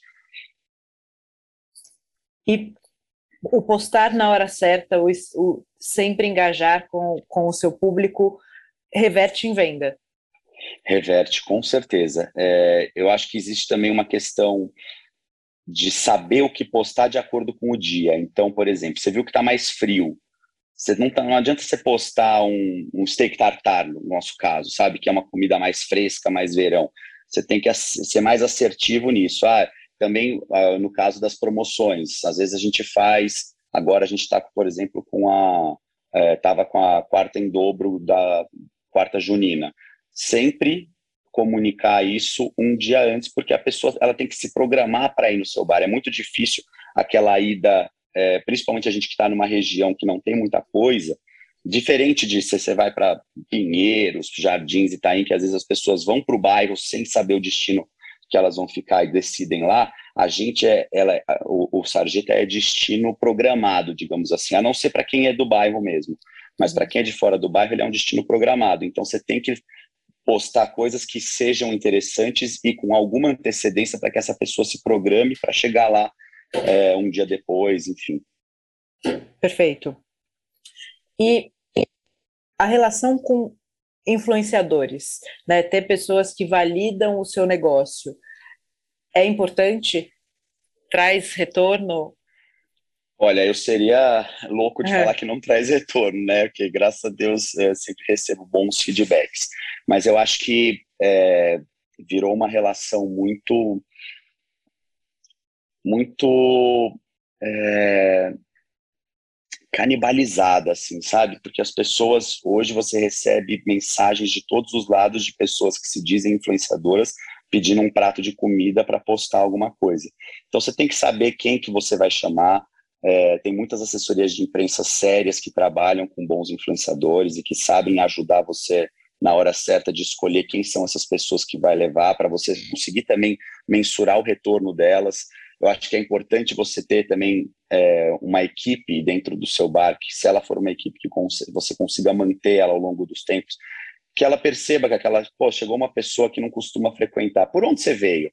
E 2.46 2.74
o 3.42 3.62
postar 3.62 4.14
na 4.14 4.30
hora 4.30 4.48
certa, 4.48 5.00
o, 5.00 5.10
o 5.34 5.64
sempre 5.78 6.26
engajar 6.26 6.88
com, 6.88 7.22
com 7.28 7.46
o 7.46 7.52
seu 7.52 7.72
público, 7.72 8.38
reverte 8.92 9.46
em 9.46 9.54
venda? 9.54 9.98
Reverte, 10.84 11.44
com 11.44 11.62
certeza. 11.62 12.32
É, 12.36 12.90
eu 12.94 13.10
acho 13.10 13.30
que 13.30 13.36
existe 13.36 13.66
também 13.68 13.90
uma 13.90 14.04
questão 14.04 14.70
de 15.66 15.90
saber 15.90 16.42
o 16.42 16.52
que 16.52 16.64
postar 16.64 17.08
de 17.08 17.18
acordo 17.18 17.52
com 17.54 17.72
o 17.72 17.76
dia. 17.76 18.16
Então, 18.16 18.52
por 18.52 18.68
exemplo, 18.68 19.00
você 19.00 19.10
viu 19.10 19.24
que 19.24 19.30
está 19.30 19.42
mais 19.42 19.70
frio. 19.70 20.16
Você 20.74 20.94
não, 20.94 21.10
tá, 21.10 21.22
não 21.22 21.36
adianta 21.36 21.62
você 21.62 21.76
postar 21.76 22.44
um, 22.44 22.88
um 22.94 23.06
steak 23.06 23.36
tartar, 23.36 23.86
no 23.86 24.00
nosso 24.02 24.34
caso, 24.38 24.70
sabe? 24.70 24.98
Que 24.98 25.08
é 25.08 25.12
uma 25.12 25.26
comida 25.26 25.58
mais 25.58 25.82
fresca, 25.82 26.30
mais 26.30 26.54
verão. 26.54 26.90
Você 27.26 27.44
tem 27.44 27.60
que 27.60 27.72
ser 27.74 28.20
mais 28.20 28.42
assertivo 28.42 29.10
nisso. 29.10 29.46
Ah, 29.46 29.68
também 29.98 30.40
ah, 30.52 30.78
no 30.78 30.90
caso 30.90 31.20
das 31.20 31.34
promoções, 31.34 32.24
às 32.24 32.38
vezes 32.38 32.54
a 32.54 32.58
gente 32.58 32.84
faz. 32.84 33.54
Agora 33.72 34.04
a 34.04 34.08
gente 34.08 34.22
está, 34.22 34.40
por 34.40 34.66
exemplo, 34.66 35.04
com 35.10 35.28
a 35.28 35.76
estava 36.32 36.62
é, 36.62 36.64
com 36.64 36.82
a 36.82 37.02
quarta 37.02 37.38
em 37.38 37.50
dobro 37.50 37.98
da 37.98 38.46
quarta 38.90 39.20
junina. 39.20 39.74
Sempre 40.12 40.88
comunicar 41.30 42.02
isso 42.02 42.52
um 42.56 42.74
dia 42.74 43.02
antes, 43.02 43.28
porque 43.28 43.52
a 43.52 43.58
pessoa 43.58 43.94
ela 44.00 44.14
tem 44.14 44.26
que 44.26 44.34
se 44.34 44.54
programar 44.54 45.14
para 45.14 45.30
ir 45.30 45.36
no 45.36 45.44
seu 45.44 45.64
bar. 45.64 45.82
É 45.82 45.86
muito 45.86 46.10
difícil 46.10 46.64
aquela 46.94 47.38
ida, 47.38 47.90
é, 48.14 48.38
principalmente 48.38 48.88
a 48.88 48.90
gente 48.90 49.06
que 49.06 49.12
está 49.12 49.28
numa 49.28 49.44
região 49.44 49.94
que 49.94 50.06
não 50.06 50.18
tem 50.18 50.34
muita 50.34 50.62
coisa, 50.62 51.14
Diferente 51.68 52.28
de 52.28 52.40
se 52.40 52.56
você 52.56 52.76
vai 52.76 52.94
para 52.94 53.20
Pinheiros, 53.50 54.30
Jardins 54.38 54.92
e 54.92 54.94
Itaim, 54.94 55.24
que 55.24 55.34
às 55.34 55.42
vezes 55.42 55.54
as 55.54 55.64
pessoas 55.64 56.04
vão 56.04 56.22
para 56.22 56.36
o 56.36 56.40
bairro 56.40 56.76
sem 56.76 57.04
saber 57.04 57.34
o 57.34 57.40
destino 57.40 57.88
que 58.30 58.36
elas 58.36 58.54
vão 58.54 58.68
ficar 58.68 59.04
e 59.04 59.10
decidem 59.10 59.64
lá, 59.64 59.92
a 60.16 60.28
gente 60.28 60.64
é, 60.64 60.88
ela, 60.92 61.14
é, 61.14 61.24
o, 61.44 61.80
o 61.80 61.84
Sarjeta 61.84 62.32
é 62.32 62.46
destino 62.46 63.16
programado, 63.16 63.94
digamos 63.94 64.30
assim, 64.30 64.54
a 64.54 64.62
não 64.62 64.72
ser 64.72 64.90
para 64.90 65.04
quem 65.04 65.26
é 65.26 65.32
do 65.32 65.44
bairro 65.44 65.80
mesmo, 65.80 66.16
mas 66.58 66.72
para 66.72 66.86
quem 66.86 67.00
é 67.00 67.04
de 67.04 67.12
fora 67.12 67.36
do 67.36 67.48
bairro, 67.48 67.74
ele 67.74 67.82
é 67.82 67.84
um 67.84 67.90
destino 67.90 68.24
programado. 68.24 68.84
Então 68.84 69.04
você 69.04 69.22
tem 69.22 69.40
que 69.40 69.54
postar 70.24 70.68
coisas 70.68 71.04
que 71.04 71.20
sejam 71.20 71.72
interessantes 71.72 72.62
e 72.64 72.74
com 72.74 72.94
alguma 72.94 73.30
antecedência 73.30 73.98
para 73.98 74.10
que 74.10 74.18
essa 74.18 74.36
pessoa 74.36 74.64
se 74.64 74.82
programe 74.84 75.36
para 75.40 75.52
chegar 75.52 75.88
lá 75.88 76.12
é, 76.52 76.96
um 76.96 77.10
dia 77.10 77.26
depois, 77.26 77.88
enfim. 77.88 78.20
Perfeito. 79.40 79.96
E 81.20 81.50
a 82.58 82.64
relação 82.64 83.18
com 83.18 83.54
influenciadores, 84.06 85.20
né? 85.46 85.62
Ter 85.62 85.82
pessoas 85.82 86.32
que 86.32 86.46
validam 86.46 87.18
o 87.18 87.24
seu 87.24 87.44
negócio 87.44 88.16
é 89.14 89.24
importante? 89.24 90.12
Traz 90.90 91.34
retorno? 91.34 92.16
Olha, 93.18 93.44
eu 93.44 93.54
seria 93.54 94.28
louco 94.48 94.84
de 94.84 94.92
é. 94.92 95.00
falar 95.00 95.14
que 95.14 95.24
não 95.24 95.40
traz 95.40 95.70
retorno, 95.70 96.22
né? 96.24 96.46
Porque 96.46 96.70
graças 96.70 97.04
a 97.04 97.14
Deus 97.14 97.54
eu 97.54 97.74
sempre 97.74 98.04
recebo 98.08 98.46
bons 98.46 98.80
feedbacks. 98.80 99.48
Mas 99.88 100.06
eu 100.06 100.18
acho 100.18 100.38
que 100.40 100.80
é, 101.02 101.60
virou 102.08 102.34
uma 102.34 102.48
relação 102.48 103.08
muito, 103.08 103.82
muito 105.84 106.98
é, 107.42 108.34
canibalizada, 109.72 110.72
assim, 110.72 111.02
sabe? 111.02 111.38
Porque 111.42 111.60
as 111.60 111.70
pessoas, 111.70 112.38
hoje 112.44 112.72
você 112.72 112.98
recebe 112.98 113.62
mensagens 113.66 114.30
de 114.30 114.44
todos 114.46 114.72
os 114.72 114.88
lados 114.88 115.24
de 115.24 115.34
pessoas 115.34 115.78
que 115.78 115.86
se 115.86 116.02
dizem 116.02 116.34
influenciadoras 116.34 117.12
pedindo 117.50 117.80
um 117.80 117.90
prato 117.90 118.20
de 118.20 118.32
comida 118.32 118.84
para 118.84 119.00
postar 119.00 119.38
alguma 119.38 119.70
coisa. 119.78 120.08
Então 120.48 120.60
você 120.60 120.74
tem 120.74 120.88
que 120.88 120.94
saber 120.94 121.32
quem 121.32 121.60
que 121.60 121.70
você 121.70 121.96
vai 121.96 122.10
chamar. 122.10 122.64
É, 123.04 123.38
tem 123.38 123.54
muitas 123.54 123.80
assessorias 123.80 124.34
de 124.34 124.42
imprensa 124.42 124.82
sérias 124.82 125.38
que 125.38 125.52
trabalham 125.52 126.08
com 126.08 126.26
bons 126.26 126.50
influenciadores 126.50 127.36
e 127.36 127.42
que 127.42 127.54
sabem 127.54 128.00
ajudar 128.00 128.42
você 128.42 128.88
na 129.20 129.32
hora 129.34 129.52
certa 129.52 129.92
de 129.92 130.02
escolher 130.02 130.44
quem 130.44 130.62
são 130.62 130.84
essas 130.84 131.06
pessoas 131.06 131.44
que 131.44 131.58
vai 131.58 131.74
levar 131.74 132.14
para 132.16 132.28
você 132.28 132.54
conseguir 132.70 133.02
também 133.02 133.38
mensurar 133.66 134.18
o 134.18 134.22
retorno 134.22 134.72
delas. 134.72 135.26
Eu 135.60 135.68
acho 135.68 135.88
que 135.88 135.96
é 135.96 135.98
importante 135.98 136.54
você 136.54 136.86
ter 136.86 137.06
também 137.06 137.50
é, 137.70 138.12
uma 138.20 138.42
equipe 138.42 139.02
dentro 139.02 139.36
do 139.36 139.46
seu 139.46 139.68
bar, 139.68 139.96
que 140.00 140.14
se 140.14 140.28
ela 140.28 140.40
for 140.40 140.58
uma 140.58 140.70
equipe 140.70 140.98
que 140.98 141.08
você 141.52 141.74
consiga 141.76 142.12
manter 142.12 142.56
ela 142.56 142.72
ao 142.72 142.78
longo 142.78 143.06
dos 143.06 143.24
tempos, 143.24 143.56
que 144.14 144.24
ela 144.24 144.36
perceba 144.36 144.88
que 144.88 144.94
aquela, 144.94 145.26
pô, 145.38 145.50
chegou 145.50 145.76
uma 145.76 145.92
pessoa 145.92 146.30
que 146.30 146.40
não 146.40 146.50
costuma 146.50 146.94
frequentar. 146.94 147.46
Por 147.46 147.64
onde 147.64 147.80
você 147.80 147.94
veio? 147.94 148.30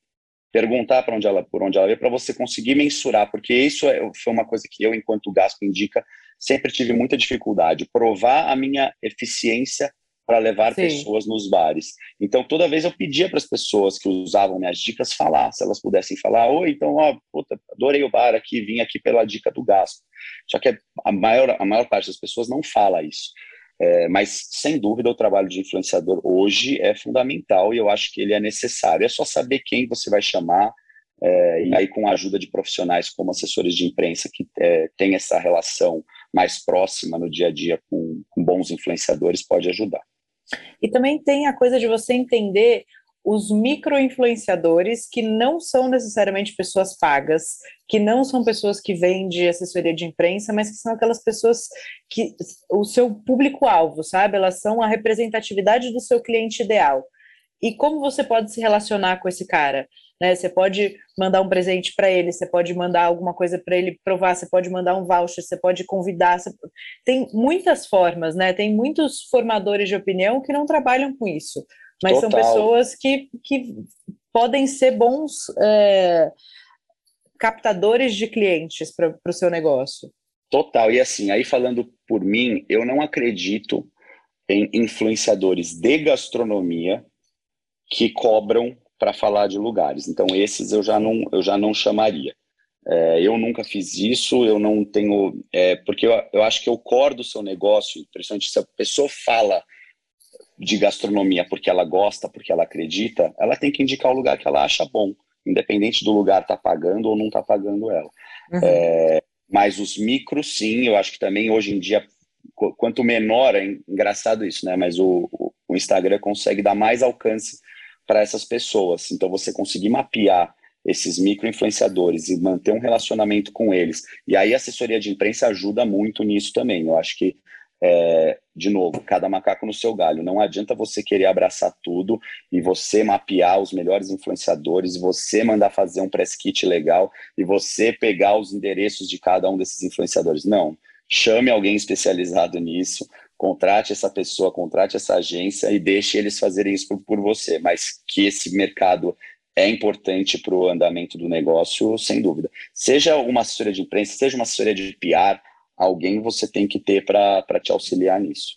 Perguntar 0.52 1.04
para 1.04 1.16
onde 1.16 1.28
ela, 1.28 1.44
por 1.44 1.64
onde 1.64 1.78
ela 1.78 1.88
veio, 1.88 2.00
para 2.00 2.10
você 2.10 2.34
conseguir 2.34 2.76
mensurar, 2.76 3.30
porque 3.32 3.54
isso 3.54 3.90
é, 3.90 4.00
foi 4.24 4.32
uma 4.34 4.46
coisa 4.46 4.64
que 4.70 4.84
eu, 4.84 4.94
enquanto 4.94 5.32
Gaspo 5.32 5.66
indica, 5.66 6.06
sempre 6.40 6.72
tive 6.72 6.94
muita 6.94 7.18
dificuldade. 7.18 7.90
Provar 7.92 8.50
a 8.50 8.56
minha 8.56 8.94
eficiência 9.02 9.94
para 10.26 10.40
levar 10.40 10.74
Sim. 10.74 10.84
pessoas 10.84 11.28
nos 11.28 11.50
bares. 11.50 11.94
Então, 12.20 12.44
toda 12.44 12.68
vez 12.68 12.86
eu 12.86 12.92
pedia 12.92 13.30
para 13.30 13.38
as 13.38 13.46
pessoas 13.46 13.98
que 13.98 14.08
usavam 14.08 14.60
minhas 14.60 14.78
dicas 14.78 15.14
falar, 15.14 15.52
se 15.52 15.64
elas 15.64 15.82
pudessem 15.82 16.18
falar, 16.18 16.50
oi, 16.50 16.72
então, 16.72 16.96
ó, 16.96 17.18
puta, 17.32 17.60
adorei 17.72 18.04
o 18.04 18.10
bar 18.10 18.34
aqui, 18.34 18.62
vim 18.62 18.80
aqui 18.80 19.00
pela 19.00 19.26
dica 19.26 19.52
do 19.52 19.64
gasto. 19.64 20.02
Só 20.50 20.60
que 20.60 20.78
a 21.06 21.12
maior, 21.12 21.58
a 21.60 21.66
maior 21.66 21.88
parte 21.88 22.08
das 22.08 22.20
pessoas 22.20 22.48
não 22.48 22.62
fala 22.64 23.04
isso. 23.04 23.32
É, 23.82 24.08
mas, 24.08 24.48
sem 24.52 24.80
dúvida, 24.80 25.10
o 25.10 25.16
trabalho 25.16 25.50
de 25.50 25.60
influenciador 25.60 26.22
hoje 26.24 26.80
é 26.82 26.96
fundamental 26.96 27.74
e 27.74 27.78
eu 27.78 27.90
acho 27.90 28.14
que 28.14 28.22
ele 28.22 28.34
é 28.34 28.40
necessário. 28.40 29.06
É 29.06 29.10
só 29.10 29.26
saber 29.26 29.62
quem 29.66 29.88
você 29.88 30.10
vai 30.10 30.22
chamar, 30.22 30.72
é, 31.22 31.66
e 31.66 31.76
aí 31.76 31.88
com 31.88 32.08
a 32.08 32.12
ajuda 32.12 32.38
de 32.38 32.50
profissionais 32.50 33.10
como 33.10 33.32
assessores 33.32 33.74
de 33.76 33.86
imprensa 33.86 34.30
que 34.32 34.48
é, 34.60 34.90
tem 34.98 35.16
essa 35.16 35.40
relação 35.40 36.04
mais 36.34 36.64
próxima 36.64 37.18
no 37.18 37.30
dia 37.30 37.48
a 37.48 37.52
dia 37.52 37.80
com, 37.90 38.24
com 38.30 38.44
bons 38.44 38.72
influenciadores, 38.72 39.46
pode 39.46 39.70
ajudar. 39.70 40.02
E 40.82 40.90
também 40.90 41.22
tem 41.22 41.48
a 41.48 41.54
coisa 41.54 41.80
de 41.80 41.88
você 41.88 42.14
entender 42.14 42.86
os 43.24 43.50
micro-influenciadores 43.50 45.08
que 45.10 45.22
não 45.22 45.60
são 45.60 45.88
necessariamente 45.88 46.56
pessoas 46.56 46.98
pagas, 46.98 47.58
que 47.88 47.98
não 47.98 48.24
são 48.24 48.44
pessoas 48.44 48.82
que 48.82 48.94
vêm 48.94 49.30
de 49.30 49.48
assessoria 49.48 49.94
de 49.94 50.04
imprensa, 50.04 50.52
mas 50.52 50.70
que 50.70 50.76
são 50.76 50.94
aquelas 50.94 51.24
pessoas 51.24 51.70
que 52.10 52.36
o 52.70 52.84
seu 52.84 53.16
público-alvo, 53.16 54.04
sabe? 54.04 54.36
Elas 54.36 54.60
são 54.60 54.82
a 54.82 54.88
representatividade 54.88 55.94
do 55.94 56.02
seu 56.02 56.22
cliente 56.22 56.64
ideal. 56.64 57.06
E 57.62 57.74
como 57.76 58.02
você 58.02 58.26
pode 58.26 58.52
se 58.52 58.60
relacionar 58.60 59.22
com 59.22 59.30
esse 59.30 59.48
cara? 59.48 59.88
Né? 60.24 60.36
Você 60.36 60.48
pode 60.48 60.96
mandar 61.18 61.42
um 61.42 61.50
presente 61.50 61.94
para 61.94 62.10
ele, 62.10 62.32
você 62.32 62.48
pode 62.48 62.74
mandar 62.74 63.04
alguma 63.04 63.34
coisa 63.34 63.60
para 63.60 63.76
ele 63.76 64.00
provar, 64.06 64.34
você 64.34 64.48
pode 64.50 64.70
mandar 64.70 64.96
um 64.96 65.04
voucher, 65.04 65.44
você 65.44 65.58
pode 65.58 65.84
convidar. 65.84 66.40
Você... 66.40 66.50
Tem 67.04 67.28
muitas 67.34 67.88
formas, 67.88 68.34
né? 68.34 68.54
Tem 68.54 68.74
muitos 68.74 69.24
formadores 69.24 69.90
de 69.90 69.98
opinião 69.98 70.42
que 70.42 70.54
não 70.54 70.66
trabalham 70.66 71.14
com 71.18 71.28
isso, 71.28 71.68
mas 72.02 72.14
Total. 72.14 72.32
são 72.32 72.40
pessoas 72.40 72.96
que, 72.96 73.28
que 73.44 73.76
podem 74.32 74.66
ser 74.66 74.92
bons 74.92 75.50
é, 75.62 76.32
captadores 77.38 78.16
de 78.16 78.28
clientes 78.28 78.96
para 78.96 79.20
o 79.28 79.34
seu 79.34 79.50
negócio. 79.50 80.10
Total. 80.50 80.90
E 80.90 81.02
assim, 81.02 81.32
aí 81.32 81.44
falando 81.44 81.94
por 82.08 82.24
mim, 82.24 82.66
eu 82.70 82.86
não 82.86 83.02
acredito 83.02 83.86
em 84.48 84.70
influenciadores 84.74 85.74
de 85.74 85.98
gastronomia 85.98 87.06
que 87.90 88.10
cobram 88.10 88.78
para 89.04 89.12
falar 89.12 89.48
de 89.48 89.58
lugares. 89.58 90.08
Então, 90.08 90.28
esses 90.34 90.72
eu 90.72 90.82
já 90.82 90.98
não, 90.98 91.26
eu 91.34 91.42
já 91.42 91.58
não 91.58 91.74
chamaria. 91.74 92.34
É, 92.88 93.22
eu 93.22 93.38
nunca 93.38 93.62
fiz 93.62 93.96
isso, 93.96 94.46
eu 94.46 94.58
não 94.58 94.86
tenho. 94.86 95.44
É, 95.52 95.76
porque 95.76 96.08
eu, 96.08 96.12
eu 96.32 96.42
acho 96.42 96.64
que 96.64 96.70
o 96.70 96.78
core 96.78 97.16
do 97.16 97.24
seu 97.24 97.42
negócio, 97.42 98.02
principalmente 98.14 98.50
se 98.50 98.58
a 98.60 98.66
pessoa 98.78 99.10
fala 99.10 99.62
de 100.58 100.78
gastronomia 100.78 101.46
porque 101.50 101.70
ela 101.70 101.84
gosta, 101.84 102.30
porque 102.30 102.50
ela 102.50 102.64
acredita, 102.64 103.34
ela 103.38 103.58
tem 103.58 103.74
que 103.74 103.84
indicar 103.84 104.10
o 104.10 104.16
lugar 104.16 104.38
que 104.38 104.48
ela 104.48 104.64
acha 104.64 104.86
bom, 104.86 105.14
independente 105.46 106.06
do 106.06 106.14
lugar 106.14 106.48
tá 106.48 106.56
pagando 106.56 107.10
ou 107.10 107.18
não 107.18 107.30
tá 107.30 107.44
pagando 107.44 107.92
ela. 107.92 108.10
Uhum. 108.54 108.60
É, 108.64 109.22
mas 109.50 109.80
os 109.80 109.98
micros, 109.98 110.58
sim, 110.58 110.88
eu 110.88 110.96
acho 110.96 111.12
que 111.12 111.20
também 111.20 111.52
hoje 111.52 111.76
em 111.76 111.80
dia, 111.80 112.06
quanto 112.78 113.04
menor, 113.04 113.54
é 113.54 113.66
engraçado 113.86 114.46
isso, 114.46 114.66
né? 114.66 114.78
Mas 114.78 114.98
o, 114.98 115.30
o 115.68 115.76
Instagram 115.76 116.20
consegue 116.20 116.62
dar 116.62 116.74
mais 116.74 117.04
alcance 117.04 117.60
para 118.06 118.22
essas 118.22 118.44
pessoas. 118.44 119.12
Então, 119.12 119.30
você 119.30 119.52
conseguir 119.54 119.90
mapear 119.90 120.54
esses 120.86 121.18
micro-influenciadores 121.18 122.30
e 122.30 122.40
manter 122.40 122.72
um 122.74 122.80
relacionamento 122.80 123.52
com 123.52 123.74
eles. 123.74 124.04
E 124.28 124.36
aí 124.36 124.54
a 124.54 124.58
assessoria 124.58 125.00
de 125.00 125.10
imprensa 125.10 125.48
ajuda 125.48 125.86
muito 125.86 126.24
nisso 126.24 126.52
também. 126.54 126.86
Eu 126.86 126.98
acho 126.98 127.18
que, 127.18 127.38
é, 127.82 128.38
de 128.56 128.70
novo, 128.70 129.00
cada 129.02 129.30
macaco 129.30 129.66
no 129.66 129.74
seu 129.74 129.96
galho. 129.96 130.24
Não 130.24 130.40
adianta 130.40 130.76
você 130.76 131.02
querer 131.02 131.26
abraçar 131.26 131.74
tudo 131.82 132.20
e 132.52 132.60
você 132.60 133.04
mapear 133.04 133.60
os 133.60 133.72
melhores 133.72 134.10
influenciadores, 134.10 134.98
você 134.98 135.44
mandar 135.44 135.70
fazer 135.70 136.02
um 136.02 136.10
press 136.10 136.36
kit 136.36 136.66
legal 136.66 137.12
e 137.38 137.46
você 137.46 137.94
pegar 137.94 138.38
os 138.38 138.54
endereços 138.54 139.08
de 139.10 139.18
cada 139.18 139.50
um 139.50 139.58
desses 139.58 139.82
influenciadores. 139.84 140.44
Não. 140.44 140.78
Chame 141.10 141.50
alguém 141.50 141.76
especializado 141.76 142.60
nisso, 142.60 143.08
contrate 143.44 143.92
essa 143.92 144.10
pessoa, 144.10 144.54
contrate 144.54 144.96
essa 144.96 145.16
agência 145.16 145.70
e 145.70 145.78
deixe 145.78 146.18
eles 146.18 146.40
fazerem 146.40 146.74
isso 146.74 146.88
por, 146.88 147.02
por 147.02 147.20
você, 147.20 147.60
mas 147.60 148.02
que 148.08 148.26
esse 148.26 148.56
mercado 148.56 149.18
é 149.54 149.68
importante 149.68 150.38
para 150.38 150.56
o 150.56 150.70
andamento 150.70 151.18
do 151.18 151.28
negócio, 151.28 151.98
sem 151.98 152.22
dúvida. 152.22 152.50
Seja 152.74 153.18
uma 153.18 153.42
assessoria 153.42 153.74
de 153.74 153.82
imprensa, 153.82 154.14
seja 154.14 154.38
uma 154.38 154.44
assessoria 154.44 154.74
de 154.74 154.94
PR, 154.94 155.42
alguém 155.76 156.22
você 156.22 156.50
tem 156.50 156.66
que 156.66 156.80
ter 156.80 157.04
para 157.04 157.60
te 157.62 157.70
auxiliar 157.70 158.18
nisso. 158.22 158.56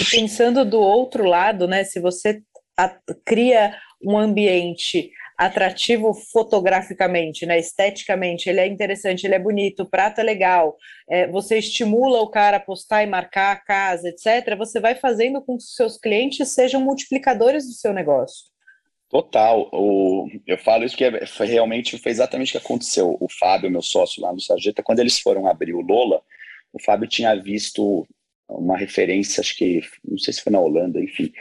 E 0.00 0.04
pensando 0.04 0.64
do 0.64 0.80
outro 0.80 1.24
lado, 1.24 1.68
né, 1.68 1.84
se 1.84 2.00
você 2.00 2.42
a, 2.76 2.88
cria 3.24 3.72
um 4.02 4.18
ambiente 4.18 5.12
atrativo 5.38 6.12
fotograficamente, 6.12 7.46
né, 7.46 7.60
esteticamente, 7.60 8.50
ele 8.50 8.58
é 8.58 8.66
interessante, 8.66 9.24
ele 9.24 9.36
é 9.36 9.38
bonito, 9.38 9.84
o 9.84 9.88
prato 9.88 10.20
é 10.20 10.24
legal, 10.24 10.76
é, 11.08 11.28
você 11.28 11.58
estimula 11.58 12.20
o 12.20 12.28
cara 12.28 12.56
a 12.56 12.60
postar 12.60 13.04
e 13.04 13.06
marcar 13.06 13.52
a 13.52 13.56
casa, 13.56 14.08
etc., 14.08 14.56
você 14.58 14.80
vai 14.80 14.96
fazendo 14.96 15.40
com 15.40 15.56
que 15.56 15.62
os 15.62 15.76
seus 15.76 15.96
clientes 15.96 16.48
sejam 16.48 16.80
multiplicadores 16.80 17.66
do 17.66 17.72
seu 17.72 17.92
negócio. 17.92 18.48
Total. 19.08 19.70
O, 19.72 20.28
eu 20.46 20.58
falo 20.58 20.84
isso 20.84 20.96
que 20.96 21.04
é, 21.04 21.24
foi 21.24 21.46
realmente 21.46 21.96
foi 21.98 22.12
exatamente 22.12 22.48
o 22.48 22.52
que 22.52 22.66
aconteceu. 22.66 23.16
O 23.18 23.26
Fábio, 23.38 23.70
meu 23.70 23.80
sócio 23.80 24.20
lá 24.20 24.32
no 24.32 24.40
Sarjeta, 24.40 24.82
quando 24.82 24.98
eles 24.98 25.18
foram 25.18 25.46
abrir 25.46 25.72
o 25.72 25.80
Lola, 25.80 26.20
o 26.72 26.82
Fábio 26.82 27.08
tinha 27.08 27.34
visto 27.34 28.06
uma 28.48 28.76
referência, 28.76 29.40
acho 29.40 29.56
que, 29.56 29.80
não 30.04 30.18
sei 30.18 30.34
se 30.34 30.42
foi 30.42 30.52
na 30.52 30.60
Holanda, 30.60 31.00
enfim, 31.00 31.32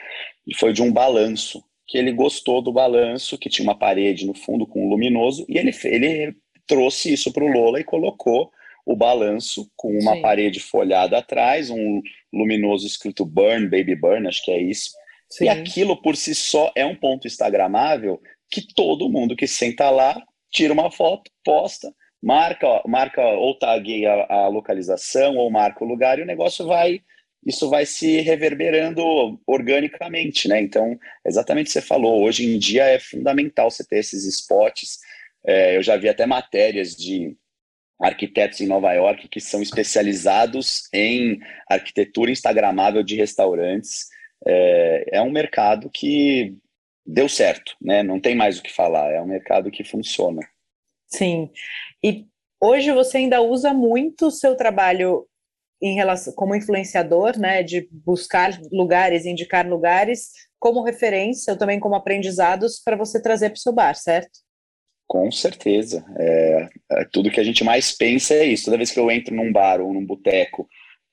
foi 0.58 0.72
de 0.72 0.82
um 0.82 0.92
balanço 0.92 1.62
que 1.88 1.98
ele 1.98 2.12
gostou 2.12 2.62
do 2.62 2.72
balanço, 2.72 3.38
que 3.38 3.50
tinha 3.50 3.68
uma 3.68 3.78
parede 3.78 4.26
no 4.26 4.34
fundo 4.34 4.68
com 4.68 4.86
um 4.86 4.90
luminoso, 4.90 5.46
e 5.48 5.58
ele, 5.58 5.72
ele 5.86 6.36
trouxe 6.68 7.14
isso 7.14 7.32
para 7.32 7.44
o 7.44 7.48
Lola 7.48 7.80
e 7.80 7.84
colocou 7.84 8.52
o 8.86 8.96
balanço 8.96 9.70
com 9.76 9.90
uma 9.92 10.16
Sim. 10.16 10.22
parede 10.22 10.60
folhada 10.60 11.18
atrás, 11.18 11.70
um 11.70 12.02
luminoso 12.34 12.86
escrito 12.86 13.26
Burn, 13.26 13.68
Baby 13.68 13.96
Burn, 13.96 14.28
acho 14.28 14.44
que 14.44 14.52
é 14.52 14.62
isso. 14.62 14.92
Sim. 15.30 15.46
E 15.46 15.50
aquilo 15.50 16.02
por 16.02 16.16
si 16.16 16.36
só 16.36 16.72
é 16.76 16.86
um 16.86 16.96
ponto 16.96 17.28
instagramável 17.28 18.22
que 18.50 18.62
todo 18.74 19.10
mundo 19.10 19.36
que 19.36 19.48
senta 19.48 19.90
lá 19.90 20.22
tira 20.50 20.72
uma 20.72 20.90
foto, 20.90 21.30
posta, 21.44 21.94
marca, 22.22 22.82
marca 22.88 23.22
ou 23.22 23.58
tagueia 23.58 24.10
a, 24.30 24.46
a 24.46 24.48
localização 24.48 25.36
ou 25.36 25.52
marca 25.52 25.84
o 25.84 25.88
lugar 25.88 26.18
e 26.20 26.22
o 26.22 26.26
negócio 26.26 26.66
vai 26.66 27.02
isso 27.46 27.70
vai 27.70 27.86
se 27.86 28.20
reverberando 28.22 29.40
organicamente, 29.46 30.48
né? 30.48 30.60
Então, 30.62 31.00
exatamente 31.26 31.66
o 31.66 31.68
que 31.68 31.74
você 31.74 31.82
falou, 31.82 32.24
hoje 32.24 32.46
em 32.46 32.60
dia 32.60 32.84
é 32.86 33.00
fundamental 33.00 33.72
você 33.72 33.86
ter 33.86 34.00
esses 34.00 34.26
spots. 34.26 35.00
É, 35.46 35.78
eu 35.78 35.84
já 35.84 35.96
vi 35.96 36.10
até 36.10 36.26
matérias 36.26 36.96
de 36.96 37.36
arquitetos 38.00 38.62
em 38.62 38.68
Nova 38.68 38.94
York 38.94 39.28
que 39.28 39.40
são 39.40 39.62
especializados 39.62 40.88
em 40.94 41.40
arquitetura 41.70 42.32
instagramável 42.32 43.02
de 43.02 43.16
restaurantes. 43.16 44.08
É, 44.46 45.18
é 45.18 45.22
um 45.22 45.32
mercado 45.32 45.90
que 45.90 46.56
deu 47.06 47.30
certo, 47.30 47.76
né? 47.82 48.04
Não 48.04 48.20
tem 48.20 48.36
mais 48.36 48.60
o 48.60 48.64
que 48.64 48.72
falar, 48.72 49.12
é 49.12 49.22
um 49.22 49.28
mercado 49.28 49.72
que 49.72 49.84
funciona. 49.84 50.42
Sim. 51.08 51.50
E 52.04 52.26
hoje 52.62 52.92
você 52.92 53.20
ainda 53.20 53.42
usa 53.42 53.74
muito 53.74 54.28
o 54.28 54.32
seu 54.32 54.56
trabalho 54.56 55.26
em 55.82 55.96
relação, 55.96 56.34
como 56.34 56.56
influenciador, 56.56 57.38
né, 57.38 57.64
de 57.64 57.88
buscar 57.92 58.60
lugares, 58.72 59.26
indicar 59.26 59.68
lugares 59.68 60.32
como 60.60 60.84
referência, 60.84 61.54
ou 61.54 61.58
também 61.58 61.80
como 61.80 61.96
aprendizados 61.96 62.82
para 62.84 62.96
você 62.96 63.22
trazer 63.22 63.50
para 63.50 63.58
o 63.58 63.62
seu 63.62 63.72
bar, 63.72 63.96
certo? 63.96 64.40
Com 65.08 65.32
certeza. 65.32 66.04
É, 66.18 66.70
é, 66.92 67.06
tudo 67.06 67.32
que 67.32 67.40
a 67.40 67.44
gente 67.44 67.64
mais 67.64 67.92
pensa 67.92 68.34
é 68.34 68.46
isso. 68.46 68.66
Toda 68.66 68.78
vez 68.78 68.92
que 68.92 69.00
eu 69.00 69.10
entro 69.10 69.34
num 69.34 69.52
bar 69.52 69.80
ou 69.80 69.94
num 69.94 70.06
boteco 70.06 70.68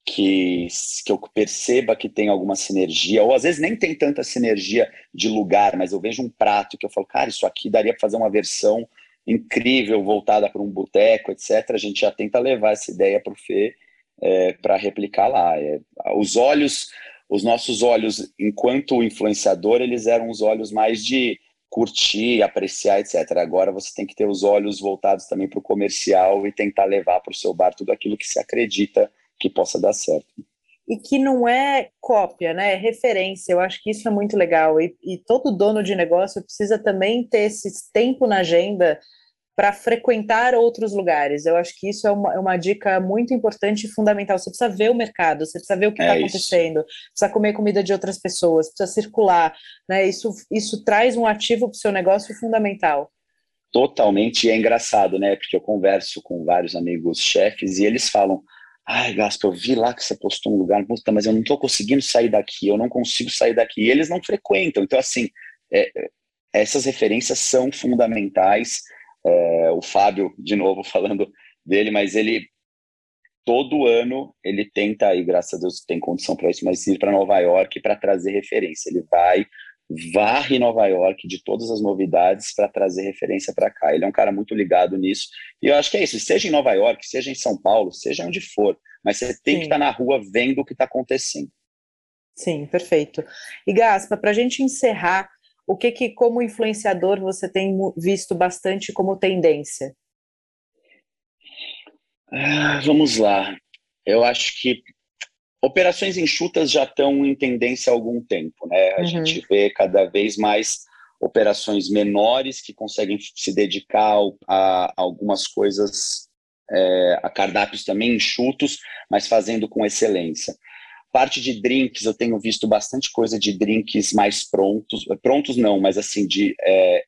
que, 0.05 0.67
que 1.05 1.13
eu 1.13 1.19
perceba 1.33 1.95
que 1.95 2.09
tem 2.09 2.29
alguma 2.29 2.57
sinergia, 2.57 3.23
ou 3.23 3.35
às 3.35 3.45
vezes 3.45 3.61
nem 3.61 3.77
tem 3.77 3.95
tanta 3.95 4.23
sinergia 4.25 4.91
de 5.15 5.29
lugar, 5.29 5.77
mas 5.77 5.93
eu 5.93 6.01
vejo 6.01 6.23
um 6.23 6.29
prato 6.29 6.77
que 6.77 6.85
eu 6.85 6.91
falo, 6.91 7.07
cara, 7.07 7.31
isso 7.31 7.47
aqui 7.47 7.71
daria 7.71 7.93
para 7.93 8.01
fazer 8.01 8.17
uma 8.17 8.31
versão 8.31 8.87
incrível 9.27 10.03
voltada 10.03 10.51
para 10.51 10.61
um 10.61 10.71
boteco, 10.71 11.31
etc. 11.31 11.71
A 11.71 11.79
gente 11.79 12.01
já 12.01 12.11
tenta 12.11 12.39
levar 12.39 12.73
essa 12.73 12.91
ideia 12.91 13.21
para 13.21 13.33
o 13.33 13.37
Fê 13.37 13.75
é, 14.21 14.53
para 14.55 14.77
replicar 14.77 15.29
lá. 15.29 15.59
É, 15.59 15.81
os 16.17 16.37
olhos, 16.37 16.89
os 17.29 17.43
nossos 17.43 17.83
olhos, 17.83 18.33
enquanto 18.39 19.03
influenciador, 19.03 19.81
eles 19.81 20.07
eram 20.07 20.29
os 20.29 20.41
olhos 20.41 20.71
mais 20.71 21.05
de 21.05 21.39
curtir, 21.75 22.41
apreciar, 22.41 23.01
etc. 23.01 23.17
Agora 23.39 23.73
você 23.73 23.93
tem 23.95 24.07
que 24.07 24.15
ter 24.15 24.29
os 24.29 24.45
olhos 24.45 24.79
voltados 24.79 25.27
também 25.27 25.49
para 25.49 25.59
o 25.59 25.63
comercial 25.63 26.47
e 26.47 26.53
tentar 26.53 26.85
levar 26.85 27.19
para 27.21 27.33
o 27.33 27.35
seu 27.35 27.53
bar 27.53 27.75
tudo 27.75 27.91
aquilo 27.91 28.17
que 28.17 28.29
se 28.29 28.39
acredita 28.39 29.11
que 29.41 29.51
possa 29.51 29.81
dar 29.81 29.93
certo. 29.93 30.33
E 30.89 30.97
que 30.97 31.19
não 31.19 31.49
é 31.49 31.91
cópia, 32.01 32.55
né? 32.55 32.75
É 32.75 32.77
referência. 32.77 33.53
Eu 33.53 33.59
acho 33.59 33.83
que 33.83 33.91
isso 33.91 34.07
é 34.07 34.11
muito 34.11 34.37
legal. 34.37 34.81
E, 34.81 34.97
e 35.03 35.19
todo 35.19 35.57
dono 35.57 35.83
de 35.83 35.97
negócio 35.97 36.43
precisa 36.43 36.79
também 36.79 37.27
ter 37.27 37.47
esse 37.47 37.91
tempo 37.93 38.27
na 38.27 38.39
agenda 38.39 39.01
para 39.57 39.73
frequentar 39.73 40.55
outros 40.55 40.93
lugares. 40.93 41.47
Eu 41.47 41.57
acho 41.57 41.75
que 41.79 41.89
isso 41.89 42.07
é 42.07 42.11
uma, 42.11 42.35
é 42.35 42.39
uma, 42.39 42.57
dica 42.57 42.99
muito 43.01 43.33
importante 43.33 43.85
e 43.85 43.89
fundamental. 43.91 44.39
Você 44.39 44.51
precisa 44.51 44.69
ver 44.69 44.91
o 44.91 44.95
mercado, 44.95 45.47
você 45.47 45.59
precisa 45.59 45.79
ver 45.79 45.87
o 45.87 45.93
que 45.93 46.03
está 46.03 46.15
é 46.15 46.19
acontecendo, 46.19 46.85
precisa 46.85 47.33
comer 47.33 47.53
comida 47.53 47.83
de 47.83 47.93
outras 47.93 48.19
pessoas, 48.19 48.69
precisa 48.69 49.01
circular. 49.01 49.55
Né? 49.89 50.09
Isso, 50.09 50.33
isso 50.51 50.85
traz 50.85 51.17
um 51.17 51.27
ativo 51.27 51.69
para 51.69 51.77
o 51.77 51.79
seu 51.79 51.93
negócio 51.93 52.35
fundamental. 52.39 53.11
Totalmente, 53.73 54.47
e 54.47 54.51
é 54.51 54.57
engraçado, 54.57 55.19
né? 55.19 55.35
Porque 55.35 55.57
eu 55.57 55.61
converso 55.61 56.23
com 56.23 56.45
vários 56.45 56.77
amigos 56.77 57.19
chefes 57.19 57.79
e 57.79 57.85
eles 57.85 58.09
falam: 58.09 58.41
Ai, 58.87 59.15
Gaspa, 59.15 59.49
eu 59.49 59.53
vi 59.53 59.75
lá 59.75 59.93
que 59.93 60.05
você 60.05 60.17
postou 60.17 60.55
um 60.55 60.59
lugar, 60.59 60.85
mas 61.13 61.27
eu 61.27 61.33
não 61.33 61.41
estou 61.41 61.59
conseguindo 61.59 62.01
sair 62.01 62.29
daqui, 62.29 62.69
eu 62.69 62.79
não 62.79 62.89
consigo 62.89 63.31
sair 63.31 63.53
daqui. 63.53 63.83
E 63.83 63.91
eles 63.91 64.09
não 64.09 64.23
frequentam. 64.23 64.85
Então, 64.85 64.97
assim, 64.97 65.29
é, 65.73 65.91
essas 66.53 66.85
referências 66.85 67.41
são 67.41 67.73
fundamentais 67.73 68.83
é, 69.27 69.71
o 69.71 69.83
Fábio, 69.83 70.35
de 70.39 70.57
novo, 70.57 70.83
falando 70.85 71.31
dele, 71.65 71.91
mas 71.91 72.15
ele 72.15 72.49
todo 73.45 73.87
ano 73.87 74.35
ele 74.43 74.65
tenta, 74.71 75.15
e 75.15 75.23
graças 75.23 75.59
a 75.59 75.63
Deus 75.63 75.85
tem 75.85 76.01
condição 76.01 76.35
para 76.35 76.51
isso, 76.51 76.65
mas 76.65 76.87
ir 76.87 76.99
para 76.99 77.13
Nova 77.13 77.39
York 77.39 77.81
para 77.81 77.97
trazer 77.97 78.33
referência. 78.33 78.89
Ele 78.89 79.03
vai 79.11 79.47
varre 80.13 80.59
Nova 80.59 80.87
York 80.87 81.29
de 81.29 81.43
todas 81.43 81.71
as 81.71 81.81
novidades 81.81 82.55
para 82.55 82.69
trazer 82.69 83.03
referência 83.03 83.53
para 83.55 83.71
cá. 83.71 83.95
Ele 83.95 84.05
é 84.05 84.09
um 84.09 84.13
cara 84.13 84.33
muito 84.33 84.55
ligado 84.55 84.97
nisso. 84.97 85.29
E 85.61 85.67
eu 85.67 85.75
acho 85.75 85.91
que 85.91 85.99
é 85.99 86.03
isso, 86.03 86.19
seja 86.19 86.49
em 86.49 86.51
Nova 86.51 86.73
York, 86.73 87.07
seja 87.07 87.31
em 87.31 87.35
São 87.35 87.61
Paulo, 87.61 87.93
seja 87.93 88.25
onde 88.25 88.41
for, 88.41 88.79
mas 89.05 89.19
você 89.19 89.39
tem 89.43 89.55
Sim. 89.55 89.61
que 89.61 89.67
estar 89.67 89.79
tá 89.79 89.85
na 89.85 89.91
rua 89.91 90.21
vendo 90.33 90.61
o 90.61 90.65
que 90.65 90.73
está 90.73 90.85
acontecendo. 90.85 91.51
Sim, 92.35 92.67
perfeito. 92.67 93.25
E 93.67 93.73
Gaspa, 93.73 94.17
para 94.17 94.31
a 94.31 94.35
gente 94.35 94.63
encerrar, 94.63 95.31
o 95.67 95.77
que 95.77 95.91
que 95.91 96.11
como 96.11 96.43
influenciador 96.43 97.21
você 97.21 97.49
tem 97.49 97.77
visto 97.97 98.35
bastante 98.35 98.93
como 98.93 99.17
tendência? 99.17 99.95
Ah, 102.31 102.81
vamos 102.85 103.17
lá. 103.17 103.57
Eu 104.05 104.25
acho 104.25 104.61
que 104.61 104.83
operações 105.63 106.19
enxutas 106.19 106.71
já 106.71 106.85
estão 106.85 107.25
em 107.25 107.35
tendência 107.35 107.91
há 107.91 107.95
algum 107.95 108.21
tempo, 108.23 108.67
né? 108.69 108.93
A 108.93 109.01
uhum. 109.01 109.07
gente 109.07 109.47
vê 109.49 109.71
cada 109.71 110.05
vez 110.05 110.37
mais 110.37 110.85
operações 111.21 111.89
menores 111.89 112.61
que 112.61 112.75
conseguem 112.75 113.19
se 113.19 113.55
dedicar 113.55 114.19
a, 114.47 114.93
algumas 114.97 115.47
coisas, 115.47 116.29
é, 116.71 117.21
a 117.23 117.31
cardápios 117.31 117.85
também 117.85 118.17
enxutos, 118.17 118.79
mas 119.11 119.27
fazendo 119.27 119.69
com 119.69 119.87
excelência. 119.87 120.55
Parte 121.15 121.41
de 121.41 121.61
drinks, 121.63 122.05
eu 122.05 122.13
tenho 122.13 122.37
visto 122.41 122.67
bastante 122.67 123.13
coisa 123.13 123.39
de 123.39 123.57
drinks 123.57 124.13
mais 124.13 124.43
prontos, 124.43 125.05
prontos 125.23 125.57
não, 125.57 125.79
mas 125.79 125.97
assim, 125.97 126.27
de. 126.27 126.57
É, 126.61 127.05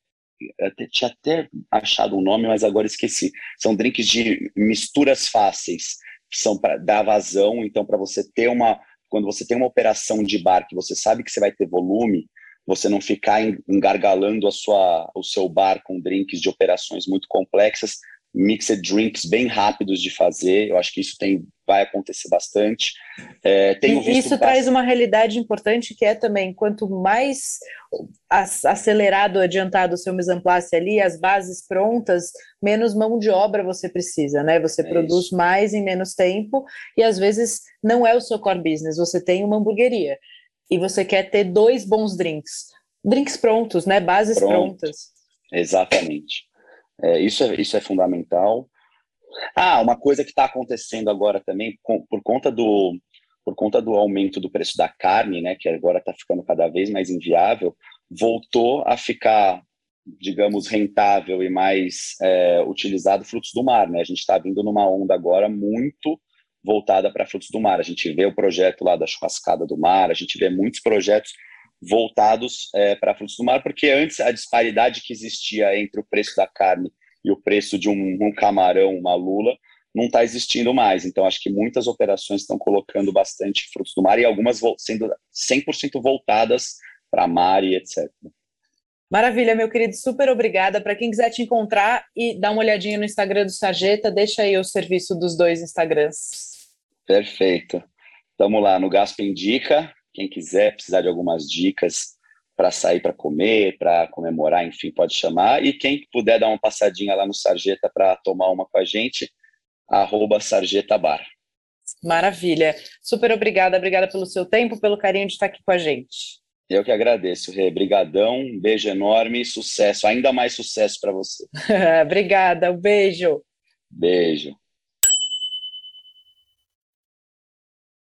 até, 0.61 0.87
tinha 0.87 1.11
até 1.11 1.49
achado 1.69 2.17
um 2.17 2.23
nome, 2.23 2.47
mas 2.47 2.63
agora 2.63 2.87
esqueci. 2.87 3.33
São 3.59 3.75
drinks 3.75 4.07
de 4.07 4.49
misturas 4.55 5.27
fáceis, 5.27 5.97
que 6.31 6.39
são 6.39 6.57
para 6.57 6.77
dar 6.77 7.03
vazão, 7.03 7.65
então, 7.65 7.85
para 7.85 7.99
você 7.99 8.23
ter 8.33 8.47
uma. 8.47 8.79
Quando 9.09 9.25
você 9.25 9.45
tem 9.45 9.57
uma 9.57 9.67
operação 9.67 10.23
de 10.23 10.39
bar 10.39 10.69
que 10.69 10.77
você 10.77 10.95
sabe 10.95 11.25
que 11.25 11.31
você 11.33 11.41
vai 11.41 11.51
ter 11.51 11.67
volume, 11.67 12.29
você 12.65 12.89
não 12.89 13.01
ficar 13.01 13.41
engargalando 13.69 14.47
a 14.47 14.53
sua, 14.53 15.11
o 15.17 15.25
seu 15.25 15.49
bar 15.49 15.83
com 15.85 15.99
drinks 15.99 16.41
de 16.41 16.49
operações 16.49 17.09
muito 17.09 17.27
complexas, 17.29 17.99
mixed 18.37 18.83
drinks 18.83 19.25
bem 19.25 19.47
rápidos 19.47 20.01
de 20.01 20.11
fazer. 20.11 20.69
Eu 20.69 20.77
acho 20.77 20.93
que 20.93 21.01
isso 21.01 21.17
tem, 21.19 21.43
vai 21.67 21.83
acontecer 21.83 22.29
bastante. 22.29 22.93
É, 23.43 23.79
e 23.83 24.19
isso 24.19 24.39
traz 24.39 24.69
uma 24.69 24.83
realidade 24.83 25.39
importante 25.39 25.95
que 25.95 26.05
é 26.05 26.15
também 26.15 26.53
quanto 26.53 26.87
mais 26.87 27.59
acelerado, 28.63 29.39
adiantado 29.39 29.95
o 29.95 29.97
seu 29.97 30.13
mise 30.13 30.31
en 30.31 30.41
place 30.41 30.77
ali, 30.77 31.01
as 31.01 31.19
bases 31.19 31.67
prontas, 31.67 32.31
menos 32.63 32.95
mão 32.95 33.19
de 33.19 33.31
obra 33.31 33.65
você 33.65 33.89
precisa, 33.89 34.43
né? 34.43 34.61
Você 34.61 34.83
é 34.83 34.85
produz 34.85 35.27
isso. 35.27 35.37
mais 35.37 35.73
em 35.73 35.83
menos 35.83 36.15
tempo 36.15 36.67
e 36.95 37.03
às 37.03 37.19
vezes 37.19 37.63
não 37.83 38.07
é 38.07 38.15
o 38.15 38.21
seu 38.21 38.39
core 38.39 38.63
business. 38.63 38.99
Você 38.99 39.19
tem 39.19 39.45
uma 39.45 39.57
hamburgueria 39.57 40.19
e 40.71 40.79
você 40.79 41.07
quer 41.07 41.31
ter 41.31 41.45
dois 41.45 41.87
bons 41.87 42.15
drinks, 42.15 42.67
drinks 43.03 43.39
prontos, 43.39 43.87
né? 43.87 43.99
Bases 43.99 44.39
Pronto. 44.39 44.77
prontas. 44.77 45.17
Exatamente. 45.51 46.45
É, 47.03 47.21
isso, 47.21 47.45
é, 47.45 47.61
isso 47.61 47.77
é 47.77 47.81
fundamental. 47.81 48.69
Ah, 49.55 49.81
uma 49.81 49.99
coisa 49.99 50.25
que 50.25 50.31
está 50.31 50.45
acontecendo 50.45 51.11
agora 51.11 51.43
também, 51.45 51.79
com, 51.83 52.05
por 52.07 52.23
conta 52.23 52.51
do 52.51 52.99
por 53.45 53.55
conta 53.55 53.81
do 53.81 53.95
aumento 53.95 54.41
do 54.41 54.51
preço 54.51 54.77
da 54.77 54.89
carne, 54.89 55.41
né, 55.41 55.55
que 55.55 55.69
agora 55.69 56.01
está 56.01 56.13
ficando 56.13 56.43
cada 56.43 56.67
vez 56.67 56.91
mais 56.91 57.09
inviável, 57.09 57.77
voltou 58.11 58.83
a 58.85 58.97
ficar, 58.97 59.63
digamos, 60.05 60.67
rentável 60.67 61.41
e 61.45 61.49
mais 61.49 62.17
é, 62.21 62.61
utilizado 62.67 63.25
frutos 63.25 63.53
do 63.55 63.63
mar, 63.63 63.89
né? 63.89 64.01
A 64.01 64.05
gente 64.05 64.19
está 64.19 64.37
vindo 64.37 64.65
numa 64.65 64.91
onda 64.91 65.15
agora 65.15 65.49
muito 65.49 66.21
voltada 66.65 67.13
para 67.13 67.25
frutos 67.25 67.49
do 67.53 67.61
mar. 67.61 67.79
A 67.79 67.85
gente 67.85 68.13
vê 68.13 68.27
o 68.27 68.35
projeto 68.35 68.83
lá 68.83 68.97
da 68.97 69.07
churrascada 69.07 69.65
do 69.65 69.79
mar, 69.79 70.11
a 70.11 70.15
gente 70.15 70.37
vê 70.39 70.51
muitos 70.51 70.81
projetos 70.81 71.31
voltados 71.81 72.71
é, 72.75 72.95
para 72.95 73.15
frutos 73.15 73.37
do 73.37 73.45
mar, 73.45 73.63
porque 73.63 73.89
antes 73.89 74.21
a 74.21 74.31
disparidade 74.31 75.03
que 75.03 75.13
existia 75.13 75.79
entre 75.79 76.01
o 76.01 76.05
preço 76.05 76.35
da 76.37 76.47
carne 76.47 76.93
e 77.25 77.31
o 77.31 77.37
preço 77.37 77.79
de 77.79 77.89
um, 77.89 78.19
um 78.21 78.33
camarão, 78.33 78.97
uma 78.97 79.15
lula, 79.15 79.57
não 79.95 80.05
está 80.05 80.23
existindo 80.23 80.75
mais. 80.75 81.05
Então, 81.05 81.27
acho 81.27 81.41
que 81.41 81.51
muitas 81.51 81.87
operações 81.87 82.43
estão 82.43 82.59
colocando 82.59 83.13
bastante 83.13 83.69
frutos 83.73 83.95
do 83.97 84.03
mar 84.03 84.19
e 84.19 84.25
algumas 84.25 84.61
sendo 84.79 85.11
100% 85.35 86.01
voltadas 86.03 86.77
para 87.11 87.27
mar 87.27 87.65
e 87.65 87.75
etc. 87.75 88.11
Maravilha, 89.11 89.55
meu 89.55 89.71
querido, 89.71 89.95
super 89.95 90.29
obrigada. 90.29 90.81
Para 90.81 90.97
quem 90.97 91.11
quiser 91.11 91.31
te 91.31 91.41
encontrar 91.41 92.05
e 92.15 92.39
dar 92.39 92.51
uma 92.51 92.61
olhadinha 92.61 92.99
no 92.99 93.05
Instagram 93.05 93.47
do 93.47 93.53
Sarjeta, 93.53 94.11
deixa 94.11 94.43
aí 94.43 94.59
o 94.59 94.65
serviço 94.65 95.15
dos 95.15 95.37
dois 95.37 95.63
Instagrams. 95.63 96.57
Perfeito. 97.07 97.83
Vamos 98.39 98.63
lá, 98.63 98.79
no 98.79 98.91
Gaspa 98.91 99.23
Indica, 99.23 99.95
quem 100.17 100.29
quiser 100.29 100.75
precisar 100.75 101.03
de 101.03 101.09
algumas 101.09 101.45
dicas 101.45 102.17
para 102.57 102.71
sair 102.71 103.01
para 103.01 103.13
comer, 103.13 103.77
para 103.77 104.09
comemorar, 104.09 104.67
enfim, 104.67 104.91
pode 104.91 105.15
chamar. 105.15 105.63
E 105.63 105.75
quem 105.75 106.07
puder 106.11 106.41
dar 106.41 106.49
uma 106.49 106.59
passadinha 106.59 107.15
lá 107.15 107.27
no 107.27 107.35
Sarjeta 107.35 107.91
para 107.93 108.17
tomar 108.17 108.51
uma 108.51 108.65
com 108.65 108.79
a 108.79 108.85
gente, 108.85 109.31
arroba 109.87 110.41
Sarjeta 110.41 110.97
Bar. 110.97 111.23
Maravilha. 112.03 112.75
Super 113.03 113.31
obrigada, 113.31 113.77
obrigada 113.77 114.09
pelo 114.09 114.25
seu 114.25 114.47
tempo, 114.47 114.81
pelo 114.81 114.97
carinho 114.97 115.27
de 115.27 115.35
estar 115.35 115.47
aqui 115.47 115.63
com 115.63 115.71
a 115.71 115.79
gente. 115.79 116.41
Eu 116.69 116.83
que 116.83 116.91
agradeço, 116.91 117.53
Rê. 117.53 117.71
Brigadão, 117.71 118.41
um 118.41 118.59
beijo 118.59 118.89
enorme 118.89 119.43
e 119.43 119.45
sucesso, 119.45 120.07
ainda 120.07 120.33
mais 120.33 120.55
sucesso 120.55 120.99
para 120.99 121.13
você. 121.13 121.47
obrigada, 122.03 122.73
um 122.73 122.77
beijo. 122.77 123.43
Beijo. 123.91 124.57